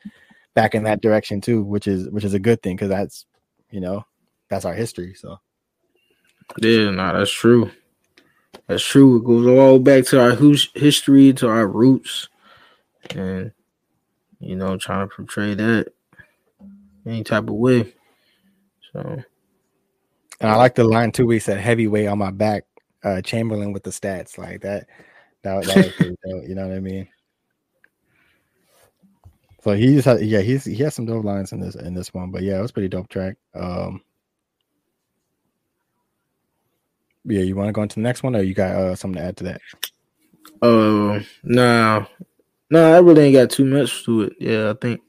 back 0.55 0.77
in 0.77 0.85
that 0.85 1.03
direction 1.03 1.41
too, 1.41 1.65
which 1.65 1.89
is 1.89 2.09
which 2.11 2.25
is 2.25 2.35
a 2.35 2.39
good 2.39 2.63
thing 2.63 2.77
because 2.77 2.91
that's 2.91 3.27
you 3.71 3.81
know 3.81 4.05
that's 4.49 4.65
our 4.65 4.75
history. 4.75 5.15
So 5.15 5.37
yeah, 6.59 6.91
no, 6.91 7.19
that's 7.19 7.33
true. 7.33 7.73
That's 8.69 8.85
true. 8.85 9.19
It 9.19 9.25
goes 9.25 9.47
all 9.47 9.79
back 9.81 10.05
to 10.07 10.21
our 10.23 10.37
history, 10.75 11.33
to 11.35 11.49
our 11.49 11.67
roots 11.67 12.29
and 13.15 13.53
you 14.41 14.57
know, 14.57 14.77
trying 14.77 15.09
to 15.09 15.15
portray 15.15 15.55
that 15.55 15.93
any 17.07 17.25
type 17.25 17.49
of 17.49 17.55
way. 17.55 17.95
So, 18.93 19.23
and 20.41 20.51
I 20.51 20.57
like 20.57 20.75
the 20.75 20.85
line 20.85 21.13
too. 21.13 21.27
We 21.27 21.39
said 21.39 21.59
heavyweight 21.59 22.09
on 22.09 22.19
my 22.19 22.31
back, 22.31 22.65
uh, 23.03 23.21
Chamberlain 23.23 23.73
with 23.73 23.83
the 23.83 23.91
stats 23.91 24.39
like 24.39 24.61
that. 24.63 24.89
That, 25.43 25.65
that 25.65 25.77
was 25.77 25.93
pretty 25.93 26.17
dope. 26.25 26.49
You 26.49 26.55
know 26.55 26.67
what 26.67 26.77
I 26.77 26.81
mean? 26.81 27.09
So 29.63 29.73
he 29.73 29.95
just 29.95 30.05
had, 30.05 30.21
yeah 30.21 30.41
he's 30.41 30.65
he 30.67 30.77
has 30.77 30.95
some 30.95 31.07
dope 31.07 31.25
lines 31.25 31.53
in 31.53 31.61
this 31.61 31.75
in 31.75 31.95
this 31.95 32.13
one, 32.13 32.31
but 32.31 32.43
yeah, 32.43 32.59
it 32.59 32.63
was 32.63 32.73
pretty 32.73 32.89
dope 32.89 33.09
track. 33.09 33.37
Um, 33.55 34.03
yeah, 37.25 37.41
you 37.41 37.57
want 37.57 37.69
to 37.69 37.73
go 37.73 37.83
into 37.83 37.95
the 37.95 38.03
next 38.03 38.23
one, 38.23 38.37
or 38.37 38.43
you 38.43 38.53
got 38.53 38.77
uh, 38.77 38.95
something 38.95 39.21
to 39.23 39.27
add 39.27 39.37
to 39.39 39.45
that? 39.45 39.61
Uh, 40.61 41.21
no, 41.43 42.07
no, 42.71 42.95
I 42.95 42.99
really 42.99 43.25
ain't 43.25 43.35
got 43.35 43.51
too 43.51 43.65
much 43.65 44.05
to 44.05 44.23
it. 44.23 44.33
Yeah, 44.41 44.71
I 44.71 44.75
think 44.75 45.01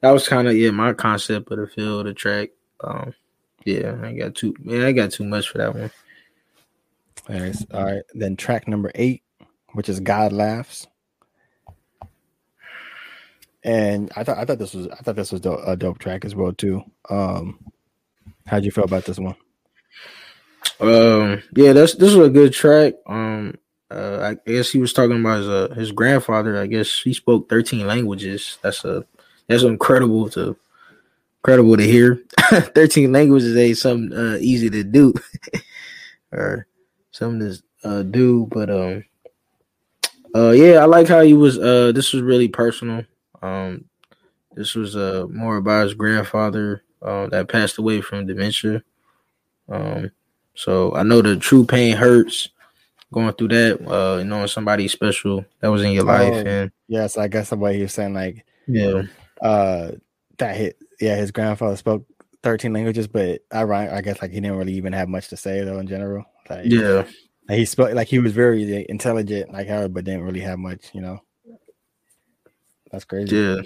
that 0.00 0.10
was 0.10 0.28
kind 0.28 0.48
of 0.48 0.56
yeah 0.56 0.70
my 0.70 0.92
concept 0.92 1.50
of 1.50 1.58
the 1.58 1.66
field, 1.66 2.06
the 2.06 2.14
track. 2.14 2.50
Um, 2.82 3.14
yeah, 3.64 3.96
I 4.02 4.12
got 4.12 4.34
too 4.34 4.54
yeah 4.62 4.86
I 4.86 4.92
got 4.92 5.12
too 5.12 5.24
much 5.24 5.48
for 5.48 5.58
that 5.58 5.74
one. 5.74 5.90
All 7.28 7.40
right, 7.40 7.56
all 7.72 7.84
right. 7.84 8.02
Then 8.14 8.36
track 8.36 8.66
number 8.66 8.90
eight, 8.94 9.22
which 9.74 9.88
is 9.88 10.00
God 10.00 10.32
laughs, 10.32 10.88
and 13.62 14.10
I 14.16 14.24
thought 14.24 14.38
I 14.38 14.44
thought 14.44 14.58
this 14.58 14.74
was 14.74 14.88
I 14.88 14.96
thought 14.96 15.16
this 15.16 15.32
was 15.32 15.40
a 15.44 15.76
dope 15.76 15.98
track 15.98 16.24
as 16.24 16.34
well 16.34 16.52
too. 16.52 16.82
Um, 17.08 17.60
how'd 18.46 18.64
you 18.64 18.72
feel 18.72 18.84
about 18.84 19.04
this 19.04 19.18
one? 19.18 19.36
Um, 20.80 21.42
yeah, 21.54 21.72
that's 21.72 21.94
this 21.94 22.14
was 22.14 22.26
a 22.26 22.30
good 22.30 22.52
track. 22.52 22.94
Um, 23.06 23.54
uh, 23.92 24.34
I 24.46 24.50
guess 24.50 24.70
he 24.70 24.78
was 24.78 24.92
talking 24.92 25.20
about 25.20 25.38
his 25.38 25.48
uh, 25.48 25.74
his 25.76 25.92
grandfather. 25.92 26.56
I 26.56 26.66
guess 26.66 27.00
he 27.00 27.12
spoke 27.12 27.48
thirteen 27.48 27.86
languages. 27.86 28.58
That's 28.62 28.84
a 28.84 29.04
that's 29.46 29.62
incredible 29.64 30.30
to 30.30 30.56
incredible 31.40 31.76
to 31.76 31.82
hear. 31.82 32.22
thirteen 32.74 33.12
languages 33.12 33.56
ain't 33.56 33.78
something 33.78 34.16
uh, 34.16 34.38
easy 34.40 34.70
to 34.70 34.82
do, 34.82 35.12
or 36.32 36.66
something 37.10 37.40
to 37.40 37.88
uh, 37.88 38.02
do. 38.02 38.48
But 38.50 38.70
um, 38.70 39.04
uh, 40.34 40.50
yeah, 40.50 40.78
I 40.78 40.86
like 40.86 41.08
how 41.08 41.20
he 41.20 41.34
was. 41.34 41.58
Uh, 41.58 41.92
this 41.92 42.12
was 42.12 42.22
really 42.22 42.48
personal. 42.48 43.04
Um, 43.42 43.84
this 44.54 44.74
was 44.74 44.96
uh 44.96 45.26
more 45.30 45.56
about 45.58 45.84
his 45.84 45.94
grandfather 45.94 46.82
uh, 47.02 47.26
that 47.26 47.48
passed 47.48 47.78
away 47.78 48.00
from 48.00 48.26
dementia. 48.26 48.82
Um, 49.68 50.10
so 50.54 50.94
I 50.94 51.02
know 51.02 51.20
the 51.20 51.36
true 51.36 51.66
pain 51.66 51.96
hurts 51.96 52.48
going 53.12 53.32
through 53.34 53.48
that, 53.48 53.86
uh, 53.86 54.22
knowing 54.24 54.48
somebody 54.48 54.88
special 54.88 55.44
that 55.60 55.68
was 55.68 55.82
in 55.82 55.92
your 55.92 56.04
life, 56.04 56.32
oh, 56.32 56.48
and 56.48 56.72
yes, 56.88 57.16
I 57.16 57.28
guess 57.28 57.50
the 57.50 57.56
way 57.56 57.78
you're 57.78 57.88
saying, 57.88 58.14
like, 58.14 58.44
yeah, 58.66 59.02
uh, 59.40 59.92
that 60.38 60.56
hit, 60.56 60.78
yeah, 61.00 61.14
his 61.16 61.30
grandfather 61.30 61.76
spoke 61.76 62.06
13 62.42 62.72
languages, 62.72 63.06
but 63.06 63.42
I, 63.52 63.62
I 63.62 64.00
guess 64.00 64.20
like 64.20 64.32
he 64.32 64.40
didn't 64.40 64.56
really 64.56 64.74
even 64.74 64.92
have 64.92 65.08
much 65.08 65.28
to 65.28 65.36
say 65.36 65.62
though 65.64 65.78
in 65.78 65.86
general. 65.86 66.24
Like, 66.50 66.64
yeah, 66.64 67.04
like 67.48 67.58
he 67.58 67.64
spoke 67.64 67.94
like 67.94 68.08
he 68.08 68.18
was 68.18 68.32
very 68.32 68.86
intelligent 68.88 69.52
like 69.52 69.68
her, 69.68 69.88
but 69.88 70.04
didn't 70.04 70.24
really 70.24 70.40
have 70.40 70.58
much, 70.58 70.90
you 70.92 71.00
know. 71.00 71.20
That's 72.90 73.04
crazy. 73.04 73.36
Yeah. 73.36 73.62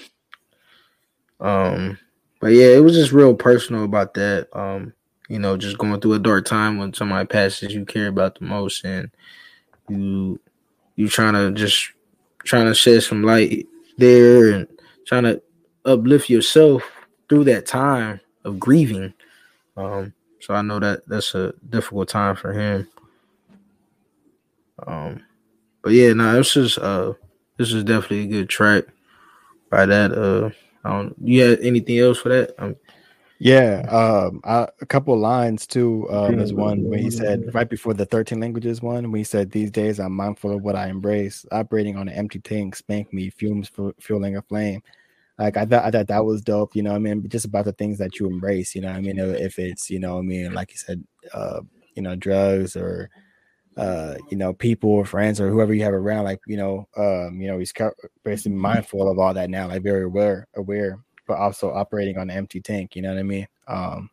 Um, 1.41 1.99
but 2.41 2.49
yeah, 2.49 2.69
it 2.69 2.83
was 2.83 2.95
just 2.95 3.13
real 3.13 3.35
personal 3.35 3.85
about 3.85 4.15
that. 4.15 4.49
Um, 4.57 4.93
you 5.29 5.39
know, 5.39 5.57
just 5.57 5.79
going 5.79 6.01
through 6.01 6.15
a 6.15 6.19
dark 6.19 6.45
time 6.45 6.79
when 6.79 6.93
somebody 6.95 7.27
passes 7.27 7.75
you 7.75 7.85
care 7.85 8.09
about 8.09 8.39
the 8.39 8.45
most 8.45 8.85
and 8.85 9.11
you 9.89 10.41
you 10.97 11.09
trying 11.09 11.35
to 11.35 11.51
just 11.53 11.93
trying 12.45 12.67
to 12.67 12.75
shed 12.75 13.03
some 13.03 13.23
light 13.23 13.67
there 13.99 14.51
and 14.53 14.69
trying 15.07 15.25
to 15.25 15.43
uplift 15.85 16.31
yourself 16.31 16.83
through 17.29 17.45
that 17.45 17.67
time 17.67 18.21
of 18.45 18.59
grieving. 18.59 19.13
Um, 19.77 20.13
so 20.41 20.55
I 20.55 20.63
know 20.63 20.79
that 20.79 21.07
that's 21.09 21.35
a 21.35 21.53
difficult 21.69 22.09
time 22.09 22.37
for 22.37 22.53
him. 22.53 22.89
Um, 24.87 25.23
but 25.83 25.93
yeah, 25.93 26.13
no, 26.13 26.25
nah, 26.25 26.33
this 26.35 26.57
is 26.57 26.79
uh 26.79 27.15
this 27.57 27.73
is 27.73 27.85
definitely 27.85 28.25
a 28.25 28.27
good 28.27 28.49
track 28.49 28.85
by 29.71 29.87
that. 29.87 30.13
Uh, 30.13 30.51
I 30.85 30.93
don't. 30.93 31.17
You 31.23 31.43
had 31.43 31.61
anything 31.61 31.99
else 31.99 32.19
for 32.19 32.29
that? 32.29 32.55
Yeah, 33.39 33.83
um, 33.91 34.41
I, 34.45 34.69
a 34.81 34.87
couple 34.87 35.17
lines 35.19 35.67
too. 35.67 36.09
Um, 36.11 36.37
there's 36.37 36.53
one 36.53 36.85
where 36.85 36.99
he 36.99 37.11
said 37.11 37.43
right 37.55 37.69
before 37.69 37.95
the 37.95 38.07
13 38.07 38.41
languages 38.41 38.81
one, 38.81 39.13
we 39.13 39.25
said 39.25 39.51
these 39.51 39.71
days 39.71 39.99
I'm 40.01 40.13
mindful 40.13 40.53
of 40.53 40.63
what 40.63 40.77
I 40.77 40.89
embrace. 40.89 41.45
Operating 41.53 41.97
on 41.97 42.09
an 42.09 42.15
empty 42.15 42.39
tank, 42.39 42.77
spank 42.77 43.13
me, 43.13 43.31
fumes 43.31 43.69
for 43.69 43.95
fueling 44.01 44.37
a 44.37 44.43
flame. 44.43 44.83
Like 45.39 45.59
I 45.59 45.67
thought, 45.67 45.85
I 45.85 45.91
thought 45.91 46.09
that 46.09 46.25
was 46.25 46.41
dope. 46.41 46.75
You 46.75 46.83
know, 46.83 46.95
I 46.95 46.99
mean, 46.99 47.29
just 47.29 47.45
about 47.45 47.67
the 47.67 47.73
things 47.73 47.99
that 47.99 48.19
you 48.19 48.27
embrace. 48.27 48.75
You 48.75 48.81
know, 48.81 48.91
I 48.91 49.01
mean, 49.01 49.19
if 49.19 49.59
it's 49.59 49.91
you 49.91 49.99
know, 49.99 50.19
I 50.19 50.23
mean, 50.23 50.55
like 50.55 50.73
you 50.73 50.79
said, 50.79 51.05
uh, 51.35 51.61
you 51.95 52.03
know, 52.03 52.17
drugs 52.17 52.75
or 52.75 53.11
uh, 53.77 54.15
you 54.31 54.39
know, 54.39 54.55
people 54.55 54.91
or 54.91 55.05
friends 55.05 55.39
or 55.41 55.51
whoever 55.51 55.75
you 55.75 55.83
have 55.83 55.93
around, 55.93 56.25
like 56.25 56.41
you 56.47 56.57
know, 56.57 56.89
um, 56.97 57.39
you 57.39 57.49
know, 57.49 57.59
he's 57.59 57.75
basically 58.25 58.57
mindful 58.57 59.11
of 59.11 59.19
all 59.19 59.35
that 59.35 59.51
now, 59.51 59.69
like 59.69 59.83
very 59.83 60.05
aware, 60.05 60.47
aware 60.57 60.99
but 61.27 61.39
also 61.39 61.73
operating 61.73 62.19
on 62.19 62.31
an 62.31 62.37
empty 62.37 62.61
tank. 62.61 62.97
You 62.97 63.03
know 63.03 63.11
what 63.11 63.19
I 63.19 63.23
mean? 63.23 63.49
Um, 63.69 64.11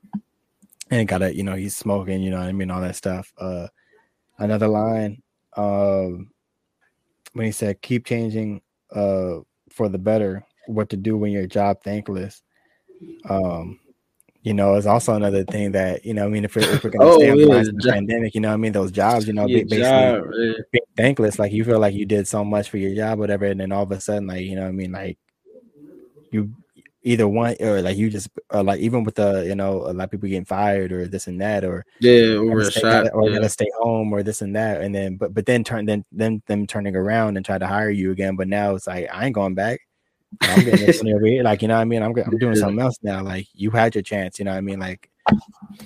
and 0.90 1.08
gotta, 1.08 1.36
you 1.36 1.44
know, 1.44 1.56
he's 1.56 1.76
smoking. 1.76 2.22
You 2.22 2.32
know 2.32 2.40
what 2.40 2.48
I 2.48 2.52
mean? 2.52 2.72
All 2.72 2.82
that 2.82 2.96
stuff. 2.96 3.34
Uh, 3.38 3.68
another 4.38 4.68
line 4.68 5.22
um, 5.56 6.30
when 7.34 7.46
he 7.46 7.52
said, 7.52 7.82
"Keep 7.82 8.06
changing 8.06 8.62
uh, 8.94 9.40
for 9.70 9.90
the 9.90 9.98
better. 9.98 10.46
What 10.68 10.90
to 10.90 10.98
do 10.98 11.18
when 11.18 11.32
you're 11.32 11.48
job 11.48 11.78
thankless." 11.84 12.42
Um, 13.30 13.80
you 14.44 14.54
know, 14.54 14.76
it's 14.76 14.86
also 14.86 15.16
another 15.16 15.46
thing 15.46 15.72
that 15.72 16.06
you 16.06 16.14
know. 16.14 16.26
I 16.26 16.28
mean, 16.28 16.44
if 16.44 16.56
we're, 16.56 16.70
if 16.70 16.84
we're 16.84 16.90
gonna 16.90 17.06
oh, 17.10 17.18
stay 17.18 17.30
on 17.30 17.40
yeah, 17.40 17.64
the 17.64 17.90
pandemic, 17.92 18.36
you 18.36 18.42
know, 18.42 18.54
I 18.54 18.58
mean, 18.58 18.74
those 18.74 18.92
jobs, 18.92 19.26
you 19.26 19.34
know, 19.34 19.48
basically 19.48 19.80
job, 19.80 20.24
being 20.72 20.84
thankless. 20.98 21.40
Like 21.40 21.54
you 21.54 21.64
feel 21.64 21.80
like 21.80 21.94
you 21.94 22.06
did 22.06 22.28
so 22.28 22.44
much 22.44 22.70
for 22.70 22.78
your 22.78 22.94
job, 22.94 23.20
whatever, 23.20 23.46
and 23.46 23.60
then 23.60 23.72
all 23.72 23.84
of 23.84 23.92
a 23.92 24.02
sudden, 24.02 24.28
like 24.28 24.42
you 24.42 24.56
know, 24.56 24.68
I 24.68 24.72
mean, 24.72 24.92
like 24.92 25.18
you 26.32 26.54
either 27.04 27.28
one 27.28 27.56
or 27.60 27.82
like 27.82 27.98
you 27.98 28.10
just 28.10 28.30
uh, 28.54 28.64
like 28.64 28.80
even 28.80 29.04
with 29.04 29.16
the 29.16 29.46
you 29.46 29.56
know 29.56 29.84
a 29.88 29.94
lot 29.94 30.06
of 30.06 30.12
people 30.12 30.30
getting 30.30 30.46
fired 30.46 30.92
or 30.92 31.06
this 31.06 31.28
and 31.28 31.40
that 31.42 31.64
or 31.64 31.86
yeah 32.00 32.36
or 32.36 32.64
stay, 32.64 32.80
shot, 32.80 33.08
or 33.14 33.30
yeah. 33.30 33.36
gotta 33.36 33.50
stay 33.50 33.70
home 33.80 34.12
or 34.14 34.24
this 34.24 34.42
and 34.42 34.56
that 34.56 34.82
and 34.82 34.96
then 34.96 35.18
but 35.18 35.34
but 35.34 35.46
then 35.46 35.64
turn 35.64 35.86
then 35.86 36.04
then 36.12 36.42
them 36.48 36.66
turning 36.66 36.96
around 36.96 37.36
and 37.36 37.46
try 37.46 37.58
to 37.58 37.68
hire 37.68 37.90
you 37.90 38.12
again 38.12 38.36
but 38.36 38.48
now 38.48 38.74
it's 38.74 38.88
like 38.88 39.08
I 39.12 39.26
ain't 39.26 39.36
going 39.36 39.54
back. 39.54 39.82
I'm 40.42 40.64
getting 40.64 40.86
this 40.86 41.04
like 41.04 41.62
you 41.62 41.68
know 41.68 41.76
what 41.76 41.82
I 41.82 41.86
mean? 41.86 42.02
I'm 42.02 42.18
I'm 42.18 42.38
doing 42.38 42.56
something 42.56 42.80
else 42.80 42.98
now 43.04 43.22
like 43.22 43.48
you 43.54 43.70
had 43.70 43.94
your 43.94 44.02
chance 44.02 44.40
you 44.40 44.46
know 44.46 44.52
what 44.52 44.58
I 44.58 44.62
mean? 44.62 44.80
Like 44.80 45.10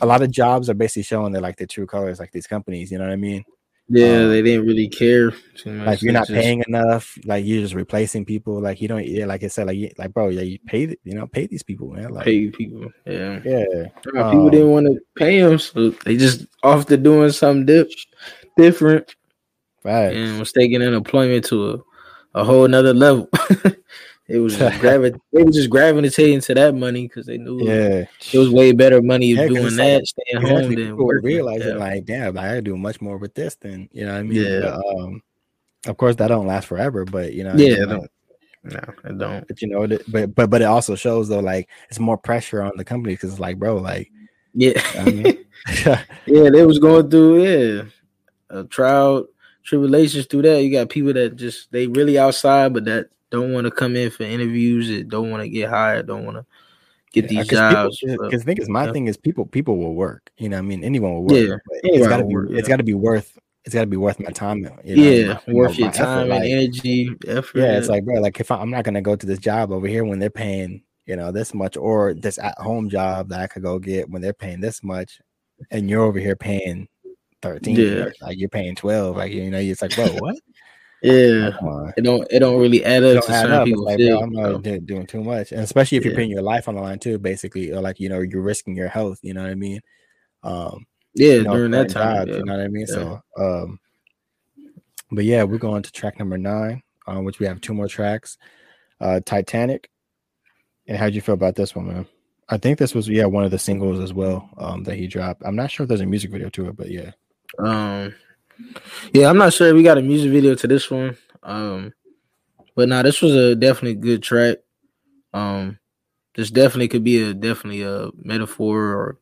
a 0.02 0.06
lot 0.06 0.22
of 0.22 0.32
jobs 0.32 0.70
are 0.70 0.74
basically 0.74 1.04
showing 1.04 1.34
that 1.34 1.42
like 1.42 1.58
the 1.58 1.68
true 1.68 1.86
colors 1.86 2.20
like 2.20 2.32
these 2.32 2.48
companies 2.48 2.92
you 2.92 2.98
know 2.98 3.06
what 3.06 3.14
I 3.14 3.18
mean 3.18 3.44
Yeah, 3.90 4.24
um, 4.24 4.30
they 4.30 4.42
didn't 4.42 4.68
really 4.68 4.90
care. 4.90 5.32
Like 5.66 6.02
you're 6.02 6.12
not 6.12 6.28
just... 6.28 6.40
paying 6.40 6.64
enough. 6.68 7.18
Like 7.24 7.46
you're 7.46 7.62
just 7.62 7.74
replacing 7.74 8.26
people. 8.26 8.60
Like 8.62 8.82
you 8.82 8.88
don't. 8.88 9.06
Yeah, 9.06 9.26
like 9.26 9.44
I 9.44 9.48
said, 9.48 9.68
like 9.68 9.94
like 9.98 10.14
bro, 10.14 10.28
yeah, 10.28 10.42
you 10.42 10.60
pay. 10.66 10.96
You 11.04 11.16
know, 11.16 11.28
pay 11.28 11.48
these 11.48 11.64
people, 11.64 11.92
man. 11.92 12.10
Like 12.10 12.26
pay 12.26 12.50
people. 12.50 12.92
Yeah, 13.06 13.40
yeah. 13.46 13.86
Um, 14.22 14.32
people 14.32 14.50
didn't 14.50 14.72
want 14.72 14.88
to 14.88 15.00
pay 15.16 15.42
them, 15.42 15.58
so 15.58 15.92
they 16.06 16.18
just 16.18 16.48
off 16.64 16.86
to 16.88 16.98
doing 16.98 17.32
something 17.32 17.66
dip, 17.66 17.90
different. 18.58 19.16
Right. 19.84 20.14
And 20.14 20.40
was 20.40 20.52
taking 20.52 20.82
unemployment 20.82 21.46
to 21.46 21.70
a, 21.72 22.42
a 22.42 22.44
whole 22.44 22.66
another 22.66 22.94
level. 22.94 23.30
It 24.28 24.40
was 24.40 24.58
just 24.58 24.80
gravi- 24.82 25.20
they 25.32 25.44
were 25.44 25.52
just 25.52 25.70
gravitating 25.70 26.42
to 26.42 26.54
that 26.56 26.76
money 26.76 27.08
because 27.08 27.26
they 27.26 27.38
knew 27.38 27.66
yeah 27.66 28.06
it 28.34 28.38
was 28.38 28.50
way 28.50 28.74
better 28.74 29.02
money 29.02 29.28
yeah, 29.28 29.48
doing 29.48 29.76
that, 29.78 30.00
like, 30.00 30.06
staying 30.06 30.46
home 30.46 30.76
than 30.76 30.98
working. 30.98 31.26
Realizing 31.26 31.70
yeah. 31.70 31.76
like, 31.76 32.06
damn, 32.06 32.38
I 32.38 32.56
could 32.56 32.66
do 32.66 32.78
much 32.78 33.00
more 33.00 33.18
with 33.18 33.34
this 33.36 33.56
than 33.56 33.88
you 33.92 34.06
know 34.06 34.14
what 34.14 34.20
I 34.20 34.24
mean. 34.24 34.44
Yeah. 34.44 34.60
But, 34.62 35.00
um, 35.00 35.22
of 35.86 35.98
course, 35.98 36.16
that 36.18 36.28
don't 36.28 36.48
last 36.48 36.68
forever, 36.68 37.06
but 37.06 37.34
you 37.34 37.44
know, 37.44 37.54
yeah, 37.56 37.76
I 37.76 37.80
mean? 37.80 37.90
don't. 37.90 38.12
No, 38.64 38.80
I 39.06 39.12
don't. 39.14 39.48
But 39.48 39.62
you 39.62 39.70
know, 39.70 39.88
but 40.10 40.36
but 40.36 40.50
but 40.50 40.62
it 40.62 40.66
also 40.66 40.96
shows 40.96 41.30
though, 41.30 41.40
like 41.40 41.70
it's 41.90 42.00
more 42.00 42.18
pressure 42.18 42.62
on 42.62 42.74
the 42.76 42.84
company 42.84 43.14
because 43.14 43.32
it's 43.32 43.40
like, 43.40 43.58
bro, 43.58 43.78
like, 43.78 44.12
yeah, 44.54 44.82
I 44.96 45.04
mean? 45.06 45.46
yeah, 45.86 46.04
they 46.26 46.66
was 46.66 46.80
going 46.80 47.10
through 47.10 47.44
yeah 47.44 47.84
a 48.50 48.64
trial 48.66 49.28
tribulations 49.64 50.26
through 50.26 50.44
that. 50.44 50.64
You 50.64 50.72
got 50.72 50.90
people 50.90 51.14
that 51.14 51.36
just 51.36 51.72
they 51.72 51.88
really 51.88 52.18
outside, 52.18 52.74
but 52.74 52.86
that 52.86 53.10
don't 53.30 53.54
want 53.54 53.66
to 53.66 53.72
come 53.72 53.96
in 53.96 54.10
for 54.10 54.24
interviews, 54.24 54.90
that 54.90 55.10
don't 55.10 55.32
want 55.32 55.44
to 55.44 55.50
get 55.50 55.70
hired, 55.70 56.08
don't 56.08 56.26
want 56.26 56.38
to 56.38 56.46
get 57.12 57.32
yeah, 57.32 57.42
these 57.42 57.50
jobs. 57.50 58.00
Because 58.02 58.44
think 58.44 58.60
is 58.60 58.70
my 58.70 58.86
yeah. 58.86 58.92
thing 58.94 59.08
is 59.08 59.18
people 59.18 59.46
people 59.46 59.78
will 59.78 59.96
work. 59.96 60.32
You 60.38 60.50
know, 60.50 60.58
I 60.58 60.62
mean, 60.62 60.84
anyone 60.84 61.14
will 61.14 61.24
work. 61.24 61.32
Yeah, 61.32 61.56
it's 61.84 62.08
got 62.08 62.18
to 62.18 62.26
be 62.26 62.36
work, 62.36 62.50
it's 62.52 62.68
got 62.68 62.78
to 62.78 62.84
be 62.84 62.94
worth 62.94 63.38
it's 63.68 63.74
got 63.74 63.82
to 63.82 63.88
be 63.88 63.98
worth 63.98 64.18
my 64.18 64.32
time. 64.32 64.60
You 64.86 64.96
know, 64.96 65.04
yeah, 65.04 65.40
my, 65.46 65.54
worth 65.54 65.78
your 65.78 65.92
time 65.92 66.20
effort, 66.20 66.22
and 66.22 66.30
like, 66.30 66.50
energy, 66.50 67.10
effort. 67.28 67.60
Yeah, 67.60 67.78
it's 67.78 67.90
like 67.90 68.06
bro, 68.06 68.22
like 68.22 68.40
if 68.40 68.50
I, 68.50 68.56
I'm 68.56 68.70
not 68.70 68.86
gonna 68.86 69.02
go 69.02 69.18
to 69.18 69.26
this 69.26 69.40
job 69.40 69.74
over 69.74 69.88
here 69.88 70.06
when 70.06 70.20
they're 70.20 70.30
paying 70.30 70.84
you 71.06 71.18
know 71.18 71.34
this 71.34 71.54
much, 71.54 71.76
or 71.76 72.14
this 72.14 72.40
at 72.40 72.58
home 72.60 72.90
job 72.90 73.28
that 73.28 73.42
I 73.42 73.48
could 73.48 73.64
go 73.64 73.78
get 73.78 74.10
when 74.10 74.22
they're 74.22 74.32
paying 74.32 74.62
this 74.62 74.82
much, 74.84 75.20
and 75.70 75.90
you're 75.90 76.04
over 76.04 76.18
here 76.18 76.38
paying 76.38 76.88
thirteen, 77.42 77.76
yeah. 77.76 78.10
like 78.22 78.38
you're 78.38 78.48
paying 78.48 78.74
twelve, 78.74 79.18
like 79.18 79.34
you 79.34 79.52
know, 79.52 79.60
it's 79.60 79.82
like, 79.82 79.96
bro, 79.96 80.08
what? 80.08 80.38
Yeah, 81.04 81.52
it 81.96 82.04
don't 82.04 82.28
it 82.32 82.40
don't 82.40 82.60
really 82.60 82.84
add 82.84 83.04
up 83.04 83.24
to 83.26 83.32
certain 83.32 83.66
people. 83.66 83.84
Like, 83.84 84.00
bro, 84.00 84.20
I'm 84.20 84.32
not 84.32 84.64
doing 84.64 85.06
too 85.06 85.24
much, 85.24 85.52
and 85.52 85.62
especially 85.62 85.98
if 85.98 86.04
yeah. 86.04 86.10
you're 86.10 86.16
putting 86.16 86.32
your 86.32 86.42
life 86.42 86.68
on 86.68 86.76
the 86.76 86.82
line 86.82 86.98
too. 86.98 87.20
Basically, 87.20 87.72
or 87.72 87.82
like 87.82 88.00
you 88.00 88.10
know, 88.10 88.22
you're 88.22 88.42
risking 88.42 88.76
your 88.76 88.88
health. 88.88 89.20
You 89.22 89.36
know 89.36 89.44
what 89.44 89.52
I 89.52 89.56
mean? 89.56 89.80
Um, 90.44 90.86
yeah, 91.14 91.34
you 91.34 91.44
know, 91.44 91.56
during 91.56 91.72
that 91.72 91.90
time, 91.90 92.16
jobs, 92.16 92.32
yeah. 92.32 92.38
you 92.38 92.46
know 92.46 92.58
what 92.58 92.64
I 92.64 92.68
mean. 92.68 92.86
Yeah. 92.90 92.96
So, 92.96 93.22
um, 93.38 93.80
but 95.12 95.24
yeah, 95.24 95.44
we're 95.44 95.60
going 95.60 95.84
to 95.84 95.92
track 95.92 96.18
number 96.18 96.38
nine, 96.38 96.82
uh, 97.08 97.22
which 97.22 97.40
we 97.40 97.46
have 97.46 97.62
two 97.62 97.76
more 97.76 97.88
tracks. 97.88 98.38
Uh, 99.00 99.20
Titanic. 99.24 99.90
And 100.88 100.98
how'd 100.98 101.14
you 101.14 101.22
feel 101.22 101.36
about 101.36 101.56
this 101.56 101.76
one, 101.76 101.88
man? 101.88 102.08
I 102.50 102.58
think 102.58 102.80
this 102.80 102.96
was 102.96 103.10
yeah 103.10 103.26
one 103.26 103.44
of 103.44 103.52
the 103.52 103.60
singles 103.60 104.00
as 104.00 104.14
well 104.14 104.50
um, 104.58 104.84
that 104.86 104.96
he 104.96 105.08
dropped. 105.08 105.44
I'm 105.46 105.56
not 105.56 105.70
sure 105.70 105.84
if 105.84 105.90
there's 105.90 106.02
a 106.02 106.06
music 106.06 106.32
video 106.32 106.50
to 106.50 106.70
it, 106.70 106.78
but 106.78 106.90
yeah. 106.90 107.12
Um, 107.60 108.16
yeah, 109.14 109.30
I'm 109.30 109.38
not 109.38 109.54
sure 109.54 109.74
we 109.74 109.84
got 109.84 109.98
a 109.98 110.02
music 110.02 110.32
video 110.32 110.56
to 110.56 110.68
this 110.68 110.90
one. 110.90 111.18
Um, 111.44 111.94
but 112.76 112.90
now 112.90 112.98
nah, 112.98 113.02
this 113.04 113.22
was 113.22 113.34
a 113.34 113.56
definitely 113.56 113.96
good 113.96 114.22
track. 114.22 114.58
Um, 115.34 115.80
this 116.36 116.52
definitely 116.52 116.88
could 116.88 117.04
be 117.04 117.22
a 117.22 117.34
definitely 117.34 117.82
a 117.82 118.10
metaphor 118.16 118.80
or 118.80 119.18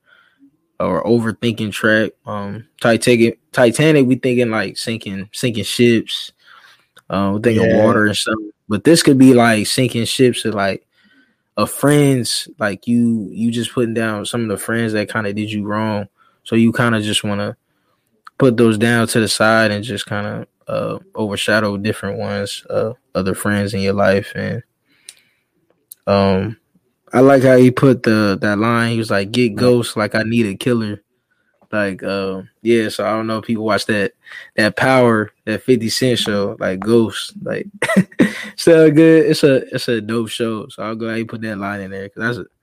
or 0.79 1.03
overthinking 1.03 1.71
track. 1.71 2.11
Um, 2.25 2.67
Titanic, 2.81 3.39
Titanic, 3.51 4.05
we 4.05 4.15
thinking 4.15 4.49
like 4.49 4.77
sinking 4.77 5.29
sinking 5.31 5.63
ships. 5.63 6.31
Um, 7.09 7.35
we 7.35 7.41
thinking 7.41 7.69
yeah. 7.69 7.83
water 7.83 8.05
and 8.05 8.17
stuff. 8.17 8.35
But 8.67 8.83
this 8.83 9.03
could 9.03 9.17
be 9.17 9.33
like 9.33 9.67
sinking 9.67 10.05
ships 10.05 10.41
to 10.41 10.51
like 10.51 10.85
a 11.57 11.65
friends 11.65 12.49
like 12.59 12.87
you 12.87 13.29
you 13.31 13.51
just 13.51 13.73
putting 13.73 13.93
down 13.93 14.25
some 14.25 14.41
of 14.41 14.49
the 14.49 14.57
friends 14.57 14.91
that 14.93 15.07
kind 15.07 15.27
of 15.27 15.35
did 15.35 15.51
you 15.51 15.65
wrong. 15.65 16.07
So 16.43 16.55
you 16.55 16.71
kind 16.71 16.95
of 16.95 17.03
just 17.03 17.23
want 17.23 17.39
to 17.39 17.55
put 18.37 18.57
those 18.57 18.77
down 18.77 19.07
to 19.07 19.19
the 19.19 19.27
side 19.27 19.71
and 19.71 19.83
just 19.83 20.05
kind 20.05 20.27
of 20.27 20.47
uh, 20.67 20.99
overshadow 21.13 21.77
different 21.77 22.17
ones, 22.19 22.65
uh, 22.69 22.93
other 23.13 23.35
friends 23.35 23.73
in 23.73 23.81
your 23.81 23.93
life. 23.93 24.31
And 24.35 24.63
um, 26.07 26.57
I 27.13 27.21
like 27.21 27.43
how 27.43 27.57
he 27.57 27.71
put 27.71 28.03
the 28.03 28.37
that 28.41 28.59
line. 28.59 28.91
He 28.91 28.97
was 28.97 29.11
like, 29.11 29.31
"Get 29.31 29.55
ghost 29.55 29.97
like 29.97 30.15
I 30.15 30.23
need 30.23 30.45
a 30.45 30.55
killer." 30.55 31.01
Like, 31.71 32.03
uh, 32.03 32.43
yeah. 32.61 32.89
So 32.89 33.05
I 33.05 33.11
don't 33.11 33.27
know 33.27 33.39
if 33.39 33.45
people 33.45 33.65
watch 33.65 33.85
that 33.87 34.13
that 34.55 34.75
Power 34.75 35.31
that 35.45 35.63
Fifty 35.63 35.89
Cent 35.89 36.19
show, 36.19 36.55
like 36.59 36.79
Ghost. 36.79 37.33
Like, 37.41 37.67
still 38.55 38.91
good. 38.91 39.25
It's 39.25 39.43
a 39.43 39.55
it's 39.73 39.87
a 39.87 40.01
dope 40.01 40.29
show. 40.29 40.67
So 40.67 40.83
I'll 40.83 40.95
go 40.95 41.07
ahead 41.07 41.19
and 41.19 41.29
put 41.29 41.41
that 41.41 41.57
line 41.57 41.81
in 41.81 41.91
there 41.91 42.03
because 42.03 42.35
that's 42.35 42.47
a 42.47 42.54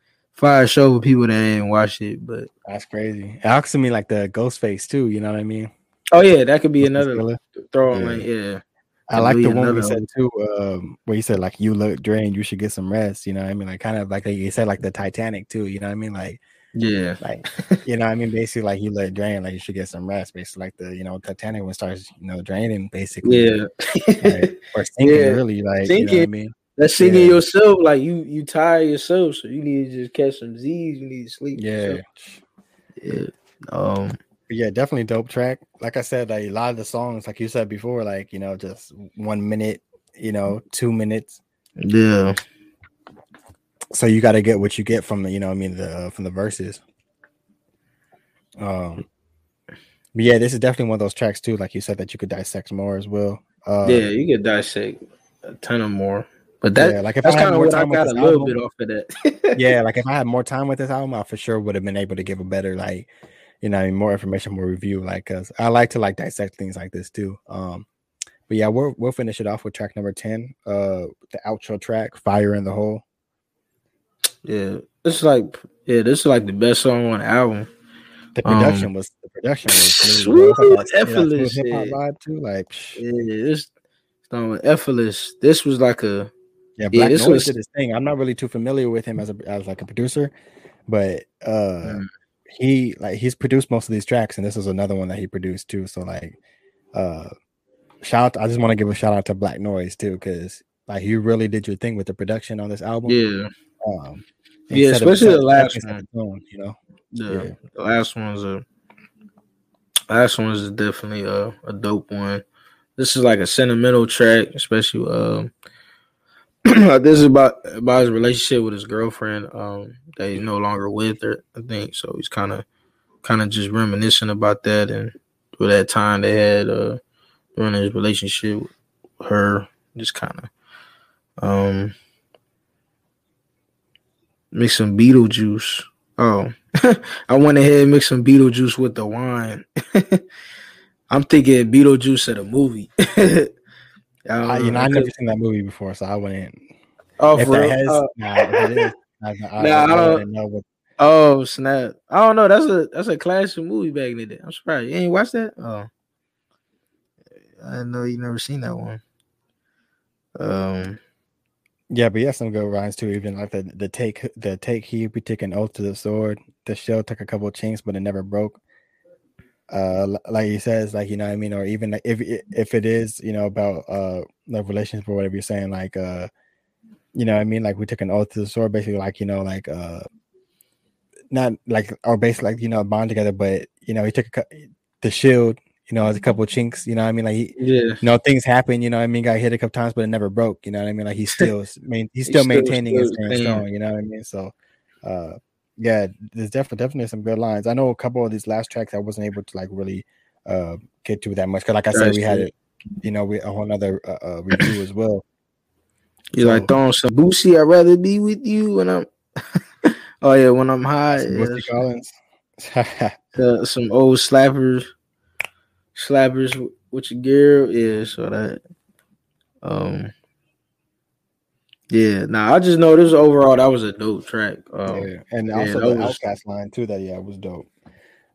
fire 0.42 0.66
show 0.66 0.96
for 0.96 1.00
people 1.00 1.22
that 1.22 1.28
didn't 1.28 1.68
watch 1.68 2.00
it, 2.00 2.26
but 2.26 2.48
that's 2.66 2.84
crazy. 2.84 3.38
To 3.42 3.78
me 3.78 3.90
like 3.90 4.08
the 4.08 4.28
ghost 4.28 4.58
face 4.58 4.88
too. 4.88 5.08
You 5.08 5.20
know 5.20 5.30
what 5.30 5.40
I 5.40 5.44
mean? 5.44 5.70
Oh 6.10 6.20
yeah, 6.20 6.42
that 6.44 6.60
could 6.60 6.72
be 6.72 6.84
another 6.84 7.38
throw 7.72 7.94
on. 7.94 8.20
Yeah. 8.20 8.26
yeah. 8.26 8.60
I 9.08 9.20
like 9.20 9.36
the 9.36 9.48
one 9.48 9.74
we 9.74 9.82
said 9.82 10.04
too, 10.14 10.30
um, 10.58 10.98
where 11.04 11.14
he 11.14 11.22
said 11.22 11.38
like 11.38 11.60
you 11.60 11.74
look 11.74 12.02
drained, 12.02 12.34
you 12.34 12.42
should 12.42 12.58
get 12.58 12.72
some 12.72 12.92
rest. 12.92 13.26
You 13.26 13.34
know, 13.34 13.42
what 13.42 13.50
I 13.50 13.54
mean, 13.54 13.68
like 13.68 13.80
kind 13.80 13.96
of 13.96 14.10
like 14.10 14.26
he 14.26 14.50
said 14.50 14.66
like 14.66 14.82
the 14.82 14.90
Titanic 14.90 15.48
too. 15.48 15.66
You 15.66 15.78
know, 15.78 15.86
what 15.86 15.92
I 15.92 15.96
mean, 15.96 16.12
like 16.12 16.40
yeah, 16.74 17.16
like 17.20 17.46
you 17.86 17.96
know, 17.96 18.06
I 18.06 18.14
mean, 18.14 18.30
basically 18.30 18.62
like 18.62 18.80
you 18.80 18.90
look 18.90 19.14
drained, 19.14 19.44
like 19.44 19.52
you 19.52 19.60
should 19.60 19.74
get 19.74 19.88
some 19.88 20.08
rest. 20.08 20.34
Basically, 20.34 20.66
like 20.66 20.76
the 20.76 20.96
you 20.96 21.04
know 21.04 21.18
Titanic 21.18 21.62
when 21.62 21.74
starts 21.74 22.10
you 22.18 22.26
know 22.26 22.42
draining, 22.42 22.88
basically, 22.90 23.46
yeah, 23.46 23.64
like, 24.08 24.60
or 24.74 24.84
sinking 24.96 25.16
yeah. 25.16 25.26
really, 25.26 25.62
like 25.62 25.86
sinking. 25.86 25.98
you 25.98 26.06
know 26.06 26.12
what 26.14 26.22
I 26.22 26.26
mean. 26.26 26.54
That's 26.76 26.96
singing 26.96 27.22
yeah. 27.22 27.34
yourself. 27.34 27.78
Like 27.82 28.02
you, 28.02 28.24
you 28.26 28.44
tired 28.44 28.88
yourself, 28.88 29.36
so 29.36 29.48
you 29.48 29.62
need 29.62 29.90
to 29.90 29.96
just 29.96 30.14
catch 30.14 30.38
some 30.38 30.58
Z's. 30.58 30.98
You 30.98 31.06
need 31.06 31.24
to 31.24 31.30
sleep. 31.30 31.58
Yeah, 31.60 31.98
yeah. 33.02 33.26
Um, 33.68 34.12
yeah, 34.48 34.70
definitely 34.70 35.04
dope 35.04 35.28
track. 35.28 35.60
Like 35.80 35.96
I 35.96 36.02
said, 36.02 36.30
like 36.30 36.44
a 36.44 36.50
lot 36.50 36.70
of 36.70 36.76
the 36.76 36.84
songs, 36.84 37.26
like 37.26 37.40
you 37.40 37.48
said 37.48 37.68
before, 37.68 38.04
like 38.04 38.32
you 38.32 38.38
know, 38.38 38.56
just 38.56 38.92
one 39.16 39.46
minute, 39.46 39.82
you 40.14 40.32
know, 40.32 40.60
two 40.72 40.92
minutes. 40.92 41.40
Yeah. 41.74 42.34
So 43.92 44.06
you 44.06 44.20
got 44.20 44.32
to 44.32 44.42
get 44.42 44.58
what 44.58 44.78
you 44.78 44.84
get 44.84 45.04
from 45.04 45.22
the, 45.22 45.30
you 45.30 45.40
know, 45.40 45.50
I 45.50 45.54
mean, 45.54 45.76
the 45.76 46.10
from 46.14 46.24
the 46.24 46.30
verses. 46.30 46.80
Um, 48.58 49.06
but 50.14 50.24
yeah, 50.24 50.38
this 50.38 50.52
is 50.52 50.58
definitely 50.58 50.90
one 50.90 50.96
of 50.96 51.00
those 51.00 51.14
tracks 51.14 51.40
too, 51.40 51.56
like 51.56 51.74
you 51.74 51.80
said, 51.80 51.98
that 51.98 52.12
you 52.12 52.18
could 52.18 52.28
dissect 52.28 52.72
more 52.72 52.96
as 52.96 53.08
well. 53.08 53.42
Uh, 53.66 53.86
yeah, 53.88 54.08
you 54.08 54.34
could 54.34 54.44
dissect 54.44 55.02
a 55.42 55.54
ton 55.54 55.80
of 55.80 55.90
more. 55.90 56.26
But 56.62 56.76
that, 56.76 56.94
yeah, 56.94 57.00
like 57.00 57.16
if 57.16 57.24
that's 57.24 57.34
kind 57.34 57.52
of 57.52 57.58
what 57.58 57.74
I 57.74 57.84
got 57.84 58.06
a 58.06 58.12
little 58.12 58.40
album, 58.40 58.44
bit 58.44 58.56
off 58.56 58.72
of 58.78 58.88
that. 58.88 59.56
yeah, 59.58 59.82
like 59.82 59.96
if 59.96 60.06
I 60.06 60.12
had 60.12 60.28
more 60.28 60.44
time 60.44 60.68
with 60.68 60.78
this 60.78 60.90
album, 60.90 61.12
I 61.12 61.24
for 61.24 61.36
sure 61.36 61.58
would 61.58 61.74
have 61.74 61.84
been 61.84 61.96
able 61.96 62.14
to 62.14 62.22
give 62.22 62.38
a 62.38 62.44
better, 62.44 62.76
like, 62.76 63.08
you 63.60 63.68
know, 63.68 63.90
more 63.90 64.12
information, 64.12 64.54
more 64.54 64.66
review. 64.66 65.00
Like, 65.00 65.26
cause 65.26 65.50
I 65.58 65.68
like 65.68 65.90
to 65.90 65.98
like 65.98 66.16
dissect 66.16 66.54
things 66.54 66.76
like 66.76 66.92
this 66.92 67.10
too. 67.10 67.36
Um, 67.48 67.86
but 68.46 68.58
yeah, 68.58 68.68
we'll 68.68 68.94
we'll 68.96 69.10
finish 69.10 69.40
it 69.40 69.48
off 69.48 69.64
with 69.64 69.74
track 69.74 69.96
number 69.96 70.12
ten, 70.12 70.54
uh, 70.64 71.06
the 71.32 71.40
outro 71.44 71.80
track, 71.80 72.16
"Fire 72.16 72.54
in 72.54 72.62
the 72.62 72.72
Hole." 72.72 73.02
Yeah, 74.44 74.78
it's 75.04 75.24
like 75.24 75.58
yeah, 75.86 76.02
this 76.02 76.20
is 76.20 76.26
like 76.26 76.46
the 76.46 76.52
best 76.52 76.82
song 76.82 77.12
on 77.12 77.18
the 77.18 77.26
album. 77.26 77.66
The 78.34 78.42
production 78.42 78.86
um, 78.86 78.94
was 78.94 79.10
the 79.20 79.30
production 79.30 79.68
was 79.68 80.22
smooth, 80.22 80.86
effortless. 80.94 81.56
Hip 81.56 81.92
hop 81.92 82.20
too, 82.20 82.40
like 82.40 82.72
yeah, 82.96 83.10
this 83.26 83.68
song 84.30 84.60
effortless. 84.62 85.34
This 85.40 85.64
was 85.64 85.80
like 85.80 86.04
a 86.04 86.30
yeah, 86.78 86.88
Black 86.88 87.10
yeah, 87.10 87.16
Noise 87.16 87.28
was, 87.28 87.44
did 87.44 87.56
his 87.56 87.68
thing. 87.74 87.94
I'm 87.94 88.04
not 88.04 88.18
really 88.18 88.34
too 88.34 88.48
familiar 88.48 88.90
with 88.90 89.04
him 89.04 89.20
as 89.20 89.30
a 89.30 89.36
as 89.46 89.66
like 89.66 89.82
a 89.82 89.86
producer, 89.86 90.30
but 90.88 91.24
uh 91.44 92.00
mm. 92.00 92.06
he 92.50 92.94
like 92.98 93.18
he's 93.18 93.34
produced 93.34 93.70
most 93.70 93.88
of 93.88 93.92
these 93.92 94.04
tracks, 94.04 94.38
and 94.38 94.46
this 94.46 94.56
is 94.56 94.66
another 94.66 94.94
one 94.94 95.08
that 95.08 95.18
he 95.18 95.26
produced 95.26 95.68
too. 95.68 95.86
So 95.86 96.00
like 96.00 96.38
uh 96.94 97.28
shout 98.02 98.36
out, 98.36 98.42
I 98.42 98.48
just 98.48 98.60
want 98.60 98.70
to 98.70 98.76
give 98.76 98.88
a 98.88 98.94
shout 98.94 99.14
out 99.14 99.26
to 99.26 99.34
Black 99.34 99.60
Noise 99.60 99.96
too, 99.96 100.12
because 100.12 100.62
like 100.88 101.02
you 101.02 101.20
really 101.20 101.48
did 101.48 101.66
your 101.66 101.76
thing 101.76 101.96
with 101.96 102.06
the 102.06 102.14
production 102.14 102.60
on 102.60 102.68
this 102.68 102.82
album. 102.82 103.10
Yeah. 103.10 103.48
Um 103.86 104.24
yeah, 104.68 104.90
especially 104.90 105.30
the 105.32 105.42
last 105.42 105.78
one. 105.84 106.06
Tone, 106.14 106.40
you 106.50 106.58
know. 106.58 106.74
Yeah, 107.12 107.30
yeah, 107.30 107.50
the 107.74 107.82
last 107.82 108.16
one's 108.16 108.42
a 108.42 108.64
last 110.08 110.38
one 110.38 110.52
is 110.52 110.70
definitely 110.70 111.24
a, 111.24 111.54
a 111.66 111.72
dope 111.72 112.10
one. 112.10 112.42
This 112.96 113.16
is 113.16 113.22
like 113.22 113.38
a 113.38 113.46
sentimental 113.46 114.06
track, 114.06 114.48
especially 114.54 115.10
um 115.10 115.52
this 116.64 117.18
is 117.18 117.24
about 117.24 117.56
about 117.64 118.02
his 118.02 118.10
relationship 118.10 118.62
with 118.62 118.72
his 118.72 118.84
girlfriend 118.84 119.48
um, 119.52 119.96
that 120.16 120.30
he's 120.30 120.40
no 120.40 120.58
longer 120.58 120.88
with 120.88 121.20
her. 121.22 121.42
I 121.56 121.60
think 121.60 121.94
so. 121.94 122.12
He's 122.16 122.28
kind 122.28 122.52
of 122.52 122.64
kind 123.22 123.42
of 123.42 123.48
just 123.48 123.70
reminiscing 123.70 124.30
about 124.30 124.62
that 124.64 124.90
and 124.90 125.12
for 125.56 125.66
that 125.66 125.88
time 125.88 126.20
they 126.20 126.32
had 126.32 126.68
uh, 126.68 126.98
during 127.56 127.74
his 127.74 127.94
relationship 127.94 128.60
with 128.60 129.28
her. 129.28 129.68
Just 129.96 130.14
kind 130.14 130.40
of 131.38 131.44
um, 131.48 131.94
mix 134.52 134.76
some 134.76 134.96
Beetlejuice. 134.96 135.82
Oh, 136.18 136.52
I 137.28 137.36
went 137.36 137.58
ahead 137.58 137.82
and 137.82 137.90
mixed 137.90 138.08
some 138.08 138.24
Beetlejuice 138.24 138.78
with 138.78 138.94
the 138.94 139.04
wine. 139.04 139.64
I'm 141.10 141.24
thinking 141.24 141.72
Beetlejuice 141.72 142.30
at 142.30 142.38
a 142.38 142.44
movie. 142.44 142.90
I, 144.28 144.58
you 144.58 144.70
know, 144.70 144.80
I've 144.80 144.90
never 144.90 145.06
seen 145.18 145.26
that 145.26 145.38
movie 145.38 145.62
before, 145.62 145.94
so 145.94 146.06
I 146.06 146.14
wouldn't. 146.16 146.54
Oh, 147.18 147.38
if 147.38 147.46
for 147.48 147.60
real? 147.60 147.70
has, 147.70 147.88
Uh, 147.88 148.06
nah, 148.16 148.36
if 148.42 148.70
it 148.70 148.78
is, 148.78 148.92
I, 149.22 149.28
I, 149.50 149.62
Nah, 149.62 149.70
I, 149.70 149.80
I 149.80 149.82
I 149.82 149.86
don't- 149.96 150.32
know 150.32 150.46
what. 150.46 150.64
oh 150.98 151.44
snap! 151.44 151.92
I 152.08 152.18
don't 152.26 152.36
know. 152.36 152.48
That's 152.48 152.66
a 152.66 152.86
that's 152.92 153.08
a 153.08 153.16
classic 153.18 153.64
movie 153.64 153.90
back 153.90 154.10
in 154.12 154.18
the 154.18 154.26
day. 154.26 154.38
I'm 154.42 154.52
surprised 154.52 154.88
you 154.88 154.96
ain't 154.96 155.12
watched 155.12 155.32
that. 155.32 155.54
Oh, 155.58 155.88
I 157.64 157.82
know 157.84 158.04
you 158.04 158.18
never 158.18 158.38
seen 158.38 158.60
that 158.60 158.76
one. 158.76 159.02
Um, 160.38 160.98
Yeah, 161.90 162.08
but 162.08 162.22
yeah, 162.22 162.30
some 162.30 162.50
good 162.50 162.64
lines 162.64 162.96
too. 162.96 163.10
Even 163.10 163.36
like 163.38 163.50
the 163.50 163.62
the 163.74 163.88
take 163.88 164.26
the 164.36 164.56
take 164.56 164.84
he 164.84 165.06
be 165.08 165.20
taking 165.20 165.52
oath 165.54 165.72
to 165.74 165.82
the 165.82 165.94
sword. 165.94 166.38
The 166.64 166.74
shell 166.74 167.02
took 167.02 167.20
a 167.20 167.26
couple 167.26 167.48
of 167.48 167.54
chinks, 167.54 167.80
but 167.80 167.96
it 167.96 168.00
never 168.00 168.22
broke. 168.22 168.60
Uh, 169.72 170.06
like 170.28 170.46
he 170.46 170.58
says, 170.58 170.92
like 170.92 171.08
you 171.08 171.16
know 171.16 171.24
what 171.24 171.32
I 171.32 171.36
mean, 171.36 171.54
or 171.54 171.64
even 171.64 171.98
if 172.04 172.20
if 172.20 172.74
it 172.74 172.84
is 172.84 173.18
you 173.20 173.32
know 173.32 173.46
about 173.46 173.84
uh 173.88 174.20
like 174.46 174.68
relationship 174.68 175.08
or 175.08 175.14
whatever 175.14 175.34
you're 175.34 175.42
saying, 175.42 175.70
like 175.70 175.96
uh, 175.96 176.28
you 177.14 177.24
know 177.24 177.34
what 177.34 177.40
I 177.40 177.44
mean, 177.44 177.62
like 177.62 177.78
we 177.78 177.86
took 177.86 178.02
an 178.02 178.10
oath 178.10 178.30
to 178.30 178.40
the 178.40 178.46
sword, 178.46 178.72
basically 178.72 178.98
like 178.98 179.18
you 179.18 179.26
know 179.26 179.42
like 179.42 179.68
uh, 179.68 180.00
not 181.30 181.54
like 181.66 181.98
or 182.04 182.16
basically 182.16 182.52
like 182.52 182.60
you 182.62 182.68
know 182.68 182.84
bond 182.84 183.08
together, 183.08 183.32
but 183.32 183.66
you 183.80 183.94
know 183.94 184.04
he 184.04 184.12
took 184.12 184.36
a, 184.36 184.44
the 185.00 185.10
shield, 185.10 185.58
you 185.88 185.94
know, 185.94 186.06
has 186.06 186.16
a 186.16 186.20
couple 186.20 186.42
of 186.42 186.48
chinks, 186.48 186.86
you 186.86 186.94
know 186.94 187.02
what 187.02 187.08
I 187.08 187.12
mean, 187.12 187.24
like 187.24 187.36
he 187.36 187.54
yeah, 187.58 187.82
you 187.82 187.96
know 188.02 188.18
things 188.18 188.44
happen 188.44 188.82
you 188.82 188.90
know 188.90 188.98
what 188.98 189.04
i 189.04 189.06
mean? 189.06 189.24
Got 189.24 189.38
hit 189.38 189.52
a 189.52 189.58
couple 189.58 189.70
times 189.72 189.94
but 189.94 190.02
it 190.04 190.08
never 190.08 190.28
broke 190.28 190.64
you 190.66 190.72
know 190.72 190.80
what 190.80 190.88
i 190.88 190.92
mean? 190.92 191.06
Like 191.06 191.16
he's 191.16 191.32
still 191.38 191.64
main, 191.80 192.10
he's 192.12 192.26
still 192.26 192.44
still- 192.44 192.48
maintaining 192.56 192.96
still 192.98 193.12
staying. 193.26 193.42
strong 193.42 193.68
you 193.68 193.78
know 193.78 193.92
what 193.92 193.98
i 193.98 194.02
mean? 194.02 194.24
So 194.24 194.52
uh 195.02 195.32
yeah 195.76 196.06
there's 196.32 196.50
definitely 196.50 196.84
definitely 196.84 197.08
some 197.08 197.22
good 197.22 197.38
lines 197.38 197.66
i 197.66 197.74
know 197.74 197.88
a 197.88 197.94
couple 197.94 198.24
of 198.24 198.30
these 198.30 198.46
last 198.46 198.70
tracks 198.70 198.94
i 198.94 198.98
wasn't 198.98 199.24
able 199.24 199.42
to 199.42 199.56
like 199.56 199.68
really 199.70 200.04
uh 200.46 200.76
get 201.04 201.22
to 201.22 201.34
that 201.34 201.48
much 201.48 201.62
because 201.62 201.74
like 201.74 201.86
i 201.86 201.92
said 201.92 202.14
we 202.14 202.22
had 202.22 202.40
it 202.40 202.54
you 203.02 203.10
know 203.10 203.24
we 203.24 203.40
a 203.40 203.46
whole 203.46 203.64
nother 203.64 204.00
uh, 204.06 204.18
uh 204.22 204.42
review 204.42 204.82
as 204.82 204.92
well 204.92 205.24
you 206.34 206.46
like 206.46 206.66
throwing 206.66 206.92
some 206.92 207.10
Bootsy. 207.10 207.58
I'd 207.58 207.62
rather 207.62 207.96
be 207.96 208.18
with 208.18 208.44
you 208.44 208.74
when 208.74 208.88
I'm. 208.88 209.06
oh 210.22 210.32
yeah, 210.32 210.50
when 210.50 210.70
I'm 210.70 210.84
high. 210.84 211.24
Collins. 211.68 212.12
uh, 212.74 213.64
some 213.64 213.92
old 213.92 214.18
slappers, 214.18 214.84
slappers 215.96 216.70
with 216.90 217.10
your 217.10 217.20
girl. 217.20 217.72
Yeah, 217.74 218.04
so 218.04 218.30
that. 218.30 218.62
Um. 219.62 220.12
Yeah, 221.92 222.24
nah. 222.26 222.54
I 222.54 222.58
just 222.58 222.78
know 222.78 222.96
this 222.96 223.12
overall 223.12 223.56
that 223.56 223.66
was 223.66 223.82
a 223.82 223.92
dope 223.92 224.26
track. 224.26 224.58
Um, 224.72 225.06
yeah. 225.06 225.16
and 225.32 225.50
also 225.52 225.80
that 225.80 225.88
the 225.88 225.94
was- 225.96 226.18
OutKast 226.18 226.46
line 226.46 226.70
too 226.70 226.86
that 226.86 227.00
yeah 227.00 227.18
was 227.18 227.36
dope 227.38 227.68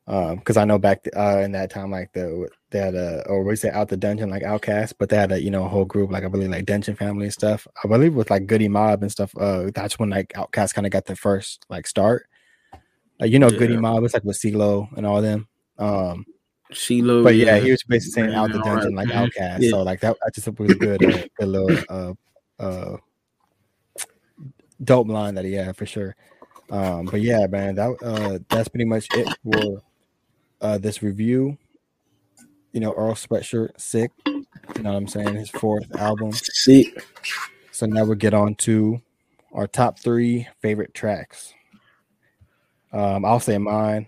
um 0.09 0.37
because 0.37 0.55
i 0.55 0.63
know 0.63 0.77
back 0.79 1.05
uh 1.17 1.39
in 1.39 1.51
that 1.51 1.69
time 1.69 1.91
like 1.91 2.09
the 2.13 2.47
they 2.69 2.79
had 2.79 2.95
a 2.95 3.27
or 3.27 3.43
we 3.43 3.57
say 3.57 3.69
out 3.71 3.89
the 3.89 3.97
dungeon 3.97 4.29
like 4.29 4.41
OutKast 4.41 4.93
but 4.97 5.09
they 5.09 5.17
had 5.17 5.33
a 5.33 5.41
you 5.41 5.51
know 5.51 5.65
a 5.65 5.67
whole 5.67 5.83
group 5.83 6.09
like 6.11 6.23
i 6.23 6.29
believe 6.29 6.49
like 6.49 6.65
dungeon 6.65 6.95
family 6.95 7.25
and 7.25 7.33
stuff 7.33 7.67
i 7.83 7.89
believe 7.89 8.15
with 8.15 8.29
like 8.29 8.47
Goodie 8.47 8.69
Mob 8.69 9.01
and 9.01 9.11
stuff 9.11 9.33
uh 9.37 9.69
that's 9.75 9.99
when 9.99 10.09
like 10.09 10.29
OutKast 10.29 10.73
kind 10.73 10.87
of 10.87 10.93
got 10.93 11.07
the 11.07 11.15
first 11.17 11.65
like 11.69 11.85
start 11.87 12.25
like 13.19 13.31
you 13.31 13.37
know 13.39 13.49
Goodie 13.49 13.75
Mob 13.75 14.01
it's 14.05 14.13
like 14.13 14.23
with 14.23 14.39
CeeLo 14.39 14.87
and 14.95 15.05
all 15.05 15.21
them 15.21 15.45
um 15.77 16.25
CeeLo, 16.71 17.21
but 17.23 17.35
yeah, 17.35 17.57
he 17.59 17.71
was 17.71 17.83
basically 17.83 18.23
saying 18.23 18.33
out 18.33 18.51
the 18.53 18.61
all 18.61 18.75
right. 18.75 18.83
dungeon 18.83 18.95
like 18.95 19.09
OutKast 19.09 19.59
Yeah. 19.59 19.69
so 19.71 19.83
like 19.83 19.99
that 19.99 20.15
i 20.25 20.29
just 20.29 20.47
was 20.57 20.71
a 20.71 20.75
good 20.75 21.03
uh, 21.03 21.23
good 21.37 21.47
little 21.49 21.77
uh 21.89 22.13
uh 22.63 22.97
dope 24.83 25.07
line 25.07 25.35
that 25.35 25.45
he 25.45 25.53
had 25.53 25.75
for 25.75 25.85
sure. 25.85 26.15
Um 26.69 27.05
but 27.05 27.21
yeah 27.21 27.47
man 27.47 27.75
that 27.75 27.89
uh 28.03 28.39
that's 28.49 28.67
pretty 28.67 28.85
much 28.85 29.07
it 29.13 29.27
for 29.43 29.81
uh 30.61 30.77
this 30.77 31.01
review. 31.01 31.57
You 32.73 32.79
know 32.81 32.93
earl 32.93 33.13
sweatshirt 33.13 33.79
sick. 33.79 34.11
You 34.25 34.83
know 34.83 34.91
what 34.91 34.97
i'm 34.97 35.07
saying? 35.07 35.35
His 35.35 35.49
fourth 35.49 35.95
album. 35.95 36.31
Sick. 36.33 37.03
so 37.71 37.85
now 37.85 38.03
we'll 38.05 38.15
get 38.15 38.33
on 38.33 38.55
to 38.55 39.01
our 39.53 39.67
top 39.67 39.99
three 39.99 40.47
favorite 40.61 40.93
tracks. 40.93 41.53
Um 42.91 43.25
i'll 43.25 43.39
say 43.39 43.57
mine. 43.57 44.07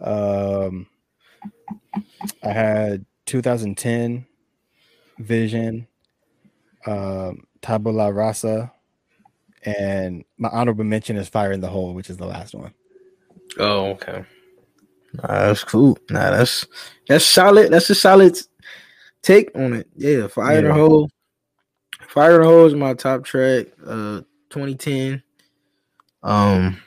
Um 0.00 0.86
i 2.42 2.52
had 2.52 3.04
2010 3.26 4.26
vision 5.18 5.86
um 6.86 7.44
tabula 7.60 8.12
rasa 8.12 8.72
and 9.64 10.24
my 10.38 10.48
honorable 10.48 10.84
mention 10.84 11.16
is 11.16 11.28
fire 11.28 11.52
in 11.52 11.60
the 11.60 11.68
hole 11.68 11.94
which 11.94 12.10
is 12.10 12.16
the 12.16 12.26
last 12.26 12.54
one 12.54 12.72
Oh, 13.58 13.90
okay. 13.90 14.24
Nah, 15.14 15.26
that's 15.26 15.64
cool. 15.64 15.98
Nah, 16.10 16.30
that's 16.30 16.66
that's 17.06 17.24
solid. 17.24 17.70
That's 17.70 17.90
a 17.90 17.94
solid 17.94 18.38
take 19.20 19.50
on 19.54 19.74
it. 19.74 19.88
Yeah, 19.96 20.26
fire 20.28 20.58
in 20.58 20.64
the 20.64 20.72
hole. 20.72 21.10
Fire 22.08 22.36
in 22.36 22.42
the 22.42 22.46
hole 22.46 22.66
is 22.66 22.74
my 22.74 22.94
top 22.94 23.24
track. 23.24 23.66
Uh, 23.84 24.22
2010. 24.50 25.22
Um, 26.22 26.80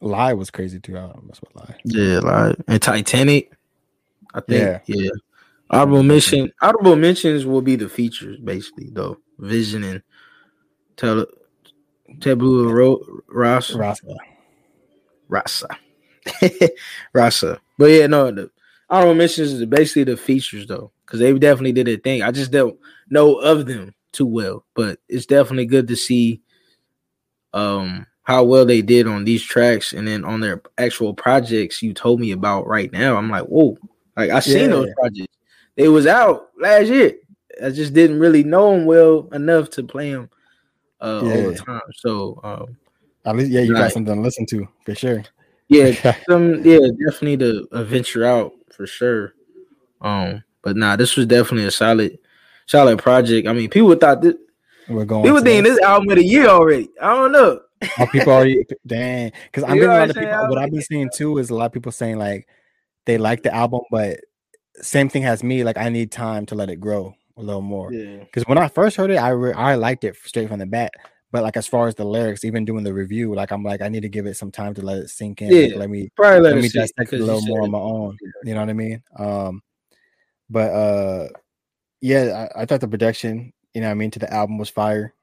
lye 0.00 0.34
was 0.34 0.50
crazy 0.50 0.78
too 0.78 0.96
i 0.96 1.10
must 1.22 1.40
lie 1.54 1.74
yeah, 1.84 2.20
like 2.20 2.56
and 2.68 2.80
Titanic. 2.80 3.50
I 4.34 4.40
think. 4.40 4.48
Yeah. 4.48 4.80
Yeah. 4.86 5.10
Honorable 5.70 6.04
mention. 6.04 6.52
Honorable 6.62 6.94
mentions 6.94 7.44
will 7.44 7.62
be 7.62 7.74
the 7.74 7.88
features, 7.88 8.38
basically, 8.38 8.90
though. 8.92 9.18
Vision 9.38 9.82
and 9.82 10.02
tele, 10.96 11.26
Taboo 12.20 12.70
Ro- 12.70 13.22
Ross. 13.28 13.72
rasa 13.74 14.14
Rasa. 15.28 15.68
Rasa. 17.12 17.60
But 17.78 17.86
yeah, 17.86 18.06
no, 18.06 18.30
the 18.30 18.50
honorable 18.88 19.14
mentions 19.14 19.52
is 19.52 19.64
basically 19.66 20.04
the 20.04 20.16
features 20.16 20.66
though, 20.66 20.92
because 21.04 21.20
they 21.20 21.32
definitely 21.38 21.72
did 21.72 21.88
a 21.88 21.96
thing. 21.96 22.22
I 22.22 22.30
just 22.30 22.50
don't 22.52 22.78
know 23.10 23.36
of 23.36 23.66
them 23.66 23.94
too 24.12 24.26
well, 24.26 24.64
but 24.74 24.98
it's 25.08 25.26
definitely 25.26 25.66
good 25.66 25.88
to 25.88 25.96
see 25.96 26.40
um 27.52 28.06
how 28.22 28.42
well 28.42 28.64
they 28.66 28.82
did 28.82 29.06
on 29.06 29.24
these 29.24 29.42
tracks 29.42 29.92
and 29.92 30.06
then 30.06 30.24
on 30.24 30.40
their 30.40 30.60
actual 30.78 31.14
projects 31.14 31.80
you 31.80 31.94
told 31.94 32.20
me 32.20 32.32
about 32.32 32.66
right 32.66 32.92
now. 32.92 33.16
I'm 33.16 33.30
like, 33.30 33.44
whoa, 33.44 33.76
like 34.16 34.30
I 34.30 34.40
seen 34.40 34.62
Yeah. 34.62 34.68
those 34.68 34.88
projects. 34.98 35.36
They 35.76 35.88
was 35.88 36.06
out 36.06 36.48
last 36.60 36.88
year. 36.88 37.14
I 37.62 37.70
just 37.70 37.92
didn't 37.94 38.18
really 38.18 38.42
know 38.42 38.72
them 38.72 38.84
well 38.84 39.28
enough 39.32 39.70
to 39.70 39.84
play 39.84 40.12
them 40.12 40.28
uh, 41.00 41.20
all 41.20 41.50
the 41.50 41.54
time. 41.54 41.80
So 41.96 42.40
um, 42.44 42.76
at 43.24 43.36
least 43.36 43.50
yeah 43.50 43.62
you 43.62 43.74
got 43.74 43.92
something 43.92 44.14
to 44.14 44.20
listen 44.20 44.46
to 44.46 44.68
for 44.84 44.94
sure 44.94 45.22
yeah, 45.68 46.16
some 46.28 46.64
yeah, 46.64 46.78
definitely 47.04 47.38
to 47.38 47.68
uh, 47.72 47.84
venture 47.84 48.24
out 48.24 48.52
for 48.70 48.86
sure. 48.86 49.34
Um, 50.00 50.44
but 50.62 50.76
nah, 50.76 50.96
this 50.96 51.16
was 51.16 51.26
definitely 51.26 51.66
a 51.66 51.70
solid, 51.70 52.18
solid 52.66 52.98
project. 52.98 53.48
I 53.48 53.52
mean, 53.52 53.70
people 53.70 53.94
thought 53.94 54.22
this, 54.22 54.34
we're 54.88 55.04
going 55.04 55.24
people 55.24 55.38
to 55.38 55.44
thinking 55.44 55.64
this. 55.64 55.82
album 55.82 56.10
of 56.10 56.16
the 56.16 56.24
year 56.24 56.46
already. 56.46 56.88
I 57.00 57.14
don't 57.14 57.32
know. 57.32 57.60
People 58.12 58.32
already 58.32 58.64
dang? 58.86 59.32
Because 59.46 59.64
I'm 59.64 59.74
getting 59.74 59.90
a 59.90 59.98
lot 59.98 60.10
of 60.10 60.16
people. 60.16 60.48
What 60.48 60.58
I've 60.58 60.70
been 60.70 60.82
seeing 60.82 61.10
too 61.12 61.38
is 61.38 61.50
a 61.50 61.54
lot 61.54 61.66
of 61.66 61.72
people 61.72 61.92
saying 61.92 62.18
like 62.18 62.48
they 63.04 63.18
like 63.18 63.42
the 63.42 63.54
album, 63.54 63.80
but 63.90 64.20
same 64.76 65.08
thing 65.08 65.24
as 65.24 65.42
me. 65.42 65.64
Like 65.64 65.76
I 65.76 65.88
need 65.88 66.12
time 66.12 66.46
to 66.46 66.54
let 66.54 66.70
it 66.70 66.80
grow 66.80 67.14
a 67.36 67.42
little 67.42 67.62
more. 67.62 67.92
Yeah, 67.92 68.18
Because 68.18 68.44
when 68.46 68.58
I 68.58 68.68
first 68.68 68.96
heard 68.96 69.10
it, 69.10 69.16
I 69.16 69.30
re- 69.30 69.52
I 69.52 69.74
liked 69.74 70.04
it 70.04 70.16
straight 70.24 70.48
from 70.48 70.58
the 70.58 70.66
bat. 70.66 70.92
But 71.32 71.42
like 71.42 71.56
as 71.56 71.66
far 71.66 71.88
as 71.88 71.94
the 71.94 72.04
lyrics, 72.04 72.44
even 72.44 72.64
doing 72.64 72.84
the 72.84 72.94
review, 72.94 73.34
like 73.34 73.50
I'm 73.50 73.62
like 73.62 73.82
I 73.82 73.88
need 73.88 74.02
to 74.02 74.08
give 74.08 74.26
it 74.26 74.36
some 74.36 74.50
time 74.50 74.74
to 74.74 74.82
let 74.82 74.98
it 74.98 75.10
sink 75.10 75.42
in. 75.42 75.50
like, 75.70 75.76
let 75.76 75.90
me 75.90 76.08
probably 76.16 76.40
let, 76.40 76.54
let 76.54 76.62
me 76.62 76.68
dissect 76.68 77.12
it 77.12 77.20
a 77.20 77.24
little 77.24 77.42
more 77.42 77.62
on 77.62 77.70
my 77.70 77.78
own. 77.78 78.16
You 78.44 78.54
know 78.54 78.60
what 78.60 78.70
I 78.70 78.74
mean? 78.74 79.02
Um, 79.18 79.62
but 80.48 80.70
uh, 80.70 81.28
yeah, 82.00 82.48
I, 82.54 82.62
I 82.62 82.64
thought 82.64 82.80
the 82.80 82.88
production, 82.88 83.52
you 83.74 83.80
know, 83.80 83.88
what 83.88 83.92
I 83.92 83.94
mean, 83.94 84.10
to 84.12 84.18
the 84.18 84.32
album 84.32 84.58
was 84.58 84.70
fire. 84.70 85.14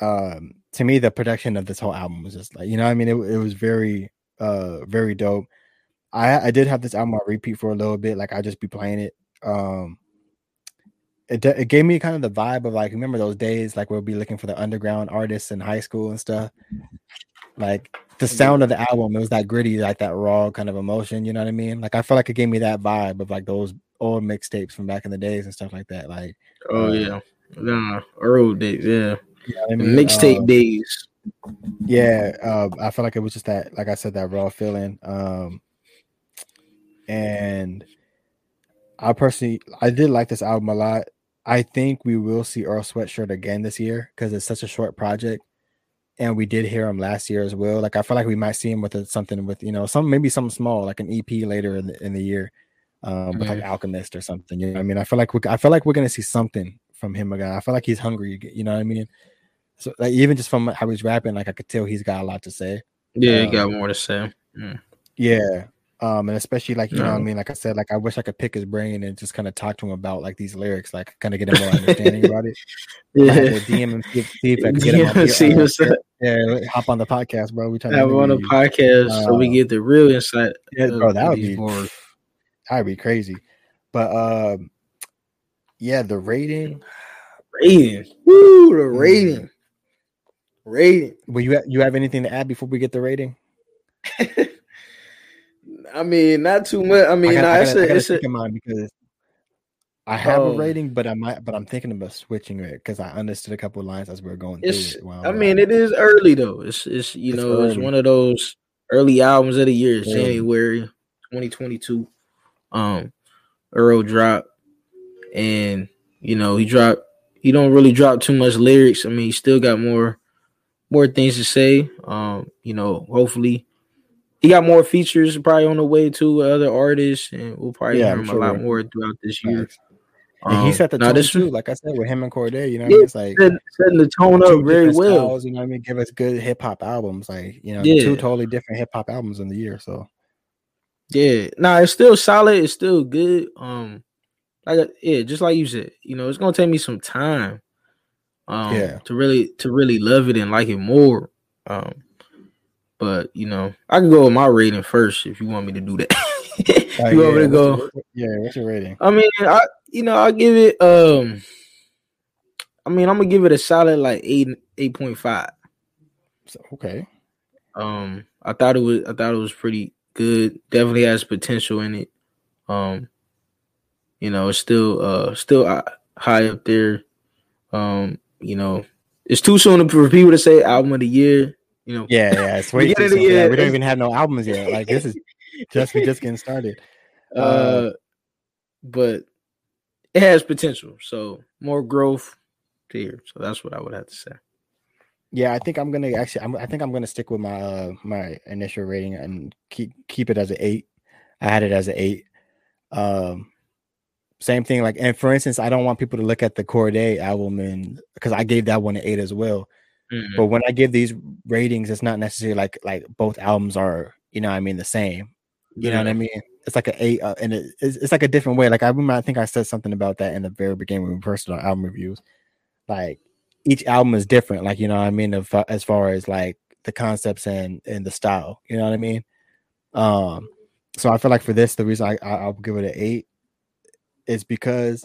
Um, 0.00 0.54
to 0.72 0.84
me, 0.84 0.98
the 0.98 1.12
production 1.12 1.56
of 1.56 1.66
this 1.66 1.78
whole 1.78 1.94
album 1.94 2.24
was 2.24 2.34
just 2.34 2.56
like, 2.56 2.68
you 2.68 2.76
know, 2.76 2.84
what 2.84 2.90
I 2.90 2.94
mean, 2.94 3.08
it, 3.08 3.14
it 3.14 3.38
was 3.38 3.52
very, 3.54 4.10
uh, 4.40 4.84
very 4.86 5.14
dope. 5.14 5.46
I 6.12 6.48
I 6.48 6.50
did 6.50 6.66
have 6.66 6.80
this 6.80 6.94
album 6.94 7.14
on 7.14 7.20
repeat 7.26 7.58
for 7.58 7.70
a 7.70 7.76
little 7.76 7.96
bit, 7.96 8.18
like 8.18 8.32
I 8.32 8.42
just 8.42 8.60
be 8.60 8.68
playing 8.68 8.98
it. 8.98 9.14
Um, 9.44 9.98
it 11.28 11.44
it 11.44 11.68
gave 11.68 11.84
me 11.84 11.98
kind 11.98 12.14
of 12.16 12.22
the 12.22 12.40
vibe 12.40 12.64
of 12.66 12.72
like 12.74 12.92
remember 12.92 13.18
those 13.18 13.36
days 13.36 13.76
like 13.76 13.90
we'll 13.90 14.00
be 14.02 14.14
looking 14.14 14.36
for 14.36 14.46
the 14.46 14.60
underground 14.60 15.10
artists 15.10 15.50
in 15.50 15.60
high 15.60 15.80
school 15.80 16.10
and 16.10 16.20
stuff. 16.20 16.50
Like 17.56 17.90
the 18.18 18.28
sound 18.28 18.62
of 18.62 18.68
the 18.68 18.78
album, 18.90 19.14
it 19.16 19.20
was 19.20 19.30
that 19.30 19.48
gritty, 19.48 19.78
like 19.78 19.98
that 19.98 20.14
raw 20.14 20.50
kind 20.50 20.68
of 20.68 20.76
emotion. 20.76 21.24
You 21.24 21.32
know 21.32 21.40
what 21.40 21.48
I 21.48 21.52
mean? 21.52 21.80
Like 21.80 21.94
I 21.94 22.02
felt 22.02 22.16
like 22.16 22.30
it 22.30 22.34
gave 22.34 22.48
me 22.48 22.58
that 22.58 22.80
vibe 22.80 23.20
of 23.20 23.30
like 23.30 23.44
those 23.46 23.74
old 24.00 24.22
mixtapes 24.24 24.72
from 24.72 24.86
back 24.86 25.04
in 25.04 25.10
the 25.10 25.18
days 25.18 25.44
and 25.44 25.54
stuff 25.54 25.72
like 25.72 25.86
that. 25.88 26.08
Like 26.08 26.36
Oh 26.70 26.88
Uh, 26.88 26.92
yeah, 26.92 27.20
nah, 27.56 28.00
Earl 28.20 28.54
days. 28.54 28.84
Yeah, 28.84 29.16
you 29.46 29.54
know 29.54 29.66
I 29.70 29.76
mean? 29.76 29.96
mixtape 29.96 30.38
Um, 30.38 30.46
days. 30.46 31.08
yeah 31.86 32.32
uh, 32.42 32.68
i 32.80 32.90
felt 32.90 33.04
like 33.04 33.16
it 33.16 33.20
was 33.20 33.32
just 33.34 33.44
that 33.46 33.76
like 33.76 33.88
i 33.88 33.94
said 33.94 34.14
that 34.14 34.30
raw 34.30 34.48
feeling 34.48 34.98
um 35.02 35.60
and 37.08 37.84
i 38.98 39.12
personally 39.12 39.60
i 39.82 39.90
did 39.90 40.08
like 40.08 40.28
this 40.28 40.40
album 40.42 40.70
a 40.70 40.74
lot 40.74 41.04
i 41.46 41.62
think 41.62 42.00
we 42.04 42.16
will 42.16 42.44
see 42.44 42.64
earl 42.64 42.82
sweatshirt 42.82 43.30
again 43.30 43.62
this 43.62 43.78
year 43.78 44.10
because 44.14 44.32
it's 44.32 44.46
such 44.46 44.62
a 44.62 44.68
short 44.68 44.96
project 44.96 45.42
and 46.18 46.36
we 46.36 46.46
did 46.46 46.64
hear 46.64 46.88
him 46.88 46.98
last 46.98 47.28
year 47.28 47.42
as 47.42 47.54
well 47.54 47.80
like 47.80 47.96
i 47.96 48.02
feel 48.02 48.14
like 48.14 48.26
we 48.26 48.36
might 48.36 48.52
see 48.52 48.70
him 48.70 48.80
with 48.80 48.94
a, 48.94 49.04
something 49.06 49.46
with 49.46 49.62
you 49.62 49.72
know 49.72 49.86
some 49.86 50.08
maybe 50.08 50.28
something 50.28 50.50
small 50.50 50.84
like 50.84 51.00
an 51.00 51.12
ep 51.12 51.30
later 51.30 51.76
in 51.76 51.86
the, 51.86 52.04
in 52.04 52.12
the 52.12 52.22
year 52.22 52.50
um, 53.04 53.38
with 53.38 53.48
like 53.48 53.62
Alchemist 53.62 54.16
or 54.16 54.20
something. 54.20 54.58
You 54.58 54.68
know, 54.68 54.72
what 54.74 54.80
I 54.80 54.82
mean, 54.82 54.98
I 54.98 55.04
feel 55.04 55.18
like 55.18 55.34
we, 55.34 55.40
I 55.46 55.56
feel 55.56 55.70
like 55.70 55.84
we're 55.86 55.92
gonna 55.92 56.08
see 56.08 56.22
something 56.22 56.78
from 56.94 57.14
him 57.14 57.32
again. 57.32 57.52
I 57.52 57.60
feel 57.60 57.74
like 57.74 57.86
he's 57.86 57.98
hungry. 57.98 58.40
You 58.42 58.64
know 58.64 58.72
what 58.72 58.80
I 58.80 58.84
mean? 58.84 59.06
So 59.76 59.92
like 59.98 60.12
even 60.12 60.36
just 60.36 60.48
from 60.48 60.68
how 60.68 60.88
he's 60.88 61.04
rapping, 61.04 61.34
like 61.34 61.48
I 61.48 61.52
could 61.52 61.68
tell 61.68 61.84
he's 61.84 62.02
got 62.02 62.22
a 62.22 62.24
lot 62.24 62.42
to 62.42 62.50
say. 62.50 62.82
Yeah, 63.14 63.40
Um, 63.40 63.46
he 63.46 63.52
got 63.52 63.70
more 63.70 63.88
to 63.88 63.94
say. 63.94 64.32
Mm. 64.58 64.80
Yeah. 65.16 65.64
Um, 66.00 66.28
and 66.28 66.36
especially 66.36 66.74
like 66.74 66.90
you 66.90 66.98
know 66.98 67.04
what 67.12 67.20
I 67.20 67.22
mean, 67.22 67.36
like 67.36 67.50
I 67.50 67.54
said, 67.54 67.76
like 67.76 67.90
I 67.92 67.96
wish 67.96 68.18
I 68.18 68.22
could 68.22 68.36
pick 68.36 68.54
his 68.54 68.64
brain 68.64 69.04
and 69.04 69.16
just 69.16 69.32
kind 69.32 69.46
of 69.48 69.54
talk 69.54 69.76
to 69.78 69.86
him 69.86 69.92
about 69.92 70.22
like 70.22 70.36
these 70.36 70.54
lyrics, 70.54 70.92
like 70.92 71.16
kind 71.20 71.32
of 71.34 71.38
get 71.38 71.48
him 71.48 71.58
more 71.60 71.70
understanding 71.70 72.24
about 72.26 72.44
it. 72.46 72.56
Had 73.30 73.62
DM 73.62 73.92
him 73.92 74.02
see 74.12 74.18
if, 74.20 74.30
see 74.40 74.52
if 74.52 74.64
I 74.64 74.72
could 74.72 74.82
get 74.82 74.94
him 74.94 75.06
on 75.08 75.16
Yeah, 75.16 75.22
the, 75.22 75.28
see 75.28 75.54
uh, 75.54 75.56
what's 75.56 75.80
up. 75.80 75.96
yeah, 76.20 76.58
hop 76.72 76.88
on 76.88 76.98
the 76.98 77.06
podcast, 77.06 77.52
bro. 77.54 77.70
We 77.70 77.78
trying 77.78 77.92
to 77.92 77.98
Have 78.00 78.12
on 78.12 78.30
a 78.32 78.36
you. 78.36 78.48
podcast 78.48 79.24
so 79.24 79.34
we 79.34 79.48
Uh, 79.48 79.52
get 79.52 79.68
the 79.68 79.80
real 79.80 80.10
insight. 80.10 80.52
Yeah, 80.72 80.88
bro, 80.88 81.12
that 81.12 81.28
would 81.30 81.36
be 81.40 81.54
bars. 81.56 81.90
that'd 82.68 82.86
be 82.86 82.96
crazy. 82.96 83.36
But 83.92 84.10
um, 84.54 84.70
yeah, 85.78 86.02
the 86.02 86.18
rating. 86.18 86.82
rating. 87.62 88.04
Woo, 88.24 88.70
the 88.76 88.82
Mm. 88.82 88.98
rating. 88.98 89.50
Rating. 90.64 91.14
Will 91.28 91.42
you 91.42 91.60
you 91.68 91.80
have 91.82 91.94
anything 91.94 92.24
to 92.24 92.32
add 92.32 92.48
before 92.48 92.68
we 92.68 92.78
get 92.80 92.90
the 92.90 93.00
rating? 93.00 93.36
I 95.94 96.02
mean, 96.02 96.42
not 96.42 96.66
too 96.66 96.84
much. 96.84 97.06
I 97.08 97.14
mean, 97.14 97.32
I 97.32 97.34
nah, 97.34 97.40
gotta, 97.42 97.52
I 97.54 97.60
it's 97.62 97.68
gotta, 97.72 97.80
I 97.80 97.84
a, 97.84 97.86
gotta 97.86 98.14
it's 98.14 98.24
a, 98.24 98.28
mind 98.28 98.54
because 98.54 98.90
I 100.06 100.16
have 100.16 100.40
Oh. 100.40 100.52
a 100.52 100.56
rating, 100.56 100.90
but 100.90 101.06
I 101.06 101.14
might, 101.14 101.44
but 101.44 101.54
I'm 101.54 101.64
thinking 101.64 101.92
about 101.92 102.12
switching 102.12 102.60
it 102.60 102.72
because 102.72 103.00
I 103.00 103.10
understood 103.12 103.54
a 103.54 103.56
couple 103.56 103.80
of 103.80 103.86
lines 103.86 104.08
as 104.08 104.20
we 104.20 104.30
are 104.30 104.36
going 104.36 104.60
through 104.60 104.70
it. 104.70 104.96
I 105.24 105.32
mean, 105.32 105.58
it 105.58 105.70
is 105.70 105.92
early 105.96 106.34
though. 106.34 106.60
It's, 106.62 106.86
it's 106.86 107.14
you 107.14 107.34
It's 107.34 107.42
know, 107.42 107.62
it's 107.62 107.78
one 107.78 107.94
of 107.94 108.04
those 108.04 108.56
early 108.90 109.22
albums 109.22 109.56
of 109.56 109.66
the 109.66 109.74
year. 109.74 110.02
Yeah. 110.04 110.14
January 110.14 110.80
2022. 111.32 112.06
Um, 112.72 113.12
Earl 113.72 114.02
dropped, 114.02 114.48
and 115.34 115.88
you 116.20 116.36
know 116.36 116.56
he 116.56 116.64
dropped. 116.64 117.02
He 117.34 117.52
don't 117.52 117.72
really 117.72 117.92
drop 117.92 118.20
too 118.20 118.34
much 118.34 118.56
lyrics. 118.56 119.06
I 119.06 119.10
mean, 119.10 119.26
he 119.26 119.32
still 119.32 119.60
got 119.60 119.78
more, 119.78 120.18
more 120.90 121.06
things 121.06 121.36
to 121.36 121.44
say. 121.44 121.88
Um, 122.04 122.50
you 122.62 122.74
know, 122.74 123.06
hopefully. 123.10 123.66
He 124.44 124.50
got 124.50 124.62
more 124.62 124.84
features 124.84 125.38
probably 125.38 125.64
on 125.64 125.78
the 125.78 125.84
way 125.86 126.10
too 126.10 126.34
with 126.36 126.48
other 126.48 126.70
artists, 126.70 127.32
and 127.32 127.56
we'll 127.56 127.72
probably 127.72 128.00
Yeah, 128.00 128.08
hear 128.08 128.18
him 128.18 128.26
sure 128.26 128.36
a 128.36 128.40
lot 128.40 128.60
more 128.60 128.82
throughout 128.82 129.16
this 129.22 129.42
year. 129.42 129.60
Facts. 129.60 129.78
and 130.44 130.60
he 130.60 130.66
Um, 130.66 130.72
set 130.74 130.90
the 130.90 130.98
nah, 130.98 131.06
tone 131.06 131.14
this 131.14 131.30
too. 131.30 131.48
Like 131.48 131.70
I 131.70 131.72
said, 131.72 131.96
with 131.96 132.08
him 132.08 132.22
and 132.22 132.30
Cordae, 132.30 132.70
you 132.70 132.78
know, 132.78 132.84
what 132.84 132.88
I 132.88 132.96
mean? 132.96 133.04
it's 133.04 133.14
like 133.14 133.38
setting, 133.40 133.58
setting 133.72 133.96
the 133.96 134.10
tone 134.20 134.40
two 134.46 134.60
up 134.60 134.66
very 134.66 134.92
well. 134.92 135.14
styles, 135.14 135.44
you 135.46 135.52
know, 135.52 135.60
what 135.60 135.64
I 135.64 135.66
mean, 135.68 135.80
give 135.80 135.96
us 135.96 136.10
good 136.10 136.38
hip 136.42 136.60
hop 136.60 136.82
albums, 136.82 137.30
like 137.30 137.58
you 137.64 137.72
know, 137.72 137.84
Yeah. 137.84 138.02
two 138.04 138.16
totally 138.16 138.44
different 138.44 138.80
hip 138.80 138.90
hop 138.92 139.08
albums 139.08 139.40
in 139.40 139.48
the 139.48 139.56
year. 139.56 139.78
So 139.78 140.06
Yeah, 141.08 141.48
nah, 141.56 141.78
it's 141.78 141.92
still 141.92 142.14
solid. 142.14 142.62
It's 142.62 142.74
still 142.74 143.02
good. 143.02 143.48
Um, 143.56 144.04
like 144.66 144.90
yeah, 145.02 145.22
just 145.22 145.40
like 145.40 145.56
you 145.56 145.66
said, 145.66 145.92
you 146.02 146.16
know, 146.16 146.28
it's 146.28 146.36
gonna 146.36 146.52
take 146.52 146.68
me 146.68 146.76
some 146.76 147.00
time. 147.00 147.62
Um, 148.46 148.74
Yeah. 148.74 148.98
to 149.06 149.14
really 149.14 149.54
to 149.60 149.72
really 149.72 149.98
love 149.98 150.28
it 150.28 150.36
and 150.36 150.50
like 150.50 150.68
it 150.68 150.76
more. 150.76 151.30
Um, 151.66 152.03
but 152.98 153.30
you 153.34 153.46
know, 153.46 153.74
I 153.88 154.00
can 154.00 154.10
go 154.10 154.24
with 154.24 154.32
my 154.32 154.46
rating 154.46 154.82
first 154.82 155.26
if 155.26 155.40
you 155.40 155.46
want 155.48 155.66
me 155.66 155.72
to 155.72 155.80
do 155.80 155.96
that. 155.98 156.12
you 157.12 157.20
want 157.22 157.34
me 157.36 157.40
to 157.42 157.48
what's 157.48 157.50
go? 157.50 157.76
your- 157.76 157.90
yeah, 158.14 158.38
what's 158.38 158.56
your 158.56 158.66
rating? 158.66 158.96
I 159.00 159.10
mean, 159.10 159.30
I 159.40 159.60
you 159.88 160.02
know, 160.02 160.16
I 160.16 160.30
give 160.32 160.56
it. 160.56 160.80
Um, 160.80 161.42
I 162.86 162.90
mean, 162.90 163.08
I'm 163.08 163.16
gonna 163.16 163.28
give 163.28 163.44
it 163.44 163.52
a 163.52 163.58
solid 163.58 163.98
like 163.98 164.20
eight 164.24 164.48
eight 164.78 164.94
point 164.94 165.16
five. 165.18 165.50
So, 166.46 166.60
okay, 166.74 167.06
Um, 167.74 168.26
I 168.42 168.52
thought 168.52 168.76
it 168.76 168.80
was 168.80 169.04
I 169.04 169.12
thought 169.14 169.34
it 169.34 169.38
was 169.38 169.52
pretty 169.52 169.94
good. 170.12 170.58
Definitely 170.70 171.02
has 171.04 171.24
potential 171.24 171.80
in 171.80 171.94
it. 171.94 172.10
Um, 172.68 173.08
you 174.20 174.30
know, 174.30 174.48
it's 174.48 174.58
still 174.58 175.00
uh 175.02 175.34
still 175.34 175.82
high 176.18 176.48
up 176.48 176.64
there. 176.64 177.02
Um, 177.72 178.18
you 178.40 178.56
know, 178.56 178.84
it's 179.24 179.40
too 179.40 179.58
soon 179.58 179.88
for 179.88 180.08
people 180.10 180.30
to 180.30 180.38
say 180.38 180.62
album 180.62 180.92
of 180.92 181.00
the 181.00 181.08
year. 181.08 181.56
You 181.86 181.98
know, 181.98 182.06
yeah, 182.08 182.32
yeah, 182.32 182.56
it's 182.56 182.72
way 182.72 182.88
We 182.88 182.94
too 182.94 183.08
soon. 183.08 183.20
Yeah, 183.22 183.48
we 183.48 183.56
don't 183.56 183.68
even 183.68 183.82
have 183.82 183.98
no 183.98 184.14
albums 184.14 184.46
yet. 184.46 184.70
Like 184.70 184.86
this 184.86 185.04
is 185.04 185.16
just 185.70 185.94
we 185.94 186.04
just 186.04 186.20
getting 186.20 186.36
started. 186.36 186.80
uh, 187.36 187.90
but 188.82 189.24
it 190.14 190.22
has 190.22 190.42
potential. 190.42 190.96
So 191.00 191.42
more 191.60 191.82
growth 191.82 192.36
here. 192.90 193.22
So 193.26 193.42
that's 193.42 193.64
what 193.64 193.74
I 193.74 193.80
would 193.80 193.92
have 193.92 194.06
to 194.06 194.14
say. 194.14 194.32
Yeah, 195.32 195.52
I 195.52 195.58
think 195.58 195.78
I'm 195.78 195.90
gonna 195.90 196.12
actually. 196.12 196.42
I'm, 196.42 196.56
I 196.56 196.66
think 196.66 196.80
I'm 196.80 196.92
gonna 196.92 197.06
stick 197.06 197.30
with 197.30 197.40
my 197.40 197.60
uh, 197.60 197.92
my 198.04 198.38
initial 198.46 198.84
rating 198.84 199.14
and 199.14 199.54
keep 199.68 199.92
keep 200.08 200.30
it 200.30 200.38
as 200.38 200.50
an 200.50 200.58
eight. 200.60 200.86
I 201.40 201.48
had 201.48 201.64
it 201.64 201.72
as 201.72 201.88
an 201.88 201.94
eight. 201.96 202.24
Um, 202.92 203.50
same 204.40 204.62
thing. 204.62 204.82
Like, 204.82 204.96
and 205.00 205.16
for 205.16 205.34
instance, 205.34 205.58
I 205.58 205.68
don't 205.68 205.84
want 205.84 205.98
people 205.98 206.18
to 206.18 206.24
look 206.24 206.42
at 206.42 206.54
the 206.54 206.64
Cordae 206.64 207.18
album 207.18 207.58
and 207.58 208.00
because 208.14 208.32
I 208.32 208.44
gave 208.44 208.66
that 208.66 208.82
one 208.82 208.96
an 208.96 209.02
eight 209.04 209.18
as 209.18 209.34
well. 209.34 209.68
Mhm. 210.12 210.36
But 210.36 210.46
when 210.46 210.62
I 210.66 210.72
give 210.72 210.92
these 210.92 211.14
ratings, 211.46 211.90
it's 211.90 212.02
not 212.02 212.18
necessarily 212.18 212.54
like 212.54 212.78
like 212.84 213.04
both 213.16 213.38
albums 213.38 213.76
are 213.76 214.14
you 214.32 214.40
know 214.40 214.48
what 214.50 214.56
I 214.56 214.60
mean 214.60 214.76
the 214.76 214.84
same. 214.84 215.30
You 215.76 215.90
know 215.90 215.98
what 215.98 216.06
I 216.08 216.12
mean? 216.12 216.28
It's 216.66 216.76
like 216.76 216.86
an 216.88 216.94
eight, 216.98 217.20
uh, 217.20 217.34
and 217.40 217.52
it, 217.52 217.66
it's, 217.80 217.96
it's 217.96 218.12
like 218.12 218.22
a 218.22 218.28
different 218.28 218.58
way. 218.58 218.68
Like 218.68 218.82
I 218.84 218.88
remember, 218.88 219.12
I 219.14 219.20
think 219.22 219.38
I 219.38 219.44
said 219.44 219.66
something 219.66 219.92
about 219.92 220.18
that 220.18 220.34
in 220.34 220.42
the 220.42 220.50
very 220.50 220.76
beginning 220.76 221.02
when 221.04 221.16
we 221.16 221.20
first 221.20 221.46
did 221.46 221.58
album 221.58 221.84
reviews. 221.84 222.20
Like 222.88 223.20
each 223.64 223.84
album 223.86 224.14
is 224.14 224.26
different. 224.26 224.64
Like 224.64 224.78
you 224.78 224.88
know 224.88 224.96
what 224.96 225.06
I 225.06 225.10
mean, 225.10 225.34
of, 225.34 225.52
as 225.68 225.84
far 225.84 226.10
as 226.10 226.28
like 226.28 226.58
the 226.84 226.92
concepts 226.92 227.46
and 227.46 227.80
and 227.86 228.06
the 228.06 228.10
style. 228.10 228.60
You 228.68 228.76
know 228.76 228.84
what 228.84 228.92
I 228.92 228.98
mean? 228.98 229.24
Um, 229.94 230.48
so 230.96 231.10
I 231.10 231.18
feel 231.18 231.30
like 231.30 231.42
for 231.42 231.52
this, 231.52 231.74
the 231.74 231.86
reason 231.86 232.06
I, 232.06 232.18
I 232.22 232.36
I'll 232.42 232.52
give 232.52 232.76
it 232.76 232.84
an 232.84 232.92
eight 232.94 233.26
is 234.26 234.44
because 234.44 235.04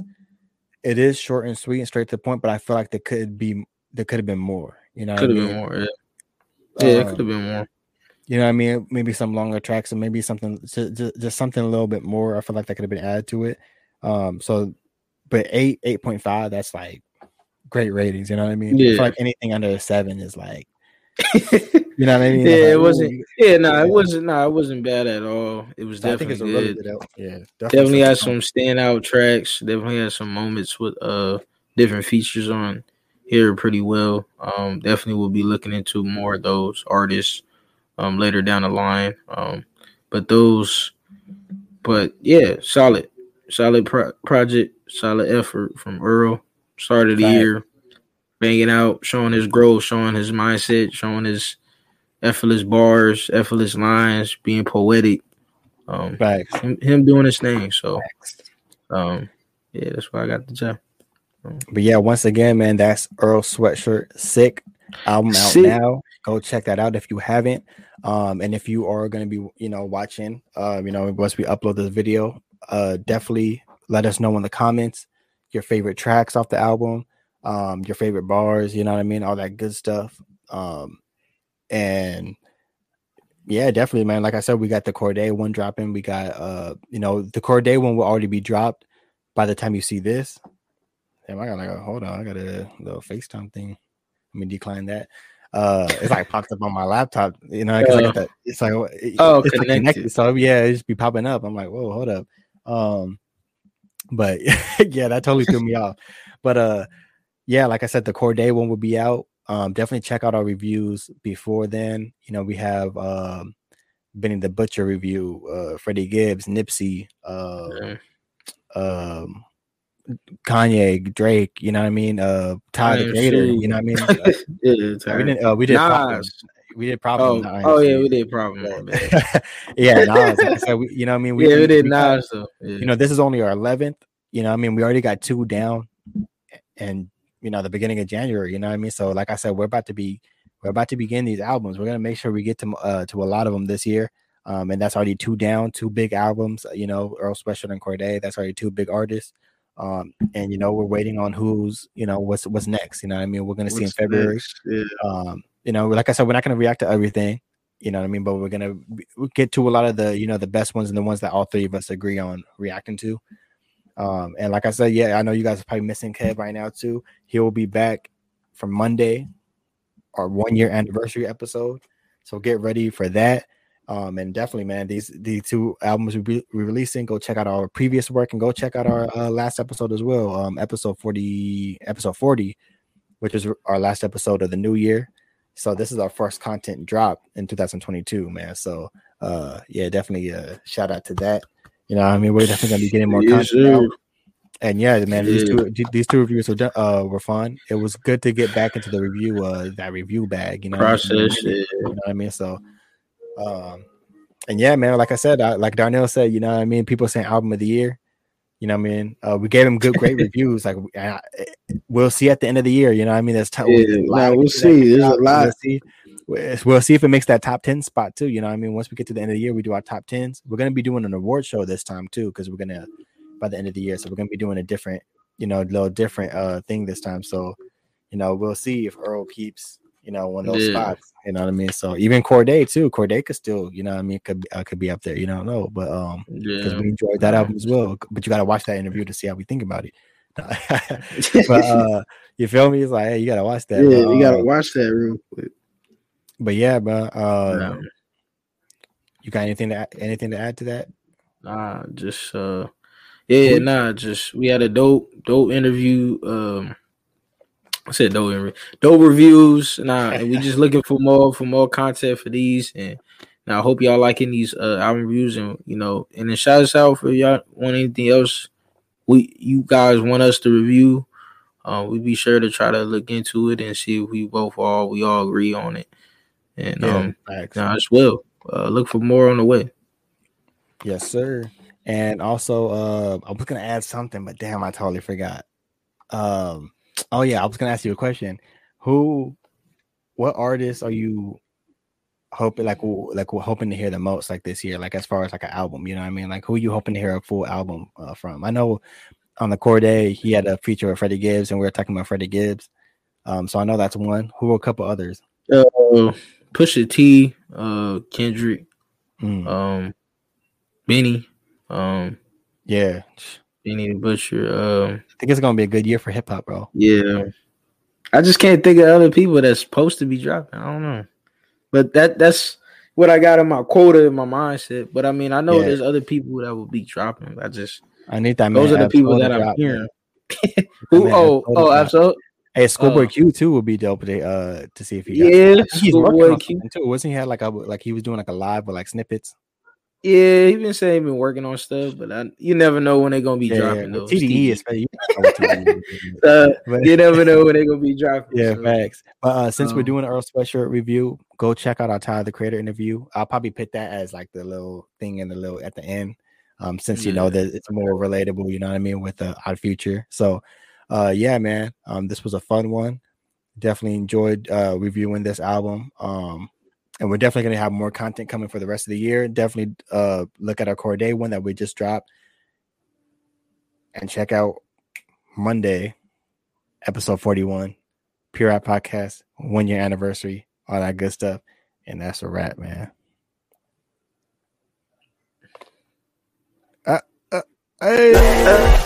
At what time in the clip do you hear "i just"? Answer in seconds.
318.13-318.39, 327.41-327.81